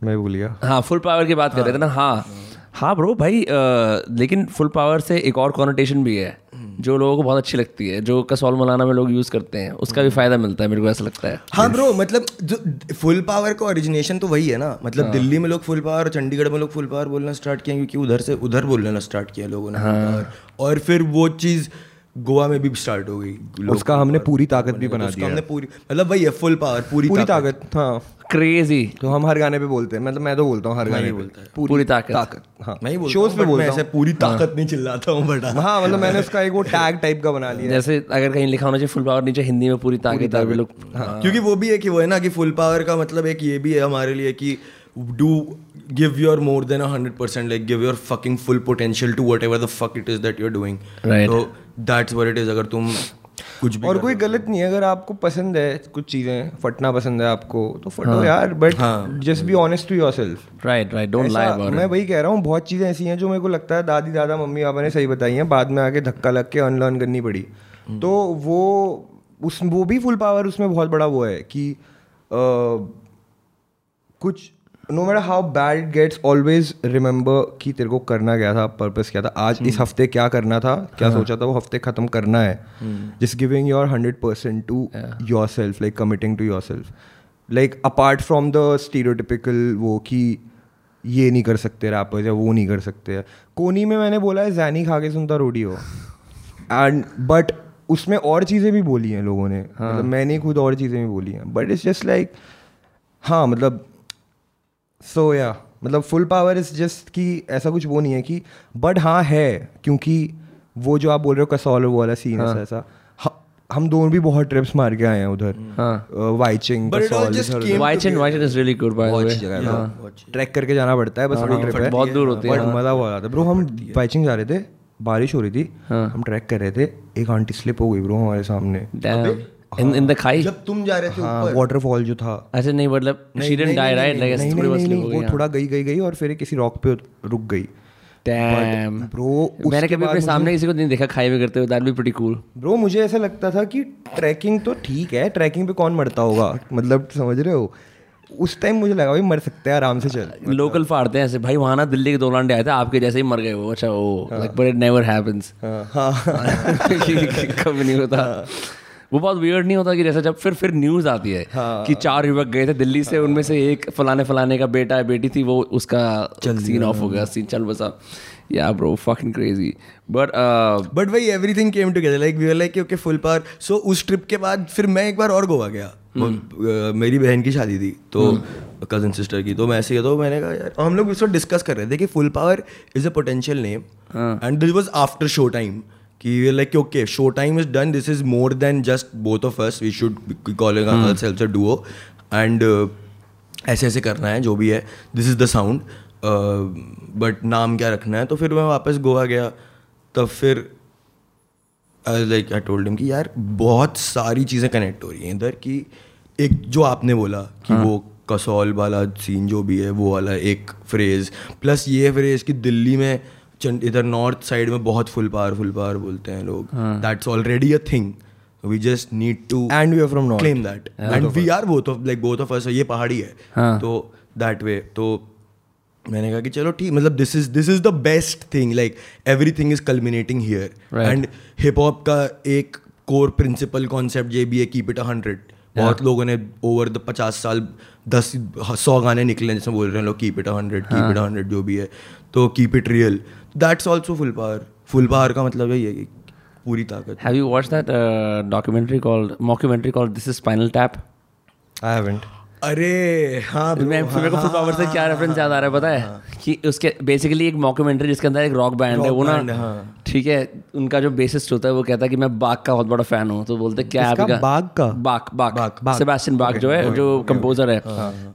[0.04, 2.26] मैं भूल गया। हाँ फुल पावर की बात कर रहे थे ना हाँ।
[2.74, 6.38] हाँ। ब्रो भाई अ, लेकिन फुल पावर से एक और कॉनोटेशन भी है
[6.82, 9.72] जो लोगों को बहुत अच्छी लगती है जो कसौल मौलाना में लोग यूज़ करते हैं
[9.86, 12.58] उसका भी फ़ायदा मिलता है मेरे को ऐसा लगता है। हाँ ब्रो मतलब जो
[12.94, 16.04] फुल पावर का ओरिजिनेशन तो वही है ना। मतलब हाँ। दिल्ली में लोग फुल पावर
[16.04, 19.32] और चंडीगढ़ में लोग फुल पावर बोलना स्टार्ट किया क्योंकि उधर से उधर बोलना स्टार्ट
[19.32, 21.70] किया लोगों ने। हाँ। और फिर वो चीज़
[22.16, 25.68] गोवा में भी स्टार्ट हो गई उसका हमने पूरी ताकत भी बना दिया। हमने पूरी
[25.92, 28.02] मतलब वही है फुल पावर पूरी पूरी ताकत। हाँ।
[28.32, 31.12] क्रेजी तो हम हर गाने पे बोलते हैं। मतलब मैं तो बोलता हूँ हर गाने
[31.14, 31.24] पे।
[31.56, 34.66] पूरी ताकत। ताकत हाँ। मैं ही बोलता शोज़ पे बोलता ऐसे हूँ। पूरी ताकत नहीं
[34.68, 37.98] चिल्लाता हूँ बट हाँ। मतलब मैंने उसका एक वो टैग टाइप का बना लिया। जैसे
[38.12, 40.70] अगर कहीं लिखा होना चाहिए फुल पावर नीचे हिंदी में पूरी ताकत लोग
[41.22, 43.58] क्योंकि वो भी है कि वो है ना कि फुल पावर का मतलब एक ये
[43.60, 44.58] भी है हमारे लिए कि
[44.96, 45.30] do
[45.92, 49.66] give your more than hundred percent like give your fucking full potential to whatever the
[49.72, 51.28] fuck it is that you are doing Right.
[51.28, 51.42] तो
[51.92, 52.92] दैट्स what इट इज़ अगर तुम
[53.62, 57.22] कुछ भी और कोई गलत नहीं है। अगर आपको पसंद है कुछ चीज़ें फटना पसंद
[57.22, 58.74] है आपको तो फटो हाँ, यार but
[59.24, 62.42] just be honest to yourself right right don't lie about मैं वही कह रहा हूँ
[62.44, 65.08] बहुत चीज़ें ऐसी हैं जो मेरे को लगता है दादी दादा मम्मी पापा ने सही
[65.08, 67.46] बताई हैं। बाद में आके धक्का लग के अनलर्न करनी पड़ी।
[68.02, 68.12] तो
[68.46, 68.60] वो
[69.44, 71.76] उस वो भी फुल पावर उसमें बहुत बड़ा वो है कि अ,
[74.22, 74.52] कुछ
[74.92, 79.22] no matter how bad gets always remember कि तेरे को करना क्या था पर्पस क्या
[79.22, 83.18] था। आज इस हफ़्ते क्या करना था क्या सोचा था वो हफ़्ते खत्म करना है।
[83.22, 84.90] Just giving your hundred percent to
[85.48, 86.94] yourself like committing to yourself
[87.50, 90.38] like apart from the stereotypical वो कि
[91.04, 93.22] ये नहीं कर सकते रैपर्स या वो नहीं कर सकते।
[93.58, 95.78] कोनी में मैंने बोला है जैनी खा के सुनता रोडी हो।
[96.72, 97.52] एंड बट
[97.90, 101.32] उसमें और चीज़ें भी बोली हैं लोगों ने। मतलब मैंने खुद और चीज़ें भी बोली
[101.32, 102.32] हैं। बट इट्स जस्ट लाइक
[103.24, 103.86] हाँ मतलब
[105.06, 108.42] सो या मतलब फुल पावर इज़ जस्ट कि ऐसा कुछ वो नहीं है कि
[108.78, 110.18] बट हाँ है क्योंकि
[110.78, 112.84] वो जो आप बोल रहे हो कसौल वो वाला सीन है ऐसा
[113.70, 118.56] हम दोनों भी बहुत ट्रिप्स मार के आए हैं उधर। हाँ। वाइचिंग वाइचन वाइचन is
[118.56, 122.10] really good by the way track करके जाना पड़ता है बस वो ट्रिप है बहुत
[122.10, 123.64] दूर होती है, बट मज़ा बहुत आता है। ब्रो हम
[123.98, 124.64] वाइचिंग जा रहे थे
[125.02, 126.90] बारिश हो रही थी हम ट्रैक कर रहे थे
[127.22, 129.26] एक आंटी स्लिप हो गई ब्रो हमारे सामने। डैम
[129.80, 132.88] इन इन द खाई जब तुम जा रहे थे हाँ वाटरफॉल जो था। ऐसे नहीं
[132.88, 136.00] मतलब she didn't die right like नहीं थोड़ी हो नहीं वो थोड़ा गई गई गई
[136.00, 136.94] और फिर किसी रॉक पे
[137.26, 137.68] रुक गई।
[138.26, 141.84] डैम ब्रो मैंने कभी अपने सामने किसी को नहीं देखा खाई में करते हुए that
[141.84, 143.84] be pretty cool bro मुझे ऐसा लगता था कि
[144.16, 146.58] ट्रैकिंग तो ठीक है ट्रैकिंग पे कौन मरता होगा?
[146.74, 147.74] मतलब समझ रहे हो?
[148.40, 151.40] उस टाइम मुझे लगा भाई मर सकते हैं आराम से चल। लोकल फाड़ते हैं ऐसे।
[151.40, 153.72] भाई वहाँ ना दिल्ली के दो लांडे आए थे आपके जैसे ही मर गए वो।
[153.72, 156.24] अच्छा वो like but it never happens हाँ।
[157.64, 158.46] कभी नहीं होता।
[159.12, 161.94] वो बहुत वियर्ड नहीं होता कि जैसे जब फिर फिर न्यूज़ आती है हाँ, कि
[161.96, 165.04] चार युवक गए थे दिल्ली से हाँ, उनमें से एक फलाने फलाने का बेटा है
[165.04, 166.04] बेटी थी वो उसका
[166.44, 167.98] चल सीन ऑफ़ हो गया सीन चल बसा।
[168.52, 169.74] या bro fucking crazy
[170.12, 170.32] but
[170.96, 174.26] but भाई everything came together like we are like okay full power so उस ट्रिप
[174.30, 176.28] के बाद फिर मैं एक बार और गोवा गया। वो,
[176.94, 178.32] मेरी बहन की शादी थी तो
[178.92, 181.64] कज़न सिस्टर की तो मैं ऐसे ही तो मैंने कहा यार हम लोग इस डिस्कस
[181.64, 182.64] कर रहे थे कि full power
[182.96, 183.82] is a potential name
[184.44, 185.82] and this was after show time
[186.22, 189.80] कि like okay show time is done this is more than just both of us
[189.84, 190.18] we should
[190.50, 191.78] calling a duo.
[192.34, 192.64] And
[193.68, 194.86] ऐसे ऐसे करना है जो भी है.
[195.16, 195.82] This is the sound
[197.22, 198.26] but नाम क्या रखना है?
[198.26, 199.52] तो फिर मैं वापस गोवा गया.
[200.16, 200.70] तब फिर
[202.06, 205.86] लाइक आई टोल्ड हिम कि यार बहुत सारी चीज़ें कनेक्ट हो रही हैं इधर कि
[206.40, 207.84] एक जो आपने बोला कि हाँ.
[207.84, 207.98] वो
[208.30, 212.96] कसौल वाला सीन जो भी है वो वाला एक फ्रेज प्लस ये फ्रेज कि दिल्ली
[212.98, 213.20] में
[213.66, 217.78] इधर नॉर्थ साइड में बहुत फुल पावर फुल पावर बोलते हैं लोग। That's already a
[217.92, 218.14] thing
[218.64, 220.90] we just need to and we are from north claim that.
[221.16, 223.34] And we are both of like both of us ये पहाड़ी है।
[223.80, 223.92] तो
[224.40, 225.12] that way तो
[226.06, 228.96] मैंने कहा कि चलो ठीक मतलब this is this is the best thing like
[229.28, 231.28] everything is culminating here and
[231.60, 235.40] hip hop का एक कोर प्रिंसिपल कॉन्सेप्ट ये भी है कीप इट अ हंड्रेड
[235.76, 237.68] बहुत लोगों ने ओवर द पचास साल
[238.16, 238.32] दस
[238.80, 241.22] सौ गाने निकले जैसे बोल रहे हैं लोग keep it a hundred keep it a
[241.22, 241.90] hundred जो भी है।
[242.34, 243.20] तो keep it real
[243.58, 246.08] that's also full power full power का मतलब यही है कि
[246.66, 247.86] पूरी ताकत। Have you watch that
[248.50, 250.94] documentary called mockumentary called this is spinal tap
[251.84, 252.22] I haven't
[252.64, 255.88] अरे हाँ मैं मेरे को फुल पावर से क्या रेफरेंस याद आ रहा है पता
[255.88, 256.40] है?
[256.44, 260.28] कि उसके बेसिकली एक मॉक्यूमेंट्री जिसके अंदर एक रॉक बैंड है वो ना हाँ। ठीक
[260.28, 260.38] है
[260.76, 263.32] उनका जो बेसिस्ट होता है वो कहता है कि मैं बाग का बहुत बड़ा फ़ैन
[263.32, 264.10] हूँ तो बोलते क्या है?
[264.12, 264.88] आपका बाग का?
[264.88, 267.80] बाग बाग सेबेस्टियन बाग जो है जो कंपोजर है।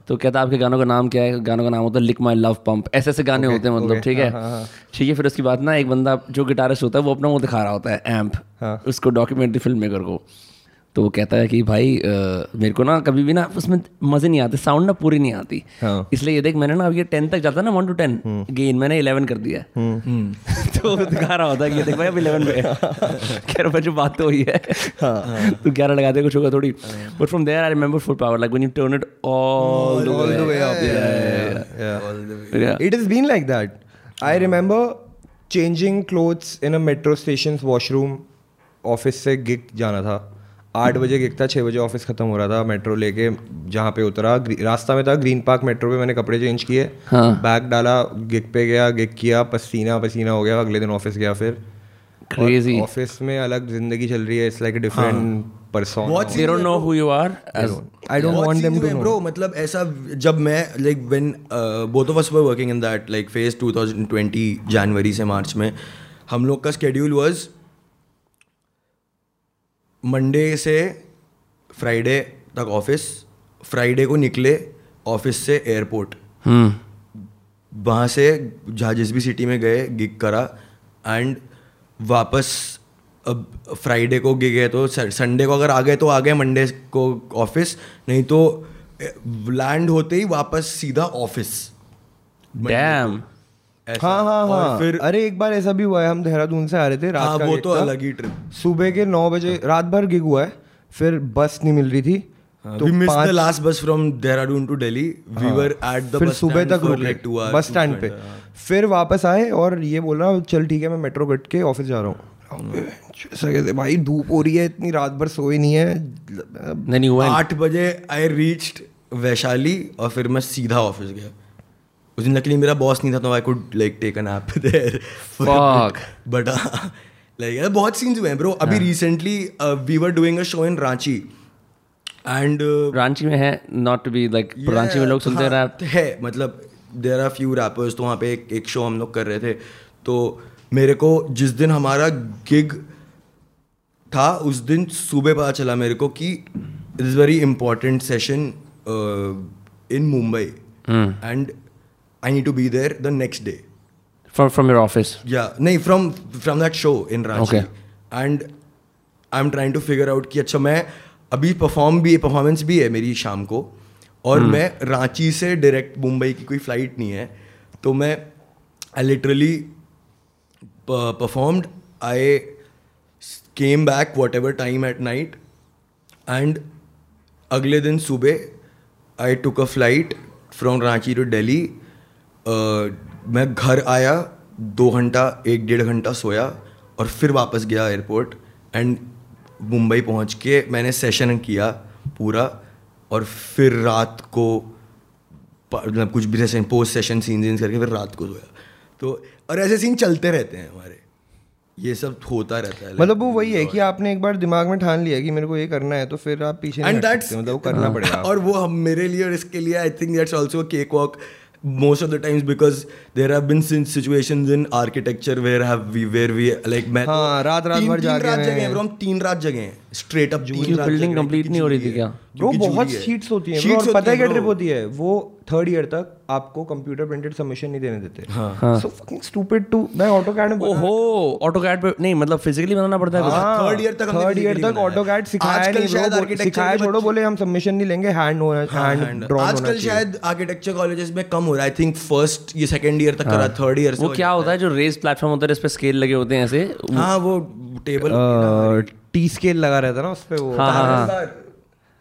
[0.07, 1.39] तो कहता है आपके गानों का नाम क्या है?
[1.43, 3.99] गानों का नाम होता है लिक माई लव पंप ऐसे ऐसे गाने होते हैं मतलब
[3.99, 7.15] ठीक है ठीक है फिर उसके बाद ना एक बंदा जो गिटारिस्ट होता है वो
[7.15, 10.21] अपना वो दिखा रहा होता है एम्प उसको डॉक्यूमेंट्री फ़िल्म मेकर को।
[10.95, 12.09] तो वो कहता है कि भाई अ,
[12.55, 15.63] मेरे को ना कभी भी ना उसमें मज़े नहीं आते साउंड ना पूरी नहीं आती
[15.81, 18.19] हाँ। इसलिए ये देख मैंने ना अब ये टेन तक जाता ना वन टू टेन
[18.51, 19.65] गेन मैंने इलेवन कर दिया है।
[20.77, 22.61] तो दिखा रहा होता है कि ये देख भाई अब इलेवन पे
[23.53, 24.57] कह रहा जो बात तो हुई है
[25.01, 26.71] तो ग्यारह लगा दे कुछ होगा थोड़ी
[27.19, 30.47] but from there I remember full power like when you turn it all all the
[30.47, 30.81] way up.
[30.83, 32.87] Yeah, yeah, yeah.
[32.87, 33.77] It has been like that.
[34.23, 34.79] I remember
[35.55, 38.17] changing clothes in a metro station's washroom.
[38.83, 40.17] Office से gig जाना था
[40.77, 43.29] आठ बजे gig था छः बजे office खत्म हो रहा था मेट्रो लेके
[43.69, 47.31] जहाँ पे उतरा। रास्ता में था ग्रीन पार्क मेट्रो पे मैंने कपड़े चेंज किए हाँ।
[47.43, 48.01] बैग डाला
[48.33, 51.57] गिग पे गया गिग किया पसीना पसीना हो गया अगले दिन ऑफ़िस गया फिर।
[52.33, 52.79] Crazy.
[52.81, 56.11] ऑफ़िस में अलग ज़िंदगी चल रही है it's like a different person
[56.47, 57.29] don't know who you are
[57.61, 57.71] as
[58.11, 59.83] I don't want them to know bro मतलब ऐसा
[60.25, 61.33] जब मैं like when
[61.93, 65.71] both of us were working in that like phase 2020 जनवरी से मार्च में
[66.31, 67.47] हम लोग का स्केड्यूल वाज
[70.07, 70.77] मंडे से
[71.69, 72.19] फ्राइडे
[72.55, 73.03] तक ऑफ़िस
[73.63, 74.59] फ्राइडे को निकले
[75.07, 76.73] ऑफ़िस से एयरपोर्ट हम्म।
[77.71, 78.27] वहाँ से
[78.69, 80.41] जहाँ जिस भी सिटी में गए गिग करा
[81.07, 81.35] एंड
[81.99, 82.49] वापस
[83.25, 86.65] अब फ्राइडे को गिग है तो संडे को अगर आ गए तो आ गए मंडे
[86.91, 87.05] को
[87.35, 87.77] ऑफ़िस
[88.09, 88.39] नहीं तो
[89.01, 91.49] लैंड होते ही वापस सीधा ऑफ़िस
[92.53, 93.21] डैम।
[93.87, 96.87] हाँ हाँ हाँ। फिर अरे एक बार ऐसा भी हुआ है हम देहरादून से आ
[96.87, 99.85] रहे थे रात हाँ का वो तो अलग ही ट्रिप सुबह के नौ बजे रात
[99.93, 100.51] भर गिग हुआ है
[100.91, 102.17] फिर बस नहीं मिल रही थी।
[102.65, 106.29] तो we miss the last bus from Dehradun to Delhi we were at the फिर
[106.33, 107.13] सुबह तक रुके
[107.53, 108.11] बस स्टैंड पे।
[108.67, 111.87] फिर वापस आए और ये बोल रहा चल ठीक है मैं मेट्रो कट के ऑफ़िस
[111.87, 112.17] जा रहा हूँ।
[113.33, 115.95] ऐसा कहते भाई धूप हो रही है इतनी रात भर सोए नहीं है।
[116.99, 118.83] you went आठ बजे आई रीच्ड
[119.21, 121.29] वैशाली और फिर मैं सीधा ऑफ़िस गया।
[122.17, 124.99] उस दिन लकीली मेरा बॉस नहीं था तो I could like take an app there.
[126.27, 126.47] But
[127.39, 131.15] like बहुत सीन्स हुए हैं ब्रो अभी recently we were doing a show in Ranchi
[132.27, 132.59] and
[132.95, 136.61] Ranchi में है not to be like Ranchi में लोग सुनते हैं रैप है मतलब
[136.95, 139.53] देर आर फ्यू रैपर्स तो वहाँ पे एक, एक शो हम लोग कर रहे थे.
[140.05, 140.41] तो
[140.73, 142.07] मेरे को जिस दिन हमारा
[142.49, 142.73] गिग
[144.15, 148.53] था उस दिन सुबह पता चला मेरे को कि it is very important session
[149.91, 150.43] in Mumbai
[151.23, 151.51] and
[152.27, 153.57] I need to be there the next day
[154.33, 157.61] from from your office या नहीं from from that show in Okay.
[158.13, 158.43] And
[159.31, 160.75] I am trying to figure out कि अच्छा मैं
[161.31, 163.61] अभी perform भी performance भी है मेरी शाम को
[164.25, 164.51] और Hmm.
[164.51, 167.25] मैं रांची से डायरेक्ट मुंबई की कोई फ़्लाइट नहीं है
[167.83, 168.11] तो मैं
[168.97, 169.51] I literally
[170.91, 171.67] performed
[172.03, 172.37] I
[173.57, 175.35] came back whatever time at night
[176.29, 176.59] and
[177.51, 180.13] अगले दिन सुबह I took a flight
[180.53, 181.59] from Ranchi to Delhi
[182.47, 184.13] मैं घर आया
[184.59, 186.45] दो घंटा एक डेढ़ घंटा सोया
[186.99, 188.35] और फिर वापस गया एयरपोर्ट
[188.75, 188.97] एंड
[189.61, 191.69] मुंबई पहुँच के मैंने सेशन किया
[192.17, 192.43] पूरा
[193.11, 194.45] और फिर रात को
[195.71, 198.53] मतलब कुछ भी session post session scene scenes करके फिर रात को सोया।
[198.99, 199.11] तो
[199.49, 200.99] और ऐसे सीन चलते रहते हैं हमारे।
[201.77, 204.77] ये सब होता रहता है। मतलब वो वही है कि आपने एक बार दिमाग में
[204.79, 207.37] ठान लिया कि मेरे को ये करना है तो फिर आप पीछे नहीं हट सकते,
[207.37, 210.33] मतलब वो करना पड़ेगा। और वो हम मेरे लिए और इसके लिए I think that's
[210.33, 211.17] also cakewalk
[211.67, 216.05] most of the times because there have been since situations in architecture where have we
[216.15, 218.71] where we like मैं तो हाँ, रात- रात भर तीन जागे रात हैं। जगह हैं
[218.73, 221.91] bro, हम तीन रात जगह हैं स्ट्रेट अप जो building complete नहीं हो रही थी
[221.91, 222.07] क्या?
[222.07, 224.85] है। ब्रो बहुत sheets शीट्स होती हैं और पता है क्या trip ट्रिप होती है
[224.85, 229.65] वो थर्ड ईयर तक आपको कंप्यूटर प्रिंटेड सबमिशन नहीं देने देते। हाँ। सो फकिंग स्टूपिड
[229.71, 230.93] टू मैं ऑटो कैड में ओहो
[231.43, 233.33] ऑटोकैड पे नहीं मतलब फिजिकली बनाना पड़ता है कुछ?
[233.33, 237.35] हाँ, third year तक थर्ड ईयर तक ऑटो कैड सिखाया नहीं सिखाया छोड़ो बोले हम
[237.35, 241.55] सबमिशन नहीं लेंगे हैंड होना हाँ, हैंड ड्रॉ आजकल शायद आर्किटेक्चर कॉलेजेस में कम हो
[241.55, 244.29] रहा है। आई थिंक फ़र्स्ट ये सेकंड ईयर तक करा थर्ड ईयर से वो क्या
[244.29, 246.59] होता है। जो रेस प्लेटफॉर्म होता है जिस पे स्केल लगे होते हैं ऐसे?
[246.59, 247.39] है। हाँ वो
[247.85, 248.83] टेबल
[249.13, 251.25] टी स्केल लगा रहता है ना उस पे वो हाँ, हाँ, हाँ।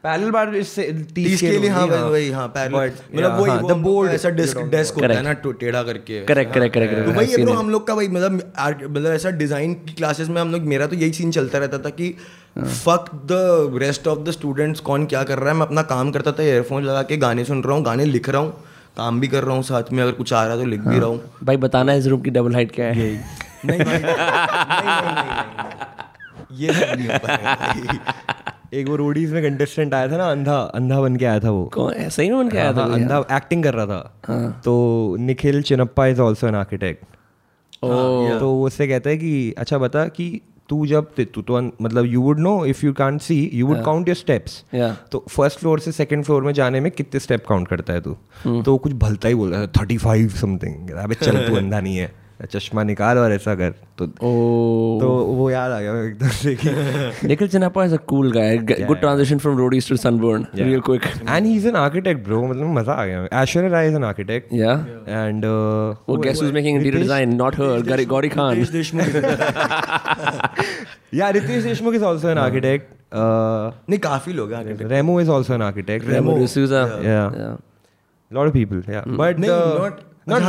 [0.06, 0.82] पैरेलल बार इससे
[1.14, 4.68] टी तीस के लिए हाँ वही हाँ पैरेलल मतलब वही हाँ, board का ऐसा you're
[4.70, 7.86] डेस्क होता है ना टेढ़ा करके करेक्ट करेक्ट करेक्ट तो वही है ब्रो हम लोग
[7.86, 11.30] का वही मतलब मतलब ऐसा डिज़ाइन की क्लासेस में हम लोग मेरा तो यही सीन
[11.30, 12.10] चलता रहता था कि
[12.58, 16.32] fuck the rest of the students कौन क्या कर रहा है मैं अपना काम करता
[16.32, 18.52] था एयरफोन लगा के गाने सुन रहा हूँ गाने लिख रहा हूँ
[18.96, 20.98] काम भी कर रहा हूँ साथ में अगर कुछ आ रहा है तो लिख भी
[20.98, 23.10] रहा हूँ भाई बताना है इस रूम की डबल हाइट क्या है
[23.64, 24.20] नहीं भाई नहीं, नहीं,
[24.64, 25.86] नहीं, नहीं, नहीं।
[26.58, 31.00] ये नहीं हो पाएगा भाई। एक वो रोडीज में कंटेस्टेंट आया था ना अंधा अंधा
[31.00, 31.94] बन के आया था वो। कौन?
[31.94, 32.10] है?
[32.10, 34.16] सही में बन के आया था हाँ, अंधा एक्टिंग कर रहा था।
[34.64, 37.04] तो Nikhil Chinnappa is also an architect.
[38.40, 42.22] तो वो उससे कहता है कि अच्छा बता कि तू जब तू तो मतलब you
[42.22, 44.64] would know if you can't see you would count your steps
[45.12, 48.16] तो फ़र्स्ट फ्लोर से सेकंड फ्लोर में जाने में कितने स्टेप काउंट करता है तू?
[48.46, 48.64] Hmm.
[48.64, 51.96] तो कुछ भलता ही बोल रहा है थर्टी फाइव समथिंग अबे चल तू अंधा नहीं
[51.96, 55.00] है। चश्मा निकाल और ऐसा कर। तो oh.
[55.00, 56.68] तो वो याद आ गया एकदम से कि
[57.28, 61.46] Nikhil Chinnappa is a cool guy good transition from Roadie to Sunburn real quick and
[61.46, 64.72] he is an architect bro मतलब मज़ा आ गया। Aishwarya Rai is an architect yeah
[65.08, 65.44] and
[66.08, 68.64] वो guess is making interior design not her Gauri Khan
[71.14, 75.62] yeah Riteish Deshmukh is also an architect नहीं काफ़ी लोग हैं Remo is also an
[75.62, 77.56] architect Remo is a yeah
[78.30, 80.00] lot of people yeah but not
[80.34, 80.40] हाँ,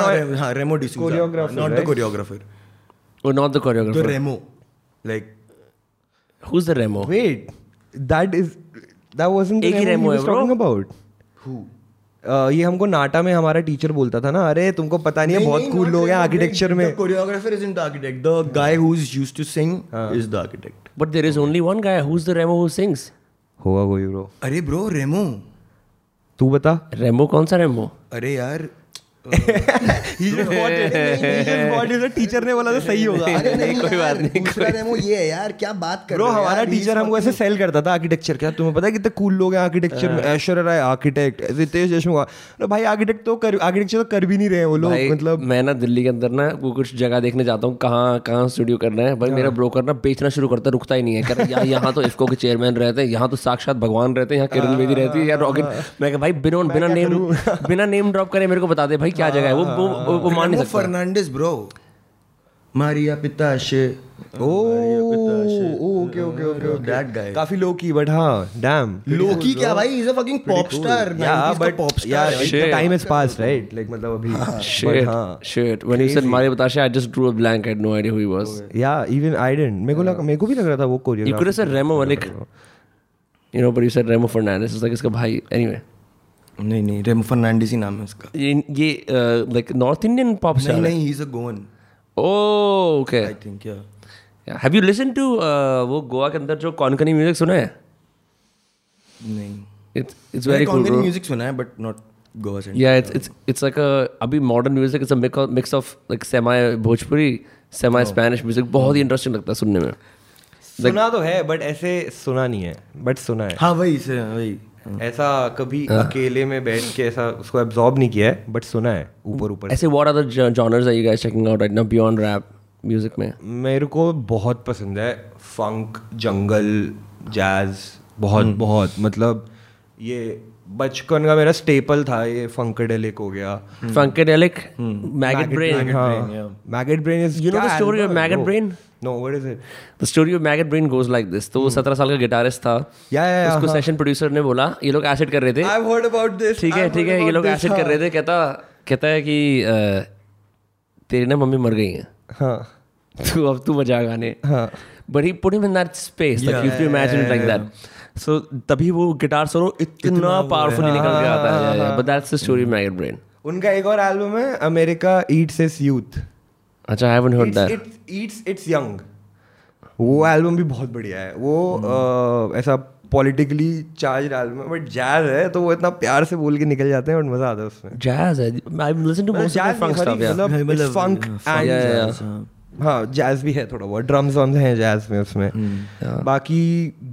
[12.23, 15.45] uh, ये हमको NATA में हमारा teacher बोलता था ना अरे तुमको पता नहीं है
[15.45, 16.95] बहुत कूल लोग हैं आर्किटेक्चर में.
[16.95, 19.81] Choreographer is in the architect the guy who is used to sing
[20.17, 23.11] is the architect but there is only one guy who is the Remo who sings
[23.65, 25.23] होगा कोई ब्रो अरे ब्रो रेमो
[26.39, 28.67] तू बता। रेमो कौन सा रेमो अरे यार
[29.27, 30.93] he just bought it.
[31.21, 32.15] He just bought it.
[32.15, 35.27] Teacher ने बोला तो सही होगा। अरे नहीं कोई बात नहीं, दूसरा रेमो ये है
[35.27, 38.51] यार क्या बात कर रहे हो हमारा टीचर हमको ऐसे सेल करता था आर्किटेक्चर क्या
[38.51, 40.21] तुम्हें पता है कितने कूल लोग हैं आर्किटेक्चर में?
[40.23, 44.49] ऐश्वर्या राय आर्किटेक्ट रितेश देशमुख अरे भाई आर्किटेक्ट तो कर आर्किटेक्चर तो कर भी नहीं
[44.49, 47.67] रहे वो लोग मतलब मैं ना दिल्ली के अंदर ना वो कुछ जगह देखने जाता
[47.67, 50.95] हूँ कहाँ कहाँ स्टूडियो करना है। भाई मेरा ब्रोकर ना बेचना शुरू करता है रुकता
[50.95, 53.35] ही नहीं है। कह रहा यहाँ यहाँ तो इफको के चेयरमैन रहते हैं यहाँ तो
[53.37, 56.87] साक्षात भगवान रहते हैं यहाँ किरण बेदी रहती है यहाँ रॉकेट मैं भाई बिना बिना
[56.87, 57.17] नेम
[57.67, 59.53] बिना नेम ड्रॉप करे मेरे को बता दे भाई क्या जगह है?
[59.55, 61.53] वो वो वो हाँ। मान नहीं सकता। Fernandes bro
[62.73, 63.73] Maria Pitache.
[64.41, 69.87] Oh okay okay okay that guy काफ़ी लोकी बट हाँ डैम लोकी क्या भाई?
[69.99, 72.33] Is a fucking pop star yeah but pop star
[72.71, 75.39] time is pass right like मतलब अभी शिट हाँ.
[75.45, 78.13] Shit when you said Maria Pitache I just drew a blank I had no idea
[78.13, 80.77] who he was yeah even I didn't मेरे को लग मेरे को भी लग रहा
[80.77, 82.25] था वो choreographer you could have said Remo Malik
[83.53, 85.41] you know but you said Remo Fernandes is like इसका भाई.
[85.53, 85.96] Anyway anyway.
[86.59, 90.81] नहीं नहीं रेमो फर्नांडिस ही नाम है उसका। ये ये लाइक नॉर्थ इंडियन पॉप नहीं
[90.81, 91.55] नहीं he is a Goan
[92.17, 95.27] okay I think yeah have you listen to
[95.89, 97.65] वो गोवा के अंदर जो कॉनकनी म्यूज़िक सुना है?
[99.09, 99.59] नहीं।
[99.95, 101.97] It's very cool Konkani music सुना है बट नॉट
[102.35, 105.95] गोवा से yeah it's it's it's like a अभी modern music is a mix of
[106.11, 107.39] like semi Bhojpuri
[107.73, 109.93] semi Spanish music बहुत ही इंटरेस्टिंग लगता है सुनने में।
[110.63, 114.57] सुना तो है बट ऐसे सुना नहीं है बट सुना है। हाँ वही से वही।
[115.01, 115.27] ऐसा
[115.57, 119.51] कभी अकेले में बैठ के ऐसा उसको एब्जॉर्ब नहीं किया है बट सुना है ऊपर
[119.51, 122.43] ऊपर। ऐसे what other genres are you guys checking out right now beyond rap
[122.85, 123.31] music में?
[123.63, 126.67] मेरे को बहुत पसंद है फंक जंगल
[127.33, 127.77] जैज
[128.19, 129.45] बहुत बहुत। मतलब
[130.01, 130.41] ये
[130.77, 133.55] बचपन का मेरा स्टेपल था ये फंकेडेलिक हो गया।
[133.85, 138.71] Funkadelic Maggot Brain Maggot Brain is you know the story of Maggot Brain
[139.03, 139.59] no what is it
[140.01, 141.49] The story of Maggot Brain goes like this.
[141.53, 142.73] तो वो सत्रह साल का गिटारिस्ट था।
[143.13, 146.05] या या उसको सेशन प्रोड्यूसर ने बोला ये लोग एसिड कर रहे थे। आई हर्ड
[146.05, 148.37] अबाउट दिस ठीक है ठीक है ये लोग एसिड कर रहे थे। कहता
[148.87, 149.37] कहता है कि
[151.09, 152.07] तेरी ना मम्मी मर गई हैं।
[152.39, 152.57] हाँ।
[153.15, 154.69] तू अब तू बजा गाने। हाँ।
[155.11, 158.89] But he put him in that space like you to imagine like that so तभी
[158.91, 162.93] वो गिटार सोलो इतना पावरफुली निकल के आता है but that's the story of Maggot
[162.97, 166.19] Brain उनका एक और एल्बम है अमेरिका ईट्स इज़ यूथ
[166.87, 168.99] अच्छा I haven't heard that it's it's it's young
[169.99, 172.75] वो एल्बम भी बहुत बढ़िया है। वो ऐसा
[173.11, 176.89] पॉलिटिकली चार्ज एल्बम है बट जैज है तो वो इतना प्यार से बोल के निकल
[176.89, 178.49] जाते हैं और मज़ा आता है उसमें। जैज है?
[178.81, 183.51] I listen to most of funk stuff yeah मतलब फंक एंड yeah, हाँ जैज भी
[183.53, 185.49] है थोड़ा बहुत ड्रम्स वम्स हैं जैज में उसमें।
[186.25, 186.61] बाकी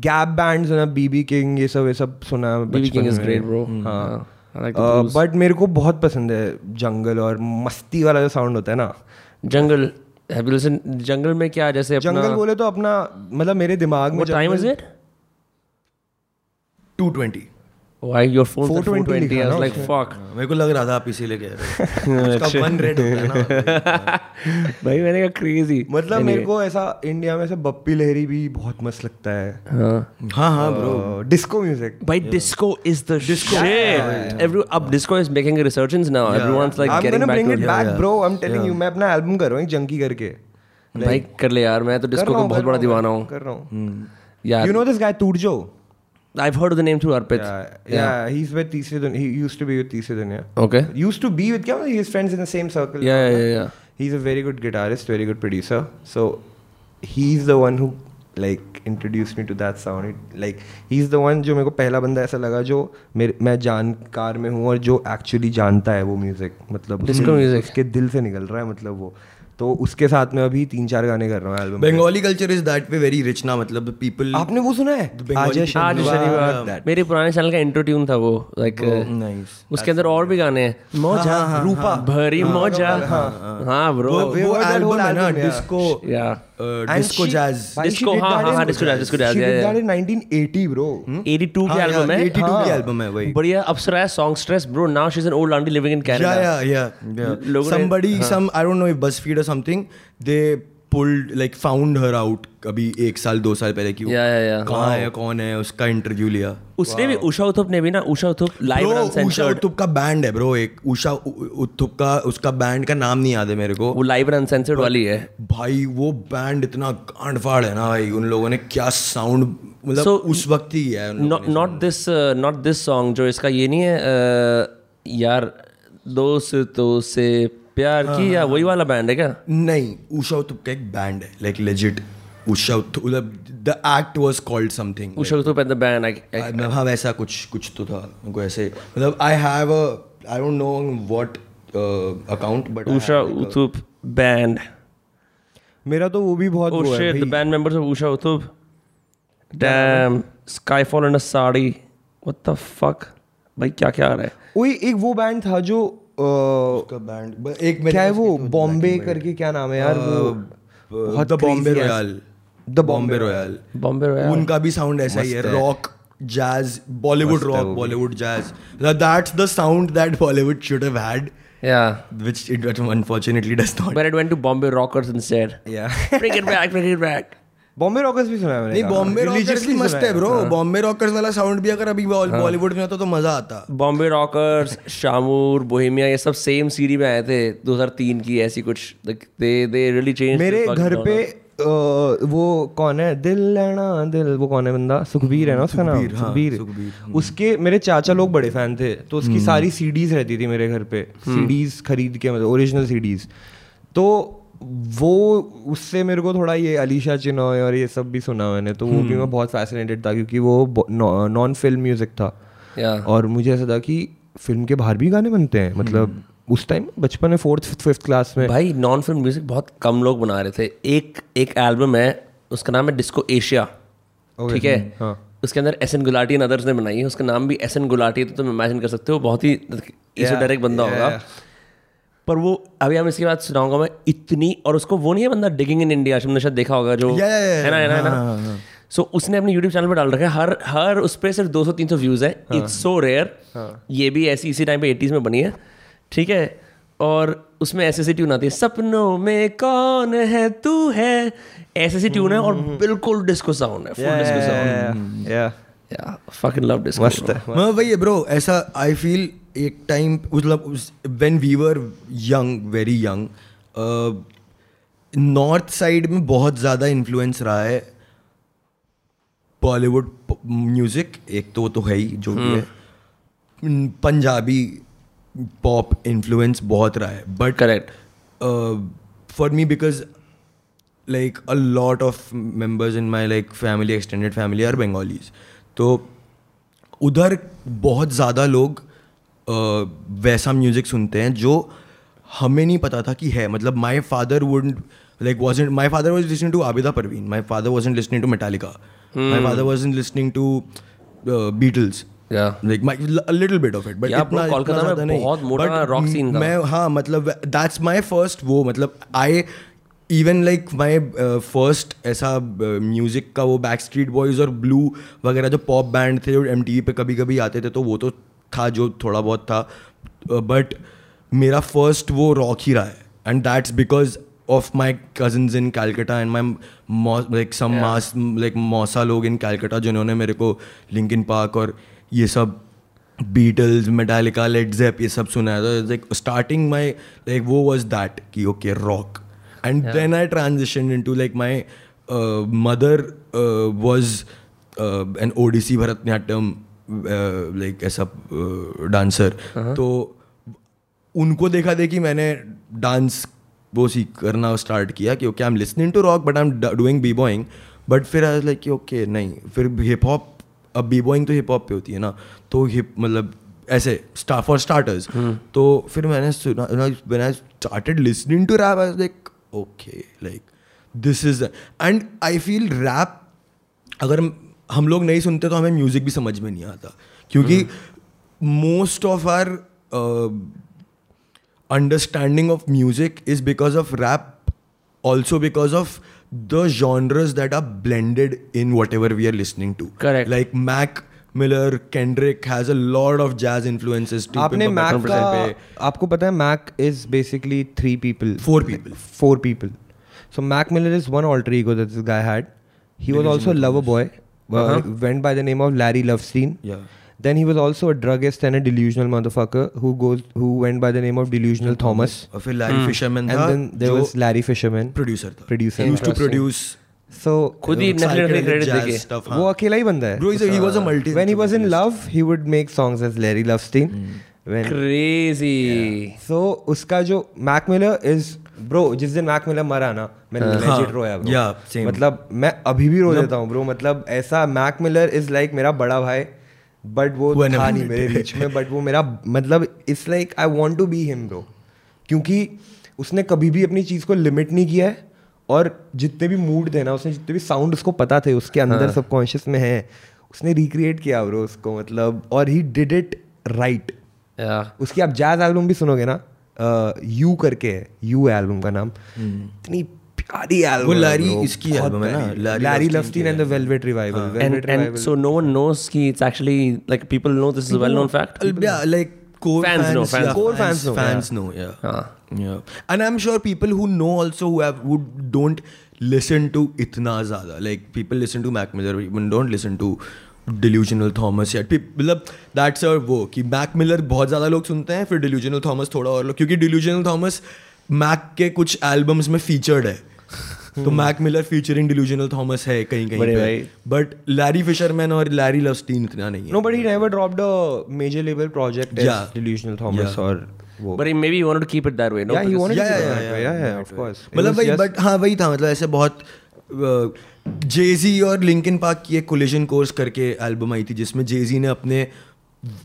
[0.06, 3.20] गैप बैंड है ना बीबी किंग ये सब ये सब सुना है। BB King is
[3.20, 4.26] great bro हाँ
[4.56, 6.44] बट मेरे को बहुत पसंद है
[6.76, 8.92] जंगल और मस्ती वाला जो साउंड होता है ना
[9.44, 9.90] jungle
[10.32, 12.92] have you listen jungle में क्या जैसे अपना जंगल बोले तो अपना
[13.32, 14.82] मतलब मेरे दिमाग में time is it
[16.98, 17.40] 220
[18.04, 20.86] why your phone 420 420 लिखा आई ना वाज लाइक उसमें। मेरे को लग रहा
[20.86, 24.18] था आप इसीलिए कह रहे हो। उसका वन रेड होता है ना।
[24.84, 28.82] भाई मैंने कहा क्रेजी मतलब मेरे को ऐसा इंडिया में से बप्पी लहरी भी बहुत
[28.82, 33.52] मस्त लगता है। हाँ। हाँ हाँ bro disco music By disco is the shit.
[34.46, 36.26] Every up disco is making a resurgence now.
[36.32, 37.66] Everyone's like I'm getting gonna back bring to it it.
[37.66, 38.10] back bro.
[38.24, 40.28] I'm telling you मैं अपना album कर रहा हूँ junkie करके।
[40.94, 44.06] भाई कर ले यार मैं तो डिस्को का बहुत बड़ा दीवाना हूँ। कर रहा हूँ।
[44.46, 45.54] यार। You know this guy Turjo?
[46.34, 47.42] I've heard of the name through Arpit.
[47.42, 50.80] yeah yeah yeah he's with तीसरे दुनिया he used to be with तीसरे दुनिया Okay.
[51.02, 53.68] used to be with मतलब he's friends in the same circle Yeah, yeah, yeah, yeah.
[54.02, 55.78] he's a very good guitarist very good producer
[56.14, 56.26] so
[57.02, 57.92] he's the one who
[58.38, 60.58] like introduce me to that sound like
[60.90, 62.78] he is the one जो मेरे को पहला बंदा ऐसा लगा जो
[63.16, 67.58] मेरे मैं जानकार में हूँ और जो एक्चुअली जानता है वो म्यूज़िक मतलब music.
[67.58, 69.14] उसके दिल से निकल रहा है मतलब वो
[69.58, 72.62] तो उसके साथ में अभी तीन चार गाने कर रहा हूँ album Bengali culture is
[72.64, 75.06] that पे वेरी रिच ना मतलब पीपल आपने वो सुना है?
[75.38, 80.06] आज आज शनिवार, मेरे पुराने चैनल का इंट्रो ट्यून था वो लाइक नाइस उसके अंदर
[80.06, 82.88] और भी गाने हैं। मौजा रूपा भरी मौजा।
[83.66, 86.24] हाँ ब्रो वो- एल्बम है ना डिस्को या
[86.60, 89.78] डिस्को जैज Disco, हाँ, हाँ, हाँ, disco jazz, disco jazz, yeah, yeah.
[89.82, 94.00] 1980 bro 82 की हाँ, एल्बम yeah, है 82 की एल्बम है वही बढ़िया अप्सरा
[94.00, 97.18] है songstress bro now she is an old aunty living in yeah Canada yeah yeah
[97.18, 99.84] yeah लोगों ने- somebody some i don't know if buzzfeed or something
[100.28, 100.40] they
[100.94, 104.58] pulled like found her out अभी एक साल दो साल पहले की वो Yeah, yeah,
[104.58, 104.68] yeah.
[104.68, 108.28] कहाँ है कौन है उसका इंटरव्यू लिया। उसने भी उषा उथुप ने भी ना उषा
[108.28, 108.88] उथुप लाइव
[109.26, 113.18] उषा उत्थुप का बैंड है ब्रो एक उषा उ- उत्थुप का उसका बैंड का नाम
[113.18, 117.38] नहीं याद है मेरे को। वो लाइव अनसेंसर्ड वाली है। भाई वो बैंड इतना गांड
[117.38, 119.56] फाड़ है ना भाई उन लोगों ने क्या साउंड
[119.86, 121.12] मतलब So, उस वक्त ही है
[121.52, 122.04] not this
[122.36, 124.70] not this song जो इसका ये नहीं है uh,
[125.06, 125.52] यार
[126.08, 129.34] दोस्तों से प्यार की या वही वाला बैंड है क्या?
[129.48, 132.00] नहीं उषा उत्थुप का एक बैंड है लाइक लेजिट
[132.48, 133.32] उषा उत्थुप मतलब
[133.68, 137.72] the act was called something Usha Uthup and the band I हाँ वैसा कुछ कुछ
[137.76, 138.66] तो था उनको ऐसे
[138.98, 139.82] मतलब I have a
[140.30, 140.72] I don't know
[141.14, 141.36] what
[142.30, 143.72] account but Usha Uthup
[144.20, 144.58] band
[145.86, 148.10] मेरा तो वो भी बहुत Oh वो है shit, the भाई। band members of Usha
[148.16, 148.44] Uthub.
[149.52, 150.14] Damn,
[150.46, 151.66] Skyfall in a sari.
[152.22, 153.04] What the fuck?
[153.58, 154.32] भाई क्या क्या आ रहा है?
[154.56, 158.36] वही एक वो बैंड था जो अ, बैंड एक मेरे क्या है वो?
[158.38, 161.24] बॉम्बे करके क्या नाम है यार वो?
[161.24, 162.20] The Bombay Royale
[162.70, 165.90] the Bombay Royale Bombay Royale उनका भी साउंड ऐसा ही है rock
[166.22, 171.30] jazz Bollywood rock Bollywood jazz that's the sound that Bollywood should have had
[171.66, 173.94] Yeah, which it unfortunately does not.
[173.98, 175.60] But it went to Bombay Rockers instead.
[175.74, 175.94] Yeah.
[176.10, 177.38] Bring it back, bring it back.
[177.76, 181.12] Bombay Rockers भी सुना है मैंने नहीं Bombay rockers भी मस्त है bro Bombay rockers
[181.12, 186.06] वाला sound भी अगर अभी बॉलीवुड में होता तो मज़ा आता। बॉम्बे रॉकर्स शामूर बोहेमिया
[186.06, 190.38] ये सब सेम सीरी में आए थे 2003 की ऐसी कुछ दे दे रियली चेंज
[190.40, 191.22] मेरे घर पे
[192.26, 192.44] वो
[192.76, 193.14] कौन है?
[193.22, 195.02] दिल लेना दिल वो कौन है बंदा?
[195.04, 195.98] सुखबीर है ना उसका नाम?
[195.98, 200.38] सुखबीर, हाँ, सुखबीर, उसके मेरे चाचा लोग बड़े फ़ैन थे तो उसकी सारी सीडीज रहती
[200.38, 203.28] थी मेरे घर पे। सीडीज खरीद के मतलब ओरिजिनल सीडीज
[203.94, 204.06] तो
[204.98, 205.12] वो
[205.66, 209.02] उससे मेरे को थोड़ा ये अलीशा चिनॉय और ये सब भी सुना मैंने तो वो
[209.02, 212.28] भी मैं बहुत फैसिनेटेड था क्योंकि वो नॉन फ़िल्म म्यूज़िक था।
[213.08, 213.96] और मुझे ऐसा था कि
[214.38, 218.04] फ़िल्म के बाहर भी गाने बनते हैं मतलब उस टाइम बचपन में फोर्थ फिफ्थ फिफ्थ
[218.04, 221.96] क्लास में। भाई नॉन फ़िल्म म्यूज़िक बहुत कम लोग बना रहे थे। एक एक एल्बम
[221.96, 222.08] है
[222.50, 223.64] उसका नाम है डिस्को एशिया
[224.38, 224.76] ठीक है?
[225.00, 227.76] हाँ। उसके अंदर S N Gulati and others ने बनाई है। उसका नाम भी एस
[227.76, 229.54] एन गुलाटी तो तुम इमेजिन कर सकते हो बहुत ही
[230.18, 231.08] डायरेक्ट बंदा होगा।
[232.28, 235.48] पर वो अभी हम इसके बाद सुनाऊँगा मैं इतनी और उसको वो नहीं है बंदा
[235.48, 237.94] डिगिंग इन इंडिया तुमने शायद देखा होगा जो Yeah, yeah, yeah, है ना है ना
[237.94, 238.58] है हाँ, ना
[238.90, 241.72] सो उसने अपने यूट्यूब चैनल पे डाल रखा है हर हर उस पर सिर्फ़ 200
[241.72, 243.38] 300 व्यूज़ है। हाँ। इट्स सो रेयर
[243.90, 245.54] ये भी ऐसी इसी टाइम पे एटीज में बनी है।
[246.12, 246.60] ठीक है?
[247.00, 251.32] और उसमें ऐसे ऐसी ट्यून आती है सपनों में कौन है तू है?
[251.76, 255.28] ऐसे ऐसी ट्यून है और हम्म, बिल्कुल डिस्को साउंड है full disco sound
[256.30, 260.78] fucking love disco मस्त है मैं वही है ब्रो ऐसा आई फील एक टाइम मतलब
[261.06, 263.28] when we were young very young
[265.16, 267.92] north side में बहुत ज़्यादा इन्फ्लुएंस रहा है
[269.62, 270.10] बॉलीवुड
[270.46, 272.66] म्यूज़िक एक तो वो तो है ही जो भी है।
[273.88, 274.80] पंजाबी
[275.62, 277.90] पॉप इन्फ्लुएंस बहुत रहा है but correct
[279.32, 280.04] for me because
[281.10, 285.30] like a lot of members in my like family extended family are bengalis.
[285.76, 286.08] तो
[287.02, 287.38] उधर
[287.68, 288.82] बहुत ज़्यादा लोग
[290.10, 291.70] वैसा म्यूज़िक सुनते हैं जो
[292.40, 294.68] हमें नहीं पता था कि है। मतलब my father would
[295.22, 298.80] like wasn't my father was listening to Abida Parveen my father wasn't listening to Metallica
[299.16, 300.62] my father wasn't listening to
[301.28, 307.40] Beatles but Yeah, bro, इतना- कोलकाता में बहुत मोटा rock scene था। मैं हाँ मतलब
[307.46, 309.42] दैट्स माय फ़र्स्ट वो मतलब I
[310.10, 314.94] even like my first ऐसा म्यूज़िक का वो बैक स्ट्रीट बॉयज़ और ब्लू
[315.24, 317.82] वगैरह जो पॉप बैंड थे जो एम टी वी पर कभी कभी आते थे तो
[317.82, 318.10] वो तो
[318.52, 319.60] था जो थोड़ा बहुत था।
[320.32, 320.74] बट
[321.34, 324.18] मेरा फ़र्स्ट वो रॉक ही रहा है। And that's because
[324.50, 329.78] of my cousins in Calcutta and my like some mass like मौसा लोग इन कैलकटा
[329.78, 330.58] जिन्होंने मेरे को
[330.92, 331.76] लिंकिन पार्क और
[332.12, 332.60] ये सब
[333.22, 336.90] बीटल्स मेटालिका लेट जेप ये सब सुना है तो लाइक स्टार्टिंग माई
[337.28, 339.18] लाइक वो वॉज़ दैट कि okay rock
[339.66, 341.62] and then I transition into like my
[342.62, 343.02] mother
[343.82, 344.22] was
[345.22, 346.54] an Odissi Bharatanatyam
[347.58, 348.08] like ऐसा
[348.90, 349.36] डांसर
[349.76, 350.16] तो
[351.14, 352.34] उनको देखा देखी मैंने
[352.80, 353.26] डांस
[353.72, 356.52] वो सीख करना स्टार्ट किया कि okay I am listening to rock but I am
[356.60, 357.44] doing b boying
[357.88, 359.32] but फिर आई लाइक ओके नहीं.
[359.54, 360.38] फिर हिप हॉप
[360.74, 362.16] अब बी बॉइंग तो हिप हॉप पे होती है ना.
[362.50, 363.32] तो हिप मतलब
[363.70, 364.00] ऐसे
[364.30, 365.08] फॉर स्टार्टर्स
[365.54, 370.42] तो फिर मैंने सुना when I started listening to rap I like okay like
[370.94, 373.20] this is and I feel rap
[374.02, 374.20] अगर
[374.72, 376.94] हम लोग नहीं सुनते तो हमें म्यूज़िक भी समझ में नहीं आता।
[377.30, 377.66] क्योंकि
[378.40, 379.48] most of our
[381.70, 384.30] understanding of music is because of rap
[385.04, 385.98] also because of
[386.34, 390.98] the genres that are blended in whatever we are listening to correct like Mac
[391.36, 395.54] kendrick has a lot of jazz influences to आपने Mac का
[395.86, 398.94] आपको पता है Mac is basically three people Four people.
[399.20, 399.70] Four people
[400.36, 402.46] so Mac Miller is one alter ego that this guy had
[402.98, 404.08] he was also lover boy
[404.52, 406.50] went by the name of Larry Lovestein.
[406.62, 406.80] Yeah.
[407.20, 410.90] Then he was also a druggist and a delusional motherfucker who goes who went by
[410.96, 412.16] the name of Delusional Thomas.
[412.34, 414.90] और फिर Larry Fisherman And then there was Larry Fisherman.
[414.98, 415.86] producer था Producer.
[415.86, 416.60] used to produce
[417.22, 417.32] So
[417.62, 419.52] खुद ही credit वो हाँ.
[419.54, 421.66] अकेला ही बंदा है। Bro, he's a- he was a multi- when he was in
[421.68, 424.14] love he would make songs as Larry Lovestein Hmm.
[424.46, 426.40] when crazy so
[426.74, 430.90] उसका जो मैक मिलर इज़ ब्रो जिस दिन मैक मिलर मरा ना मैं लेजिट हाँ.
[430.92, 431.30] रोया bro.
[431.30, 431.86] Yeah, same.
[431.86, 435.72] मतलब मैं अभी भी रो देता हूँ ब्रो मतलब ऐसा मैक मिलर इज़ लाइक मेरा
[435.72, 436.24] बड़ा भाई
[436.86, 440.78] बट वो था नहीं मेरे बीच में बट वो मेरा मतलब it's like I want
[440.78, 441.44] to be him bro
[442.08, 442.48] क्योंकि
[442.98, 445.13] उसने कभी भी अपनी चीज़ को लिमिट नहीं किया है।
[445.48, 448.90] और जितने भी मूड थे ना उसने जितने भी साउंड उसको पता थे उसके अंदर
[448.90, 449.88] सबकॉन्शियस में है
[450.30, 453.92] उसने रिक्रिएट किया ब्रो उसको मतलब और ही डिड इट राइट
[454.80, 456.24] उसकी आप जैज एल्बम भी सुनोगे ना
[457.04, 462.36] यू करके है यू एल्बम का नाम। इतनी प्यारी एल्बम वो Larry इसकी album है
[462.36, 465.88] ना, Larry Lovestein and the Velvet Revival and Velvet and Revival so no one knows
[465.88, 469.06] ki it's actually like people know this is a
[469.46, 470.34] core Fans fans, know, fans yeah.
[470.34, 471.38] Core fans fans know, fans yeah.
[471.38, 471.72] know, yeah.
[471.82, 472.04] हाँ.
[472.44, 472.76] yeah.
[472.88, 475.00] And I'm sure people who know also who have who
[475.38, 475.64] don't
[476.14, 477.58] listen to itna zyada.
[477.70, 479.96] Like people listen to Mac Miller, even don't listen to
[480.48, 482.24] Delusional Thomas या मतलब
[482.56, 486.10] that's a वो कि Mac Miller बहुत ज़्यादा लोग सुनते हैं फिर डिल्यूजनल थॉमस थोड़ा
[486.10, 487.40] और लोग क्योंकि डिल्यूजनल थॉमस
[487.90, 489.98] मैक के कुछ एल्बम्स में फीचर्ड है
[490.76, 495.12] तो Mac Miller featuring Delusional Thomas है कहीं कहीं बड़े पे। भाई। बट लैरी फिशरमैन
[495.12, 498.94] और लैरी लवस्टीन इतना नहीं है। No but he never dropped a major level project
[498.94, 499.06] Yeah.
[499.06, 500.46] As Delusional Thomas और
[500.80, 502.34] वो। But he maybe he wanted to keep it that way no?
[502.34, 503.42] Yeah he Because- wanted Yeah, to yeah, do yeah, that.
[503.42, 503.66] yeah, yeah.
[503.66, 504.22] Yeah of course.
[504.36, 506.18] मतलब was वही but हाँ वही था मतलब ऐसे बहुत
[507.74, 511.68] जेजी और लिंकन पार्क की एक कोलिजन कोर्स करके एल्बम आई थी जिसमें जेजी ने
[511.68, 512.06] अपने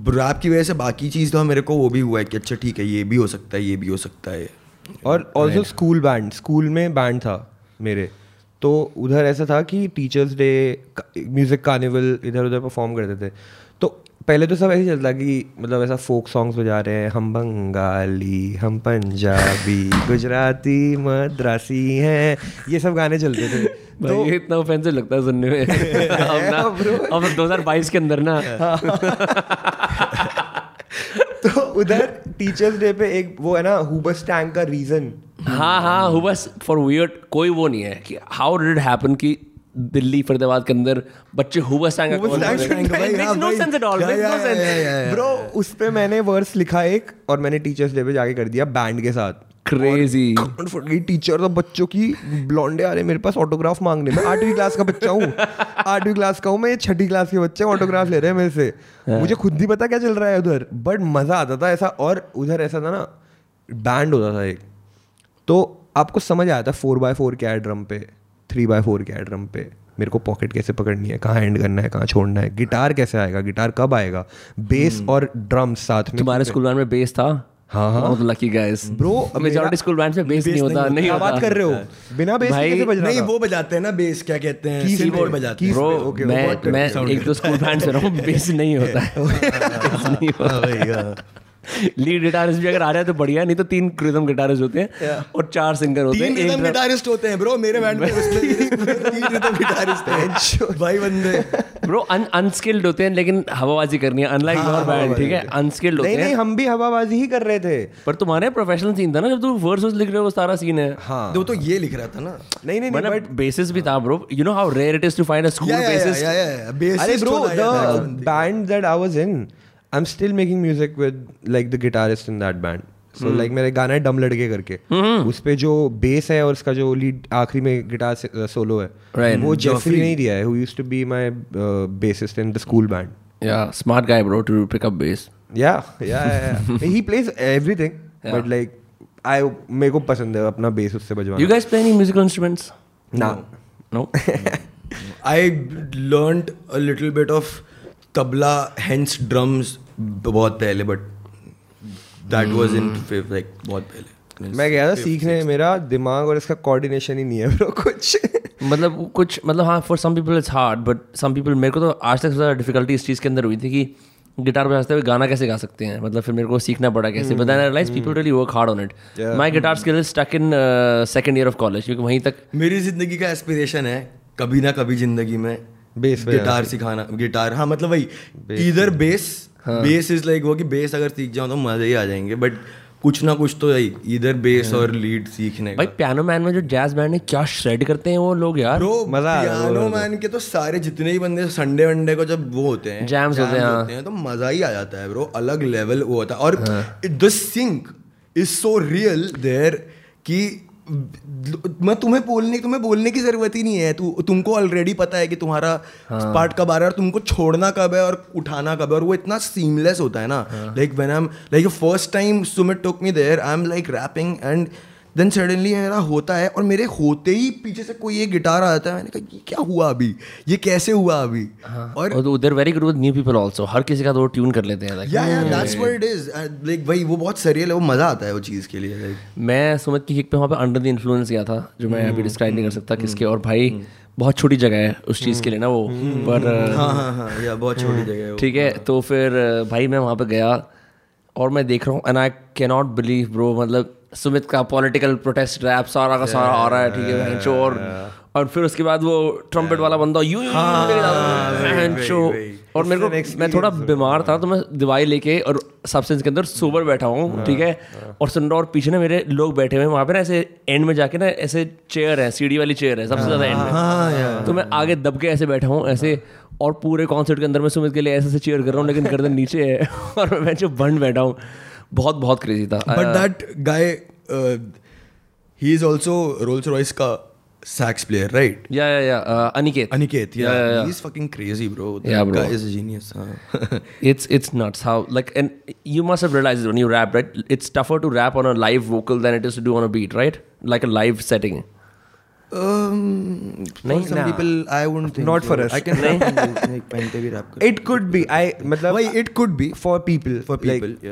[0.09, 2.56] रैप की वजह से बाकी चीज़ तो मेरे को वो भी हुआ है कि अच्छा
[2.56, 4.65] ठीक है ये भी हो सकता है ये भी हो सकता है।
[5.06, 7.50] और ऑल्सो स्कूल बैंड स्कूल में बैंड था
[7.80, 8.10] मेरे।
[8.62, 10.82] तो उधर ऐसा था कि टीचर्स डे
[11.18, 13.32] म्यूज़िक कार्निवल इधर उधर परफॉर्म करते थे।
[13.80, 17.32] तो पहले तो सब ऐसे चलता कि मतलब ऐसा फोक सॉन्ग्स बजा रहे हैं हम
[17.32, 22.38] बंगाली हम पंजाबी गुजराती मद्रासी हैं।
[22.68, 25.66] ये सब गाने चलते थे। भाई ये इतना ऑफेंसिव लगता है सुनने में।
[26.08, 26.58] अब ना
[27.16, 28.86] अब 2022 के अंदर ना। तो
[31.76, 32.06] उधर
[32.38, 36.78] टीचर्स डे पे एक वो है ना हुबस टैंक का रीजन हाँ हाँ हुबस फॉर
[36.78, 39.36] वियर्ड कोई वो नहीं है कि हाउ डिड हैपन कि
[39.78, 41.02] दिल्ली फरीदाबाद के अंदर
[41.34, 41.60] बच्चे
[44.22, 45.14] हाँ, yeah, yeah.
[45.14, 45.28] ब्रो
[45.60, 49.02] उस पे मैंने वर्स लिखा एक और मैंने टीचर्स डे पे जाके कर दिया बैंड
[49.02, 49.32] के साथ।
[49.66, 52.12] क्रेजी टीचर तो बच्चों की
[52.47, 55.32] ब्लॉन्डे आ रहे मेरे पास ऑटोग्राफ मांगने। में आठवीं क्लास का बच्चा हूँ।
[55.86, 58.72] आठवीं क्लास का हूँ मैं छठी क्लास के बच्चे ऑटोग्राफ ले रहे हैं मेरे से।
[59.10, 62.28] मुझे खुद नहीं पता क्या चल रहा है उधर बट मज़ा आता था ऐसा और
[62.36, 63.06] उधर ऐसा था ना
[63.68, 64.60] बैंड होता था एक।
[65.48, 65.59] तो
[65.97, 67.98] आपको समझ आया था फोर बाय फोर क्या है ड्रम पे
[68.51, 69.66] थ्री बाय फोर क्या है ड्रम पे?
[69.98, 73.18] मेरे को पॉकेट कैसे पकड़नी है कहाँ एंड करना है कहाँ छोड़ना है गिटार कैसे
[73.18, 74.24] आएगा गिटार कब आएगा?
[74.60, 77.28] बेस और ड्रम्स साथ में तुम्हारे स्कूल में बेस था?
[77.70, 81.16] हाँ, हाँ। बहुत lucky guys Bro, majority school band में बेस नहीं होता नहीं क्या
[81.18, 81.70] बात कर रहे हो?
[82.16, 84.97] बिना बेस कैसे बज रहा नहीं वो बजाते हैं ना बेस क्या कहते हैं?
[84.97, 88.48] कीबोर्ड बजाते हैं। ब्रो ओके, मैं मैं एक दो स्कूल बैंड से रहा हूँ बेस
[88.51, 89.24] नहीं होता। है
[90.12, 91.45] नहीं होता। भाई।
[91.98, 94.62] लीड गिटारिस्ट भी अगर आ रहा है तो बढ़िया है, नहीं तो तीन रिदम गिटारिस्ट
[94.62, 95.36] होते हैं yeah.
[95.36, 98.40] और चार सिंगर होते हैं तीन रिदम गिटारिस्ट होते हैं ब्रो मेरे बैंड में उसमें
[98.40, 101.44] तीन रिदम गिटारिस्ट हैं। भाई बंदे।
[101.86, 105.40] ब्रो अनस्किल्ड होते हैं लेकिन हवाबाजी करनी है अनलाइक योर बैंड ठीक है?
[105.55, 107.76] अनस्किल्ड होते नहीं नहीं हम भी हवाबाजी ही कर रहे थे।
[108.06, 110.78] पर तुम्हारे प्रोफेशनल सीन था ना जब तू वर्स लिख रहे हो वो सारा सीन
[110.78, 113.70] है। हाँ वो तो ये लिख रहा था ना। नहीं नहीं नहीं मतलब बट बेसिस
[113.72, 116.22] भी था bro you know how rare it is to find a school bassist
[117.01, 117.60] अरे bro the
[118.26, 119.47] band that I was in
[119.97, 122.82] I am still making music with like the guitarist in that band
[123.20, 124.78] so like मेरा गाना है डम लड़के करके
[125.28, 129.55] उस पे जो बेस है और उसका जो लीड आखिरी में गिटार सोलो है वो
[129.66, 131.31] जेफरी नहीं दिया है who used to be my
[132.05, 133.14] bassist in the school band
[133.44, 135.28] Yeah, smart guy, bro, to pick up bass.
[135.52, 136.60] Yeah, yeah, yeah.
[136.68, 136.78] yeah.
[136.93, 138.32] he plays everything, Yeah.
[138.35, 138.73] but like
[139.32, 141.43] I मेरे को पसंद है अपना बेस उससे बजवाना.
[141.43, 142.70] You guys play any musical instruments?
[143.12, 143.31] Nah.
[143.93, 144.05] No.
[145.24, 145.36] I
[146.14, 147.52] learned a little bit of
[148.14, 150.98] tabla, hence drums बहुत पहले but
[152.31, 154.14] that was in fifth like बहुत पहले.
[154.56, 158.16] मैं गया था सीखने मेरा दिमाग और इसका कोऑर्डिनेशन ही नहीं है ब्रो कुछ.
[158.62, 161.90] मतलब कुछ मतलब हाँ for some people it's hard but some people मेरे को तो
[161.90, 163.85] आज तक ज़्यादा डिफिकल्टी इस चीज़ के अंदर हुई थी कि
[164.39, 166.01] गिटार बजाते हुए गाना कैसे गा सकते हैं?
[166.01, 167.35] मतलब फिर मेरे को सीखना पड़ा कैसे?
[167.35, 168.93] But I realise people really work hard on it
[169.36, 170.51] my guitar skill is stuck in
[171.12, 173.98] second year of college क्योंकि वहीं तक मेरी ज़िंदगी का एस्पिरेशन है
[174.39, 175.56] कभी ना कभी ज़िंदगी में
[175.98, 178.09] Bass बजाना गिटार सिखाना गिटार हाँ मतलब वही
[178.68, 179.28] इधर बेस
[179.68, 182.59] बेस इज़ लाइक वो कि बेस अगर सीख जाओ तो मज़े ही आ जाएँगे बट
[183.02, 186.52] कुछ ना कुछ तो यही इधर बेस और लीड सीखने का। भाई पियानो मैन में
[186.52, 189.89] जो जैज बैंड है क्या श्रेड करते हैं वो लोग यार। ब्रो मज़ा है, पियानो
[189.89, 193.39] मैन के। तो सारे जितने ही बंदे संडे वनडे को जब वो होते हैं Jams
[193.39, 196.14] होते हैं, हाँ। होते हैं। तो मज़ा ही आ जाता है ब्रो अलग लेवल वो
[196.14, 197.89] होता है। और हाँ। The sync
[198.36, 199.74] is so real there
[200.27, 200.40] कि
[201.82, 205.28] मैं तुम्हें बोलने तुम्हें बोलने की ज़रूरत ही नहीं है तू तुमको ऑलरेडी पता है
[205.28, 205.70] कि तुम्हारा
[206.09, 208.94] हाँ। पार्ट कब आ रहा है और तुमको छोड़ना कब है और उठाना कब है
[208.94, 212.82] और वो इतना सीमलेस होता है ना। Like when I am like first time Sumit
[212.82, 214.68] took me there I am like rapping and
[215.16, 218.70] then suddenly मेरा होता है और मेरे होते ही पीछे से कोई एक गिटार आ
[218.70, 220.14] जाता है। मैंने कहा ये क्या हुआ अभी?
[220.48, 221.44] ये कैसे हुआ अभी?
[221.97, 224.64] और और उधर very good with new people also हर किसी का तो ट्यून कर
[224.64, 226.30] लेते हैं yeah yeah that's what it is
[226.64, 229.16] like भाई वो बहुत सरियल है वो मज़ा आता है वो चीज़ के लिए लाइक
[229.38, 232.22] मैं सुमित की किक पे वहाँ पे अंडर द इन्फ्लुएंस गया था जो मैं अभी
[232.22, 233.70] डिस्क्राइब नहीं कर सकता किसके। और भाई
[234.18, 235.88] बहुत छोटी जगह है उस चीज़ के लिए ना वो
[236.28, 239.30] पर हाँ हाँ हाँ या बहुत छोटी जगह है ठीक है तो फिर
[239.70, 240.55] भाई मैं वहाँ पे गया
[241.36, 245.14] और मैं देख रहा हूँ and I can not believe bro मतलब सुमित का पॉलिटिकल
[245.24, 247.54] प्रोटेस्ट रैप सारा का सारा आ रहा है ठीक है बहनचो
[248.36, 249.14] और फिर उसके बाद वो
[249.52, 250.50] ट्रम्पेट वाला बंदा यूँ है।
[252.76, 253.08] और मेरे को
[253.38, 257.44] मैं थोड़ा बीमार था तो मैं दवाई लेके और सब्सटेंस के अंदर सोबर बैठा हूँ
[257.44, 257.78] ठीक है?
[258.20, 260.38] और सुन रहा और पीछे ना मेरे लोग बैठे हुए हैं वहाँ पे ना ऐसे
[260.68, 264.44] एंड में जाके ना ऐसे चेयर है सीढ़ी वाली चेयर है सबसे ज़्यादा एंड में।
[264.46, 266.20] तो मैं आगे दब के ऐसे बैठा हूँ ऐसे
[266.60, 268.86] और पूरे कॉन्सर्ट के अंदर मैं सुमित के लिए ऐसे ऐसे चेयर कर रहा हूँ
[268.86, 269.88] लेकिन गर्दन नीचे है
[270.18, 271.36] और मैं जो बंड बैठा हूँ।
[272.02, 273.85] बहुत बहुत क्रेजी था but that guy
[275.62, 276.16] he is also
[276.51, 277.14] Rolls Royce का
[277.70, 279.23] sax player right Yeah, yeah, yeah.
[279.35, 280.35] Uh, Aniket, Aniket.
[280.40, 280.82] yeah, Yeah, yeah, yeah.
[280.90, 281.86] he's fucking crazy, bro.
[282.05, 282.35] That Yeah, bro.
[282.36, 283.09] guy is a genius.
[283.20, 283.81] huh?
[284.10, 287.73] it's it's nuts how like and you must have realized when you rap right it's
[287.78, 290.14] tougher to rap on a live vocal than it is to do on a beat
[290.20, 290.39] right
[290.74, 291.64] like a live setting um,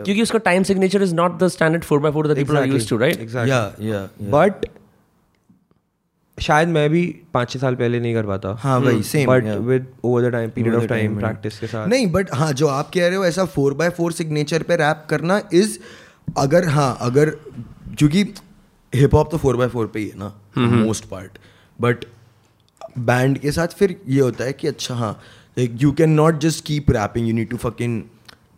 [0.04, 3.18] क्योंकि उसका time signature is not the standard four by four the people to right
[4.22, 4.66] but
[6.40, 9.86] शायद मैं भी पाँच छह साल पहले नहीं कर पाता। हाँ भाई same but with
[10.04, 13.06] over the time period of time practice के साथ। नहीं बट हाँ जो आप कह
[13.06, 15.78] रहे हो ऐसा फोर बाय फोर सिग्नेचर पे रैप करना इज़
[16.38, 17.30] अगर हाँ अगर
[17.98, 18.24] क्योंकि
[18.94, 20.32] हिप हॉप तो फोर बाय फोर पे ही है ना
[20.84, 21.38] मोस्ट पार्ट
[21.78, 22.04] बट
[23.10, 25.12] बैंड के साथ फिर ये होता है कि अच्छा हाँ
[25.58, 28.02] like you can not just keep rapping you need to fucking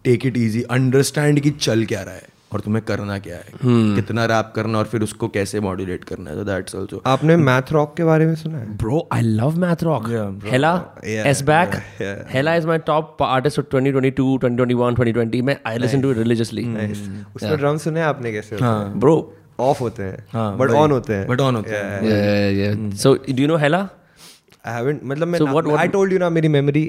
[0.04, 3.94] take it easy understand कि चल क्या रहा है और तुम्हें करना क्या है hmm.
[3.94, 7.72] कितना रैप करना और फिर उसको कैसे मॉड्यूलेट करना है तो दैट्स ऑल्सो आपने मैथ
[7.72, 10.06] रॉक के बारे में सुना है Bro, I love math rock.
[10.12, 10.50] Yeah, bro.
[10.50, 10.72] Hella,
[11.06, 11.74] Yeah, S back.
[11.74, 12.22] yeah, yeah.
[12.34, 15.42] Hella is my top artist of 2022, 2021, 2020.
[15.42, 16.66] मैं I listen to it religiously.
[16.76, 17.02] Nice.
[17.36, 19.16] उसमें ड्रम सुने हैं आपने कैसे हैं Bro,
[19.60, 23.50] ऑफ़ होते हैं हाँ, बट ऑन होते हैं। बट ऑन होते हैं। So, do you
[23.50, 23.86] know Hella?
[24.66, 26.88] I haven't मतलब मैं आई टोल्ड यू ना मेरी मेमोरी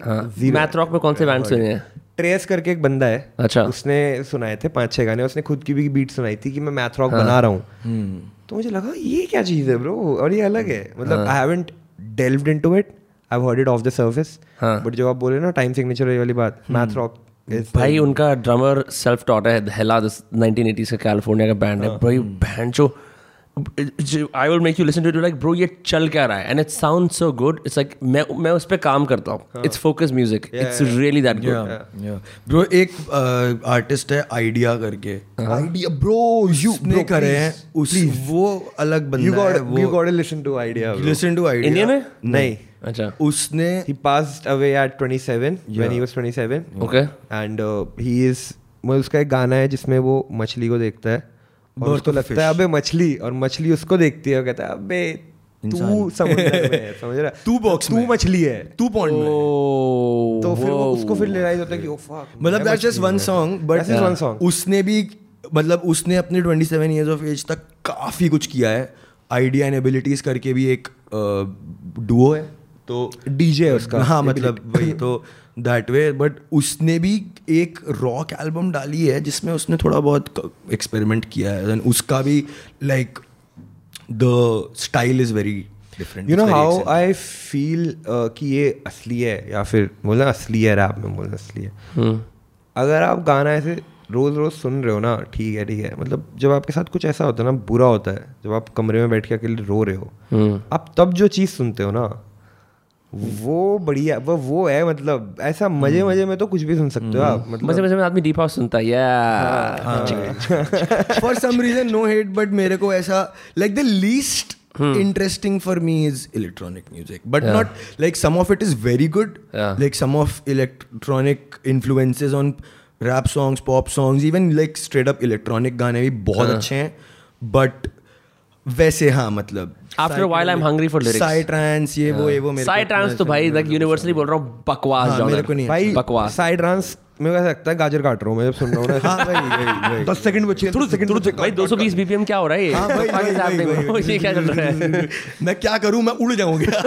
[0.52, 1.84] मैथ रॉक में कौन से बैंड सुने हैं?
[2.18, 5.74] ट्रेस करके एक बंदा है। अच्छा। उसने सुनाए थे पाँच छह गाने उसने खुद की
[5.74, 9.26] भी बीट सुनाई थी कि मैं मैथ रॉक बना रहा हूँ। तो मुझे लगा ये
[9.26, 11.72] क्या चीज़ है ब्रो और ये अलग है। मतलब I haven't
[12.16, 12.88] delved into it
[13.32, 16.34] I heard it of the surface हाँ। बट जब आप बोले ना टाइम सिग्नेचर वाली
[16.34, 17.16] बात मैथ रॉक
[17.48, 22.18] भाई उनका ड्रमर सेल्फ टॉट है हेला दिस 1980s का कैलिफ़ोर्निया का बैंड है। भाई
[22.20, 26.50] बैंड जो I will make you listen to like bro ये चल क्या रहा है?
[26.50, 29.78] And it sound so good it's like मैं मैं उस पर काम करता हूँ। It's
[29.78, 31.56] focus music it's really that good
[32.48, 32.92] bro एक
[33.68, 35.18] आर्टिस्ट है आइडिया करके।
[35.48, 37.96] आइडिया ब्रो यू ने करे हैं उस
[38.28, 38.46] वो
[38.80, 42.58] अलग बंदा है got you got listen to idea listen to idea India में नहीं।
[42.84, 47.08] अच्छा। उसने he passed away at 27 when he was 27 Okay.
[47.32, 48.54] and uh, he is
[48.86, 51.30] वो उसका एक गाना है जिसमें वो मछली को देखता है।
[51.84, 55.20] और उसको लगता है अबे मछली। और मछली उसको देखती है और कहता है अबे
[55.64, 60.44] तू समुद्र में है समझ रहा तू box तू मछली है। टू पॉइंट में Oh,
[60.44, 63.18] तो फिर वो उसको फिर रियलाइज़ होता है कि ओ फक मतलब that's just one
[63.18, 64.38] song but just one song.
[64.42, 65.12] उसने भी
[65.54, 68.94] मतलब उसने अपने 27 इयर्स ऑफ़ एज तक काफ़ी कुछ किया है।
[69.32, 70.88] आइडिया एंड एबिलिटीज करके भी एक
[72.00, 72.57] डुओ है।
[72.88, 75.24] तो डीजे है उसका हाँ मतलब वही तो
[75.60, 77.14] दैट वे बट उसने भी
[77.50, 82.44] एक रॉक एल्बम डाली है जिसमें उसने थोड़ा बहुत एक्सपेरिमेंट किया है Then उसका भी
[82.84, 83.20] like
[84.14, 85.60] the style is very
[86.00, 90.76] different you know how I feel कि ये असली है या फिर बोलना असली है
[90.76, 92.20] रैप में बोलना असली है हम्म।
[92.76, 93.82] अगर आप गाना ऐसे
[94.12, 97.06] रोज रोज सुन रहे हो ना ठीक है ठीक है मतलब जब आपके साथ कुछ
[97.06, 99.84] ऐसा होता है ना बुरा होता है जब आप कमरे में बैठ के अकेले रो
[99.84, 102.06] रहे हो हम्म। आप तब जो चीज़ सुनते हो ना
[103.14, 106.90] वो बढ़िया वो वो है मतलब ऐसा मज़े हम्म। मज़े में तो कुछ भी सुन
[106.90, 109.96] सकते हो आप हम्म। मतलब मज़े मज़े में आदमी डीप हाउस सुनता है या
[111.20, 113.22] for some reason no hate but मेरे को ऐसा
[113.58, 117.68] like the least interesting for me is electronic music but not
[118.00, 122.54] like some of it is very good like some of electronic influences on
[123.02, 126.96] rap songs pop songs even like straight up electronic गाने भी बहुत हाँ। अच्छे हैं
[127.42, 127.88] but
[128.68, 131.20] वैसे हाँ मतलब। After a while, I'm hungry for lyrics.
[131.20, 134.14] Psy trance ये वो ये वो मेरे को साइड इतना ट्रांस तो भाई लाइक यूनिवर्सली
[134.14, 137.50] बोल रहा हूँ बकवास जॉनर मेरे को नहीं भाई बकवास। साइड डांस मेरे को ऐसा
[137.50, 139.36] लगता है गाजर काट रहा हूँ मैं जब सुन रहा हूँ ना। हाँ भाई
[139.94, 142.66] वही दस सेकंड बचे दस सेकंड भाई 220 बीपीएम क्या हो रहा है?
[142.66, 142.74] ये?
[142.74, 144.10] हाँ भाई happening, वही bro?
[144.10, 145.08] ये क्या चल रहा है?
[145.44, 146.02] मैं क्या करूँ?
[146.02, 146.78] मैं उड़ जाऊँगा।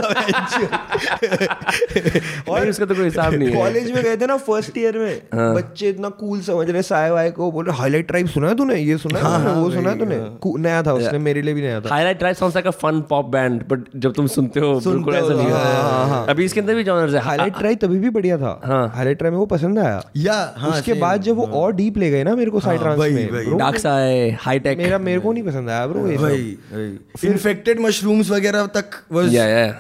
[2.51, 5.21] और उसका तो कोई हिसाब नहीं है। कॉलेज में गए थे ना फ़र्स्ट ईयर में।
[5.55, 8.77] बच्चे इतना कूल समझ रहे साय वाय को बोल रहे हाईलाइट ट्राइब सुना है तूने?
[8.77, 9.51] ये सुना है तूने?
[9.61, 10.17] वो सुना है तूने?
[10.63, 13.27] नया था उसने मेरे लिए भी नया था। Highlight Tribe sounds like a fun pop
[13.33, 17.15] band but जब तुम सुनते हो बिल्कुल ऐसा नहीं है। अभी इसके अंदर भी जॉनर्स
[17.15, 20.35] है। हाईलाइट ट्राई तभी भी बढ़िया था। हाँ। हाईलाइट ट्राई में वो पसंद आया। या
[20.57, 21.55] हाँ, उसके बाद जब वो हाँ.
[21.55, 25.33] और डीप ले गए ना मेरे को साइड हाँ, ट्रांस भाई, में मेरा मेरे को
[25.33, 29.71] नहीं पसंद आया ब्रो ये भाई इन्फेक्टेड मशरूम्स वगैरह तक was yeah yeah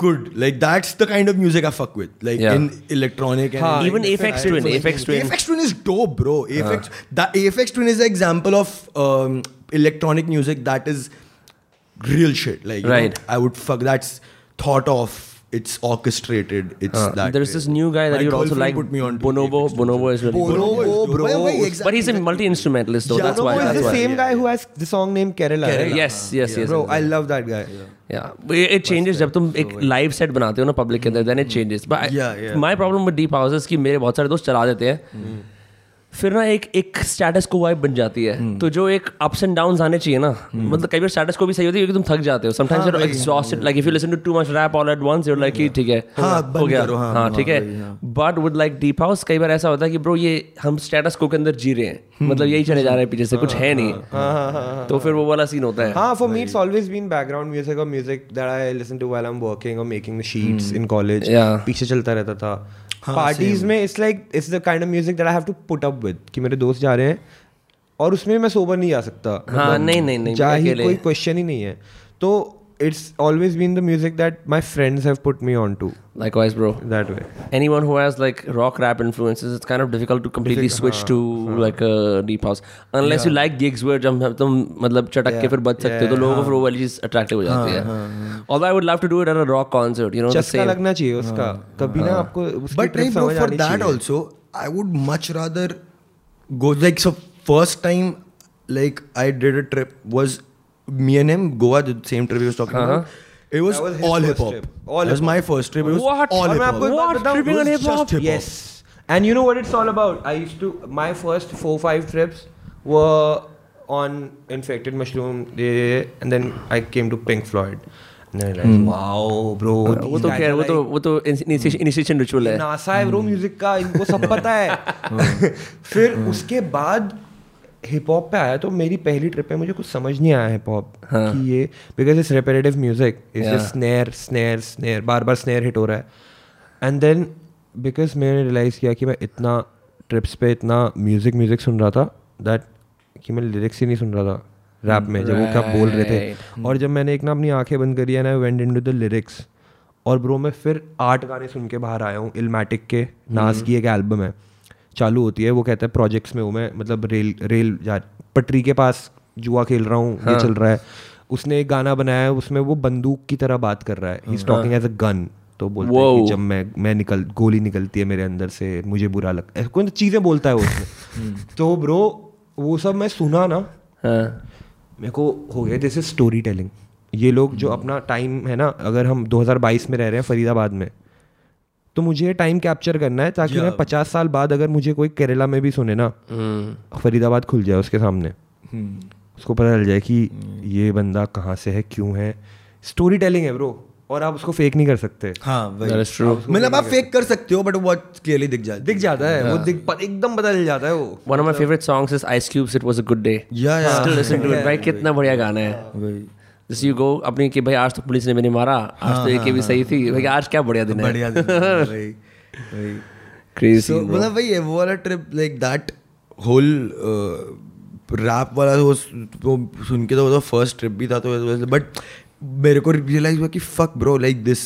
[0.00, 4.04] good like that's the kind of music I fuck with like in electronic and even
[4.04, 8.06] Aphex Twin Aphex Twin Aphex Twin is dope bro Aphex the Aphex Twin is a
[8.06, 8.76] example of
[9.74, 11.08] electronic music that is
[11.96, 14.20] real shit like I would fuck that's
[14.58, 17.53] thought of it's orchestrated it's that there's way.
[17.57, 19.75] this new guy that My you'd also girlfriend like put me on to Bonobo Aphex
[19.75, 19.87] Twin.
[19.89, 21.27] Bonobo is really good Bonobo is bro.
[21.27, 21.45] dope.
[21.45, 22.21] Wait, wait, but he's a exactly.
[22.25, 24.85] multi-instrumentalist though Yeah, that's why Bonobo that's is the why same guy who has the
[24.85, 25.85] song named Kerala, Kerala.
[25.85, 25.95] right?
[26.01, 27.63] yes yes yes bro I love that guy
[28.15, 28.31] yeah
[28.75, 31.53] it changes जब तुम एक live set बनाते हो ना public के अंदर then it
[31.57, 32.55] changes but Yeah, yeah.
[32.65, 35.39] my problem with deep houses कि मेरे बहुत सारे दोस्त चला देते हैं
[36.12, 39.54] फिर ना एक एक स्टेटस को वाइब बन जाती है। तो जो एक अप्स एंड
[39.56, 42.14] डाउन्स आने चाहिए ना मतलब कई बार स्टेटस को भी सही होती है क्योंकि तुम
[42.14, 44.76] थक जाते हो। Sometimes you are exhausted like if you listen to too much rap
[44.76, 47.80] all at once you like ठीक है हाँ, हो गया। हाँ, हाँ हाँ, ठीक है।
[47.80, 50.76] हाँ। But would like deep house कई बार ऐसा होता है कि ब्रो ये हम
[50.86, 53.36] स्टेटस को के अंदर जी रहे हैं। मतलब यही चले जा रहे हैं पीछे से
[53.36, 56.92] कुछ है नहीं। तो फिर वो वाला सीन होता है। हाँ for me it's always
[56.94, 60.28] been background music or music that I listen to while I'm working or making the
[60.32, 61.58] sheets in college Yeah.
[61.66, 62.54] पीछे चलता रहता था।
[63.06, 66.04] पार्टीज़ में it's like it's the kind of music that I have to put up
[66.04, 67.18] with कि मेरे दोस्त जा रहे हैं
[68.00, 70.94] और उसमें मैं सोबर नहीं जा सकता। हाँ, मतलब नहीं, नहीं, नहीं, जा ही कोई
[70.94, 71.80] क्वेश्चन ही नहीं है।
[72.20, 75.91] तो it's always been the music that my friends have put me on to
[76.23, 80.23] likewise bro that way anyone who has like rock rap influences it's kind of difficult
[80.23, 81.17] to completely switch to
[81.63, 82.61] like a deep house
[82.93, 86.19] unless you like gigs where जब तुम मतलब चटक के फिर बच सकते हो तो
[86.21, 89.11] लोगों को फिर वो वाली चीज अट्रैक्टिव हो जाती है although I would love to
[89.15, 91.99] do it at a rock concert you know the चस्का same लगना चाहिए उसका तभी
[91.99, 94.21] ना आपको उसकी but trip hey, bro, समझ for आनी that चाहिए। also
[94.65, 95.67] i would much rather
[96.65, 97.15] go like so
[97.49, 98.13] first time
[98.79, 100.39] like i did a trip was
[100.98, 102.98] me and him goa the same trip he was talking uh-huh.
[102.98, 103.06] about
[103.50, 104.66] it was, was all hip hop trip.
[104.86, 106.30] All that was my first trip it was What?
[106.30, 107.22] all hip hop What?
[107.24, 108.10] Tripping on hip-hop?
[108.10, 108.22] hip-hop.
[108.22, 108.84] Yes.
[109.08, 110.26] And you know what it's all about?
[110.26, 110.68] I used to
[111.00, 112.46] my first four five trips
[112.84, 113.42] were
[113.88, 117.78] on infected mushroom, and then I came to Pink Floyd.
[118.32, 119.74] And then I realized, wow, bro.
[120.12, 123.76] वो तो खैर वो तो वो तो initiation ritual है नासा है ब्रो म्यूज़िक का
[123.84, 125.50] इनको सब पता है
[125.84, 127.12] फिर उसके बाद
[127.84, 130.68] हिप हॉप पे आया तो मेरी पहली ट्रिप पे मुझे कुछ समझ नहीं आया हिप
[130.68, 133.66] हॉप कि ये because it's repetitive music it's Yeah.
[133.68, 136.06] Snare snare snare बार बार स्नेयर हिट हो रहा है।
[136.82, 137.26] एंड देन
[137.78, 139.62] बिकॉज़ मैंने रियलाइज़ किया कि मैं इतना
[140.08, 142.04] ट्रिप्स पे इतना म्यूज़िक म्यूज़िक सुन रहा था
[142.42, 142.62] दैट
[143.24, 144.42] कि मैं लिरिक्स ही नहीं सुन रहा था
[144.82, 147.78] रैप में जब वो क्या बोल रहे थे। और जब मैंने एक ना अपनी आँखें
[147.78, 149.46] बंद करी है ना वेंड इनटू द लिरिक्स
[150.06, 153.74] और ब्रो मैं फिर आठ गाने सुन के बाहर आया हूँ इलमैटिक के नाज की
[153.74, 154.32] एक एल्बम है।
[154.96, 158.00] चालू होती है वो कहता है प्रोजेक्ट्स में हूँ मैं मतलब रेल रेल जा
[158.36, 160.80] पटरी के पास जुआ खेल रहा हूँ ये चल रहा है।
[161.30, 164.34] उसने एक गाना बनाया है उसमें वो बंदूक की तरह बात कर रहा है। ही।
[164.34, 165.28] Is talking as a gun
[165.60, 169.08] तो बोलता है कि जब मैं मैं निकल गोली निकलती है मेरे अंदर से मुझे
[169.08, 173.46] बुरा लगता है कोई चीज़ें बोलता है वो उसमें। तो ब्रो वो सब मैं सुना
[173.46, 173.56] ना
[174.04, 174.42] हाँ।
[175.00, 176.68] मेरे को हो गया दिस इज़ स्टोरी टेलिंग
[177.14, 180.72] ये लोग जो अपना टाइम है ना अगर हम 2022 में रह रहे हैं फरीदाबाद
[180.72, 180.90] में
[181.96, 185.46] तो मुझे टाइम कैप्चर करना है ताकि मैं पचास साल बाद अगर मुझे कोई केरला
[185.46, 188.28] में भी सुने ना हम्म फरीदाबाद खुल जाए उसके सामने।
[188.72, 189.00] हम्म।
[189.38, 190.30] उसको पता चल जाए कि
[190.64, 192.34] ये बंदा कहाँ से है क्यों है।
[192.82, 196.20] स्टोरी टेलिंग है ब्रो और आप उसको फेक नहीं कर सकते। हाँ That वही is
[196.20, 196.50] true.
[196.50, 199.58] मतलब आप फेक कर सकते हो बट वो क्लियरली दिख जाता दिख जाता है वो
[199.58, 202.90] दिख एकदम चल जाता है वो। One of my favorite songs is Ice Cube's "It
[202.90, 204.64] Was a Good Day." या या Still listen to it.
[204.64, 205.72] भाई कितना बढ़िया गाना है।
[206.72, 209.52] जैसे यू गो अपनी कि भाई आज तो पुलिस ने मैंने मारा आज तो एक
[209.54, 212.06] भी सही थी। भाई आज क्या बढ़िया दिन है। बढ़िया दिन है, वही
[212.72, 212.94] वही
[213.56, 215.92] क्रेजी मतलब है वो वाला trip like that
[216.46, 216.70] whole
[218.12, 222.00] rap वाला वो सुन के तो वो फ़र्स्ट ट्रिप भी था तो बट
[222.66, 224.64] मेरे को रियलाइज़ हुआ कि fuck bro like this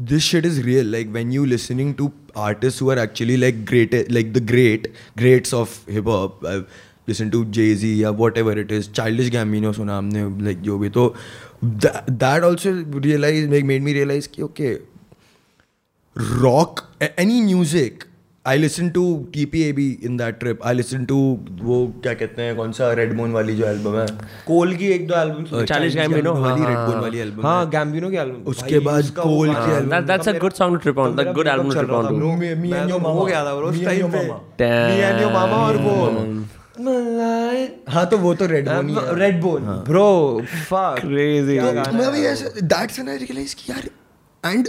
[0.00, 4.06] this shit is real like when you listening to artist who are actually like great
[4.10, 6.40] like the great greats of hip hop
[7.08, 10.88] listen to जेजी या whatever it is Childish Gambino सुना हमने like जो भी।
[10.90, 11.14] तो
[11.64, 14.72] that also realise made me realise कि okay
[16.16, 18.04] rock any music
[18.44, 19.02] I listen to
[19.34, 20.60] T P A B in that trip
[21.62, 24.06] वो क्या कहते हैं कौन सा रेडमोन वाली जो एल्बम है?
[24.46, 28.50] कोल की एक दो एल्बम चालीस गैम्बिनो वाली रेडमोन वाली एल्बम हाँ गैम्बिनो की एल्बम
[28.50, 31.90] उसके बाद कोल की album that's a good song trip on that good album trip
[31.90, 32.14] on
[32.62, 33.54] me and your mama क्या था?
[33.54, 35.94] Bro me and your mama me and your mama और वो।
[37.88, 40.40] हाँ तो वो तो red bone red bone bro
[44.46, 44.68] and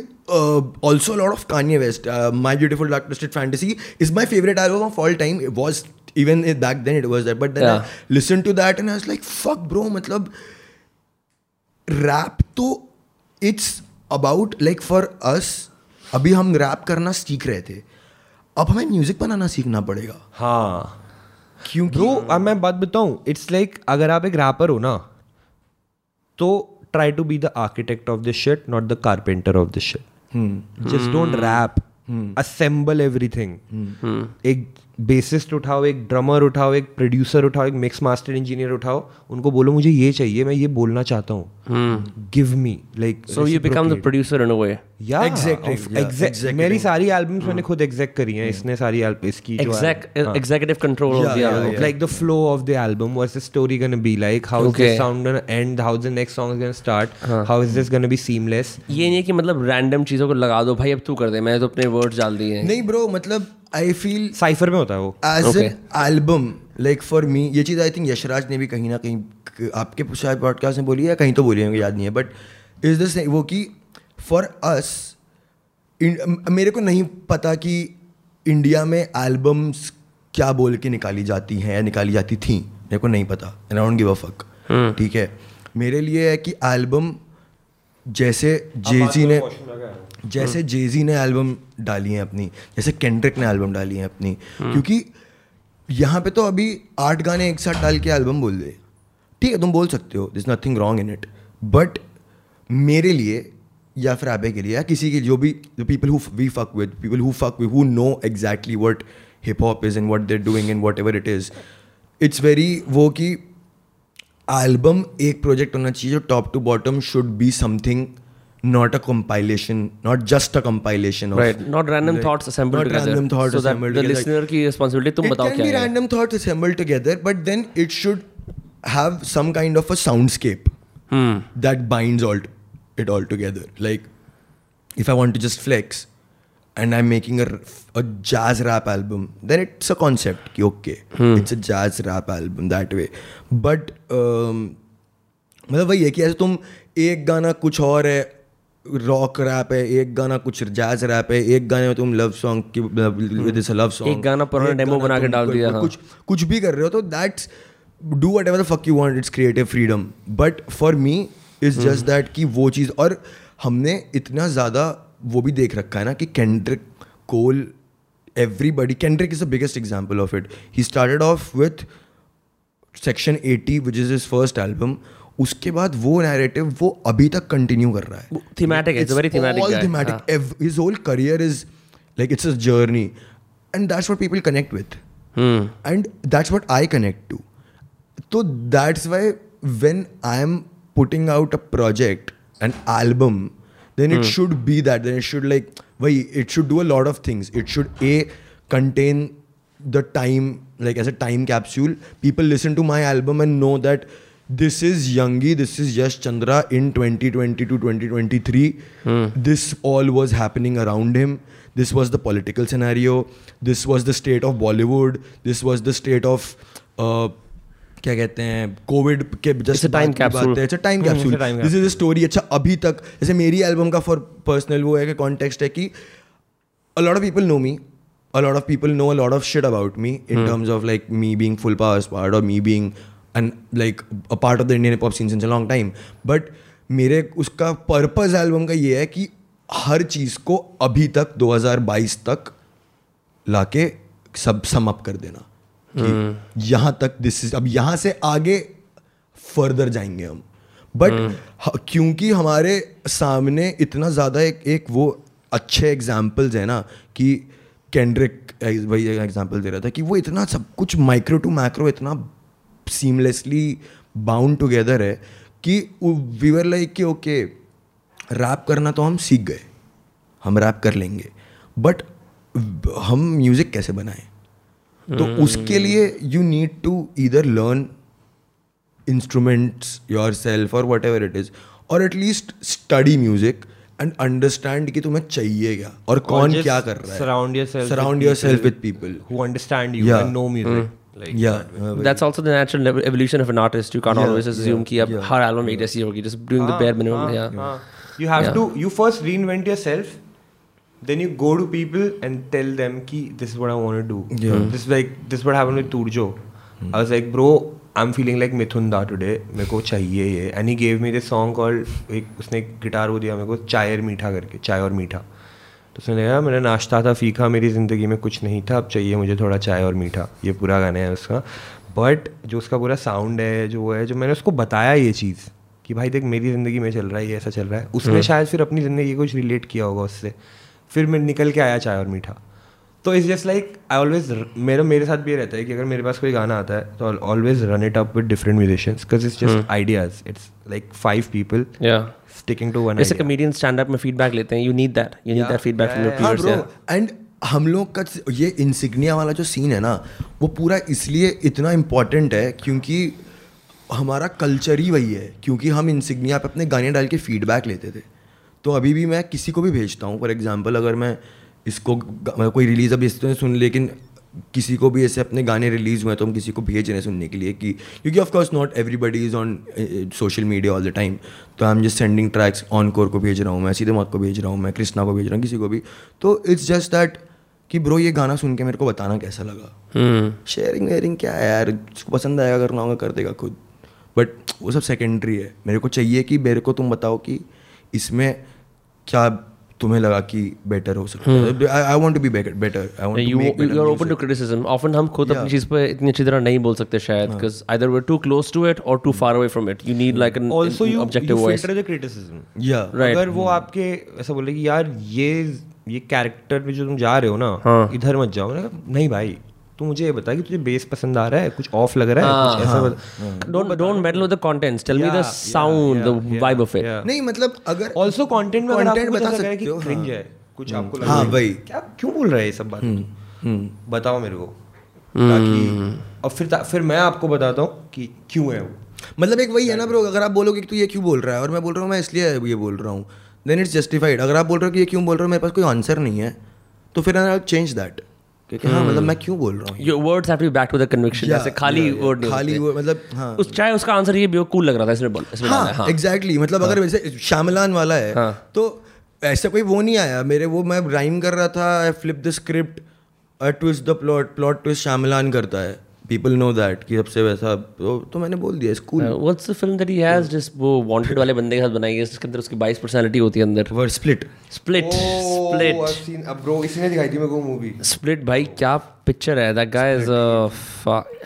[0.84, 5.14] also lot of Kanye West my beautiful dark fantasy is my favourite album of all
[5.14, 5.84] time was
[6.18, 7.58] even it back then it was but
[8.12, 10.32] listen to that and I like fuck bro मतलब
[11.90, 12.90] rap तो
[13.44, 13.82] it's
[14.12, 15.70] about like for us
[16.14, 17.74] अभी हम rap करना सीख रहे थे।
[18.58, 21.03] अब हमें म्यूज़िक बनाना सीखना पड़ेगा। हाँ।
[21.66, 24.98] क्योंकि ब्रो अब मैं बात बताऊँ इट्स लाइक अगर आप एक रैपर हो ना
[26.40, 26.50] तो
[26.94, 30.38] try to be the architect of this shit not the carpenter of this shit
[30.88, 31.76] just don't rap
[32.40, 33.58] assemble everything
[34.46, 34.68] एक
[35.02, 39.72] बेसिस्ट उठाओ एक ड्रमर उठाओ एक प्रोड्यूसर उठाओ एक मिक्स मास्टर इंजीनियर उठाओ उनको बोलो
[39.72, 41.52] मुझे ये चाहिए मैं ये बोलना चाहता हूँ।
[42.34, 44.78] Give me like so you become the producer in way
[46.54, 47.68] मेरी सारी एल्बम्स मैंने hmm.
[47.68, 48.58] खुद एग्जैक्ट करी हैं hmm.
[48.58, 51.26] इसने सारी इसकी executive control
[51.80, 55.82] like the flow of the album what the story gonna be like how sound and
[55.82, 57.10] how is next song gonna start
[57.48, 60.76] how is this gonna be seamless ये नहीं कि मतलब random चीज़ों को लगा दो
[60.76, 63.94] भाई अब तू कर दे मैं तो अपने वर्ड्स डाल दिए नहीं ब्रो मतलब आई
[63.94, 65.58] फील साइफर में होता है वो। As.
[65.58, 69.24] An album like for me ये चीज़ आई थिंक यशराज ने भी कहीं ना कहीं
[69.76, 72.26] आपके शायद पॉडकास्ट में बोली है या कहीं तो बोली है याद नहीं है बट
[72.86, 73.68] इज़ दिस वो कि
[74.30, 75.16] फॉर अस
[76.50, 78.00] मेरे को नहीं पता कि
[78.48, 79.94] इंडिया में एल्बम्स
[80.34, 83.76] क्या बोल के निकाली जाती हैं या निकाली जाती थी। मेरे को नहीं पता I
[83.76, 85.40] don't give a fuck ठीक है?
[85.78, 87.16] मेरे लिए है कि एल्बम
[88.08, 89.42] जैसे जेजी ने
[90.26, 95.06] जैसे जेजी ने एल्बम डाली है अपनी जैसे केंड्रिक ने एल्बम डाली है अपनी क्योंकि
[95.92, 98.78] यहाँ पे तो अभी आठ गाने एक साथ डाल के एल्बम बोल दे।
[99.42, 101.26] ठीक है तुम बोल सकते हो this nothing wrong in it
[101.64, 102.00] but
[102.72, 103.52] मेरे लिए
[103.98, 106.90] या फिर आबे के लिए या किसी के जो भी people who we fuck with
[107.02, 109.04] people who fuck with who know exactly what
[109.46, 111.52] hip hop is and what they're doing and whatever it is
[112.22, 113.32] it's very वो कि
[114.52, 118.08] एल्बम एक प्रोजेक्ट होना चाहिए जो top to bottom should be something
[118.66, 122.90] not a compilation not just a compilation of right not random like, thoughts assembled not
[122.90, 124.20] together random thoughts so assembled that the together.
[124.20, 127.42] listener की responsibility तुम it बताओ can क्या be है random thoughts assembled together but
[127.50, 128.24] then it should
[128.94, 130.70] have some kind of a soundscape
[131.14, 131.36] hmm
[131.66, 132.40] that binds all
[133.04, 134.10] it all together like
[135.04, 136.06] if i want to just flex
[136.78, 137.48] and i'm making a,
[137.96, 140.96] a jazz rap album then it's a concept ki, okay
[141.40, 143.10] it's a jazz rap album that way
[143.68, 144.64] but um,
[145.72, 146.58] मतलब वही है कि ऐसे तुम
[146.98, 148.43] एक गाना कुछ और है
[148.86, 152.64] रॉक रैप है एक गाना कुछ जैज रैप है एक गाने में तुम लव सॉन्ग
[152.78, 152.82] की
[153.74, 155.98] लव सॉन्ग एक गाना पुराना demo बना के डाल दिया, हाँ। कुछ
[156.28, 157.50] कुछ भी कर रहे हो तो that's
[158.02, 161.16] do whatever the fuck you want it's creative freedom but for me
[161.64, 163.22] is just that कि वो चीज़ और
[163.64, 164.86] हमने इतना ज़्यादा
[165.26, 166.82] वो भी देख रखा है ना कि Kendrick
[167.28, 167.68] Cole
[168.38, 170.48] everybody Kendrick is the biggest example of it
[170.78, 171.86] he started of with
[172.96, 174.98] section 80 which is his first album.
[175.40, 179.30] उसके बाद वो नैरेटिव वो अभी तक कंटिन्यू कर रहा है। Thematic it's very
[180.62, 181.66] his whole career is
[182.20, 183.12] like it's a journey
[183.76, 184.98] and that's what people connect with
[185.88, 187.40] and that's what I connect to
[188.32, 189.32] तो that's why
[189.64, 190.58] when I am
[190.96, 192.32] putting out a project
[192.64, 193.50] an album
[193.98, 195.70] then it should be that then it should like
[196.02, 198.20] वही it should do a lot of things it should a
[198.72, 199.30] contain
[199.88, 204.06] the time like as a time capsule people listen to my album and know that
[204.54, 208.64] this is Yungi this is Yash Chandra in twenty twenty two twenty twenty three
[209.08, 211.38] this all was happening around him
[211.78, 213.26] this was the political scenario
[213.64, 216.54] this was the state of Bollywood this was the state of
[217.00, 222.42] क्या कहते हैं Covid के just time capsule time capsule this is a story अच्छा
[222.52, 225.90] अभी तक। जैसे मेरी एल्बम का फॉर पर्सनल वो है कि कॉन्टेक्स्ट है कि
[226.98, 227.78] a lot of people know me
[228.34, 231.06] a lot of people know a lot of shit about me in terms of like
[231.12, 232.92] me being full powers part और me being
[233.74, 235.94] like a part of the Indian hip hop scene since a long time.
[236.28, 236.52] But
[236.92, 239.28] मेरे उसका purpose album का ये है कि
[239.70, 242.54] हर चीज़ को अभी तक 2022 तक
[243.48, 243.92] लाके
[244.36, 245.46] सब सम अप कर देना।
[245.94, 248.60] कि यहाँ तक दिस इज़ अब यहाँ से आगे
[249.56, 250.44] फर्दर जाएँगे हम।
[250.96, 251.12] बट
[251.88, 255.24] क्योंकि हमारे सामने इतना ज़्यादा एक एक वो
[255.54, 256.80] अच्छे एग्जाम्पल्स है ना
[257.16, 257.36] कि
[257.94, 262.14] कैंड्रिक वही एग्ज़ाम्पल दे रहा था कि वो इतना सब कुछ माइक्रो टू मैक्रो इतना
[262.90, 263.78] सीमलेसली
[264.18, 265.22] बाउंड टुगेदर है
[265.64, 267.44] कि वी वर लाइक कि ओके
[268.32, 269.60] रैप करना तो हम सीख गए
[270.44, 271.30] हम रैप कर लेंगे
[271.80, 272.02] बट
[273.00, 274.24] हम म्यूज़िक कैसे बनाएँ?
[275.18, 277.90] तो उसके लिए यू नीड टू इधर लर्न
[279.10, 281.50] इंस्ट्रूमेंट्स योर सेल्फ और वट एवर इट इज़
[281.90, 283.66] और at least study music
[284.02, 287.90] and understand कि तुम्हें चाहिए क्या और कौन क्या कर रहा है। surround yourself with
[287.90, 290.22] surround yourself with people who understand you Yeah.
[290.22, 291.13] and know music.
[291.21, 293.95] Like, या That's also the natural ev- evolution of an artist.
[293.95, 295.23] You can't Yeah, always assume yeah, कि अब yeah.
[295.29, 296.23] हर album एक जैसी होगी.
[296.23, 297.33] Just doing the bare minimum.
[297.37, 297.55] Yeah.
[297.63, 297.81] हाँ.
[298.21, 298.53] You have Yeah.
[298.59, 298.67] to.
[298.83, 300.13] You first reinvent yourself.
[301.03, 304.07] Then you go to people and tell them ki this is what I want to
[304.13, 304.21] do.
[304.47, 304.63] Yeah.
[304.77, 306.29] This is like this is what happened with Turjo.
[306.93, 307.47] I was like, bro,
[307.97, 309.33] I'm feeling like Mithun Da today.
[309.53, 310.53] मेरे को चाहिए ये.
[310.55, 313.57] And he gave me this song called एक उसने एक guitar वो दिया मेरे को
[313.75, 315.23] चाय और मीठा करके चाय और मीठा.
[315.96, 319.16] तो उसने कहा मैंने नाश्ता था फीका मेरी ज़िंदगी में कुछ नहीं था अब चाहिए
[319.16, 321.40] मुझे थोड़ा चाय और मीठा। ये पूरा गाना है उसका।
[321.98, 325.50] बट जो उसका पूरा साउंड है जो है जो मैंने उसको बताया ये चीज़
[325.86, 328.24] कि भाई देख मेरी ज़िंदगी में चल रहा है ये ऐसा चल रहा है। उसने
[328.24, 330.34] शायद फिर अपनी ज़िंदगी कुछ रिलेट किया होगा उससे।
[330.92, 332.36] फिर मैं निकल के आया चाय और मीठा।
[333.06, 335.86] तो it's just like I always मेरा मेरे साथ भी ये रहता है कि अगर
[335.86, 339.26] मेरे पास कोई गाना आता है तो always run it up with different musicians because
[339.28, 341.66] it's just ideas it's like five people.
[342.40, 344.68] Sticking to one जैसे comedian stand up में feedback लेते हैं.
[344.68, 345.18] You need that.
[345.28, 345.52] You need Yeah.
[345.52, 346.42] that feedback from your Yeah, हाँ peers.
[346.42, 346.92] Bro Yeah.
[346.92, 347.10] And
[347.44, 349.94] हम लोग का ये insignia वाला जो सीन है ना
[350.42, 353.00] वो पूरा इसलिए इतना इम्पोर्टेंट है क्योंकि
[353.92, 357.92] हमारा कल्चर ही वही है क्योंकि हम इंसिग्निया पे अपने गाने डाल के फीडबैक लेते
[357.92, 358.02] थे
[358.66, 361.18] तो अभी भी मैं किसी को भी भेजता हूँ फॉर एग्जांपल अगर मैं
[361.68, 363.90] इसको ग- कोई रिलीज़ अभी इसने सुन लेकिन
[364.54, 367.04] किसी को भी ऐसे अपने गाने रिलीज़ हुए तो हम किसी को भेज रहे हैं
[367.04, 369.58] सुनने के लिए कि क्योंकि of course not everybody is on
[370.14, 371.18] social media all the time
[371.60, 374.10] तो I am just sending tracks on core को भेज रहा हूँ मैं सीधे मौत
[374.12, 375.82] को भेज रहा हूँ मैं कृष्णा को भेज रहा हूँ किसी को भी.
[376.22, 377.18] तो इट्स जस्ट दैट
[377.72, 380.42] कि ब्रो ये गाना सुन के मेरे को बताना कैसा लगा.
[380.48, 381.72] शेयरिंग वेयरिंग क्या है यार?
[381.72, 383.56] जिसको पसंद आएगा करना होगा कर देगा खुद.
[384.18, 384.30] बट
[384.62, 385.54] वो सब सेकेंडरी है.
[385.68, 387.40] मेरे को चाहिए कि मेरे को तुम बताओ कि
[387.94, 388.44] इसमें
[389.08, 389.28] क्या
[389.84, 390.42] तुम्हें लगा कि
[390.74, 394.12] बेटर हो सकता है I want to be better I want you, you you're open
[394.14, 394.66] to criticism.
[394.76, 397.90] Often हम खुद अपनी चीज़ पे इतनी अच्छी तरह नहीं बोल सकते शायद because either
[397.96, 399.86] we're too close to it or too far away from it.
[399.92, 401.62] You need like an, also an you objective voice.
[401.62, 403.16] Filter the criticism या Right.
[403.16, 405.32] अगर वो आपके ऐसा बोले कि यार ये
[405.90, 409.10] ये कैरेक्टर में जो तुम जा रहे हो ना हाँ। इधर मत जाओ ना नहीं
[409.10, 409.38] भाई
[409.80, 411.50] तू मुझे ये बता कि तुझे बेस पसंद आ रहा है?
[411.50, 412.32] कुछ ऑफ़ लग रहा है?
[412.50, 412.76] कुछ ऐसा
[414.04, 414.86] meddle with the contents.
[414.90, 416.86] Tell me the Yeah, sound, yeah, the yeah, vibe of it.
[416.86, 417.06] yeah.
[417.08, 420.24] नहीं मतलब अगर ऑल्सो कंटेंट में आपको बता सकते हो, कि क्रिंज हाँ। है।
[420.58, 422.82] कुछ आपको लग हाँ, रहा है, वही। क्या क्यों बोल रहा है ये सब बात
[423.90, 424.46] बताओ मेरे को।
[425.16, 425.62] ताकि
[426.24, 428.70] और फिर फिर मैं आपको बताता हूँ कि क्यों है वो।
[429.20, 431.36] मतलब एक वही है ना ब्रो अगर आप बोलोगे कि तू ये क्यों बोल रहा
[431.36, 433.06] है और मैं बोल रहा हूँ मैं इसलिए ये बोल रहा हूँ।
[433.48, 435.42] देन इट्स जस्टिफाइड अगर आप बोल रहे हो कि ये क्यों बोल रहे हो मेरे
[435.42, 436.36] पास कोई आंसर नहीं है।
[436.96, 438.02] तो फिर आई चेंज दैट
[438.50, 439.80] क्योंकि हाँ मतलब मैं क्यों बोल रहा हूँ.
[441.30, 441.90] जैसे खाली
[442.30, 445.50] खाली। मतलब हाँ। उस चाहे उसका आंसर ये भी लग रहा था इसमें बोल इसमें
[445.50, 447.18] हाँ एग्जैक्टली मतलब अगर वैसे
[447.74, 448.84] वाला है हाँ। तो
[449.24, 452.30] ऐसा कोई वो नहीं आया। मेरे वो मैं राइम कर रहा था I flip the
[452.30, 452.80] script
[453.42, 457.56] I twist the plot plot twist Shyamalan करता है। पीपल नो दैट कि सबसे वैसा
[457.56, 461.18] तो, तो मैंने बोल दिया school what's the film that he has just वो wanted
[461.18, 463.68] वाले बंदे के साथ बनाई है जिसके अंदर उसकी 22 पर्सनालिटी होती है अंदर?
[463.72, 468.44] वर स्प्लिट स्प्लिट स्प्लिट अब ब्रो इसी ने दिखाई थी मेरे को मूवी स्प्लिट भाई
[468.58, 469.54] क्या पिक्चर है?
[469.54, 470.12] That guy is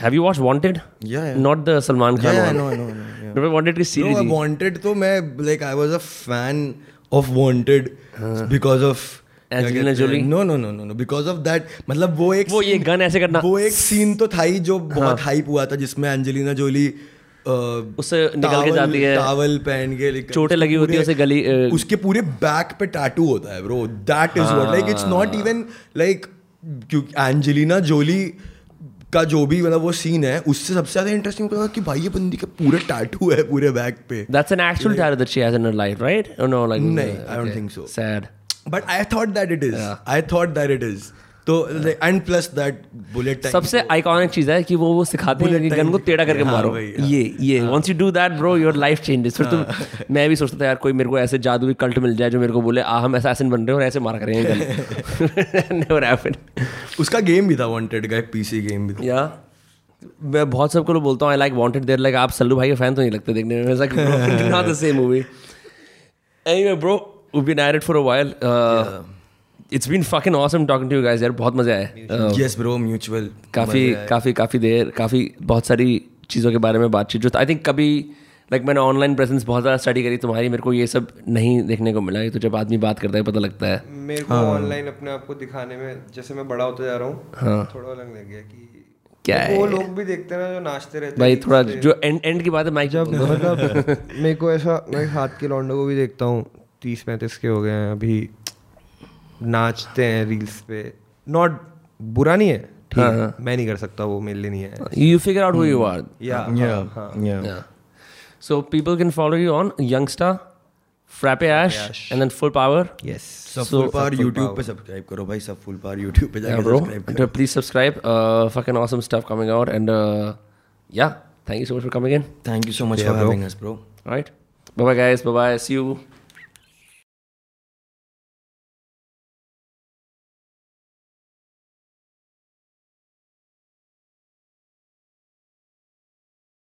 [0.03, 1.37] have you watch Wanted Yeah, yeah.
[1.37, 3.33] Not the Salman Khan I know, yeah.
[3.35, 6.61] No, Wanted की सीरीज़ wanted तो मैं like I was a fan
[7.11, 7.89] of Wanted
[8.53, 9.03] because of
[9.51, 10.21] Angelina Jolie?
[10.21, 13.19] No no no no no because of that मतलब वो एक वो ये gun ऐसे
[13.19, 16.87] करना वो एक सीन तो था ही जो बहुत हाइप हुआ था जिसमें एंजेलिना जोली
[17.47, 21.39] उससे निकल के जाती है। टावल पहन के चोटें लगी होती है उसे गली,
[21.75, 25.63] उसके पूरे बैक पे टैटू होता है bro that is what like it's not even
[25.97, 26.25] like
[26.89, 28.21] क्योंकि एंजेलिना जोली
[29.13, 32.09] का जो भी मतलब वो सीन है उससे सबसे ज़्यादा इंटरेस्टिंग लगा कि भाई ये
[32.15, 35.55] बंदी का पूरे टैटू है पूरे बैक पे That's an actual tattoo that she has
[35.59, 36.33] in her life, right?
[36.37, 37.87] Or no, like No, I don't think so.
[38.69, 39.75] But I thought that it is
[40.07, 41.11] I thought that it is
[41.47, 41.55] तो
[42.03, 42.81] and plus that
[43.13, 46.25] bullet time सबसे iconic चीज़ है कि वो वो सिखाते हैं कि गन को टेढ़ा
[46.25, 49.45] करके हाँ, मारो। हाँ। ये ये once you do that bro your life changes फिर
[49.45, 49.63] तुम
[50.11, 52.53] मैं भी सोचता था यार कोई मेरे को ऐसे जादुई कल्ट मिल जाए जो मेरे
[52.53, 55.75] को बोले आ हम असैसिन बन रहे हैं और ऐसे मारा करेंगे गन.
[55.75, 56.35] नेवर हैपेंड
[56.99, 59.31] उसका गेम भी था वांटेड का पीसी गेम भी था। या
[60.23, 62.75] मैं बहुत सबको लोग बोलता हूँ I like Wanted there like आप सल्लू भाई के
[62.75, 63.73] फ़ैन तो नहीं लगते देखने में.
[63.73, 63.93] Like
[64.51, 65.19] not the same movie
[66.47, 68.33] anyway bro we been at it for a while
[69.73, 72.77] it's been fucking awesome talking to you guys यार बहुत मज़ा आया Uh, यस ब्रो
[72.77, 77.45] म्यूचुअल काफ़ी काफ़ी काफ़ी देर काफ़ी बहुत सारी चीज़ों के बारे में बातचीत जो आई
[77.45, 77.89] थिंक कभी
[78.51, 81.93] लाइक मैंने ऑनलाइन प्रेजेंस बहुत ज़्यादा स्टडी करी तुम्हारी मेरे को ये सब नहीं देखने
[81.93, 84.87] को मिला ये तो जब आदमी बात करता है पता लगता है। मेरे को ऑनलाइन
[84.87, 88.15] अपने आप को दिखाने में जैसे मैं बड़ा होता जा रहा हूँ हाँ। थोड़ा अलग
[88.15, 88.85] लग गया कि
[89.25, 89.57] क्या है?
[89.57, 92.49] वो लोग भी देखते हैं ना जो नाचते रहते भाई थोड़ा जो एंड एंड की
[92.49, 96.25] बात है माइक जब मतलब मेरे को ऐसा मैं हाथ के लौंडों को भी देखता
[96.25, 96.45] हूँ
[96.81, 98.29] तीस पैंतीस के हो गए हैं अभी
[99.41, 100.81] नाचते हैं रील्स पे।
[101.27, 101.61] नॉट
[101.99, 102.59] बुरा नहीं है
[102.91, 105.81] ठीक हाँ, मैं नहीं कर सकता वो मेरे लिए नहीं है। You figure out you
[105.83, 106.03] are
[108.41, 110.37] so people can follow you on youngster
[111.11, 113.23] frappe ash and then full power yes
[113.55, 117.03] सब फुल पावर YouTube पे सब्सक्राइब करो भाई सब फुल पावर YouTube पे जाके सब्सक्राइब
[117.03, 117.93] करो। Please subscribe
[118.55, 119.89] fucking awesome stuff coming out and
[120.89, 121.09] yeah
[121.49, 123.73] thank you so much for coming in thank you so much for having us bro
[124.07, 124.29] right
[124.77, 125.97] bye bye guys bye bye see you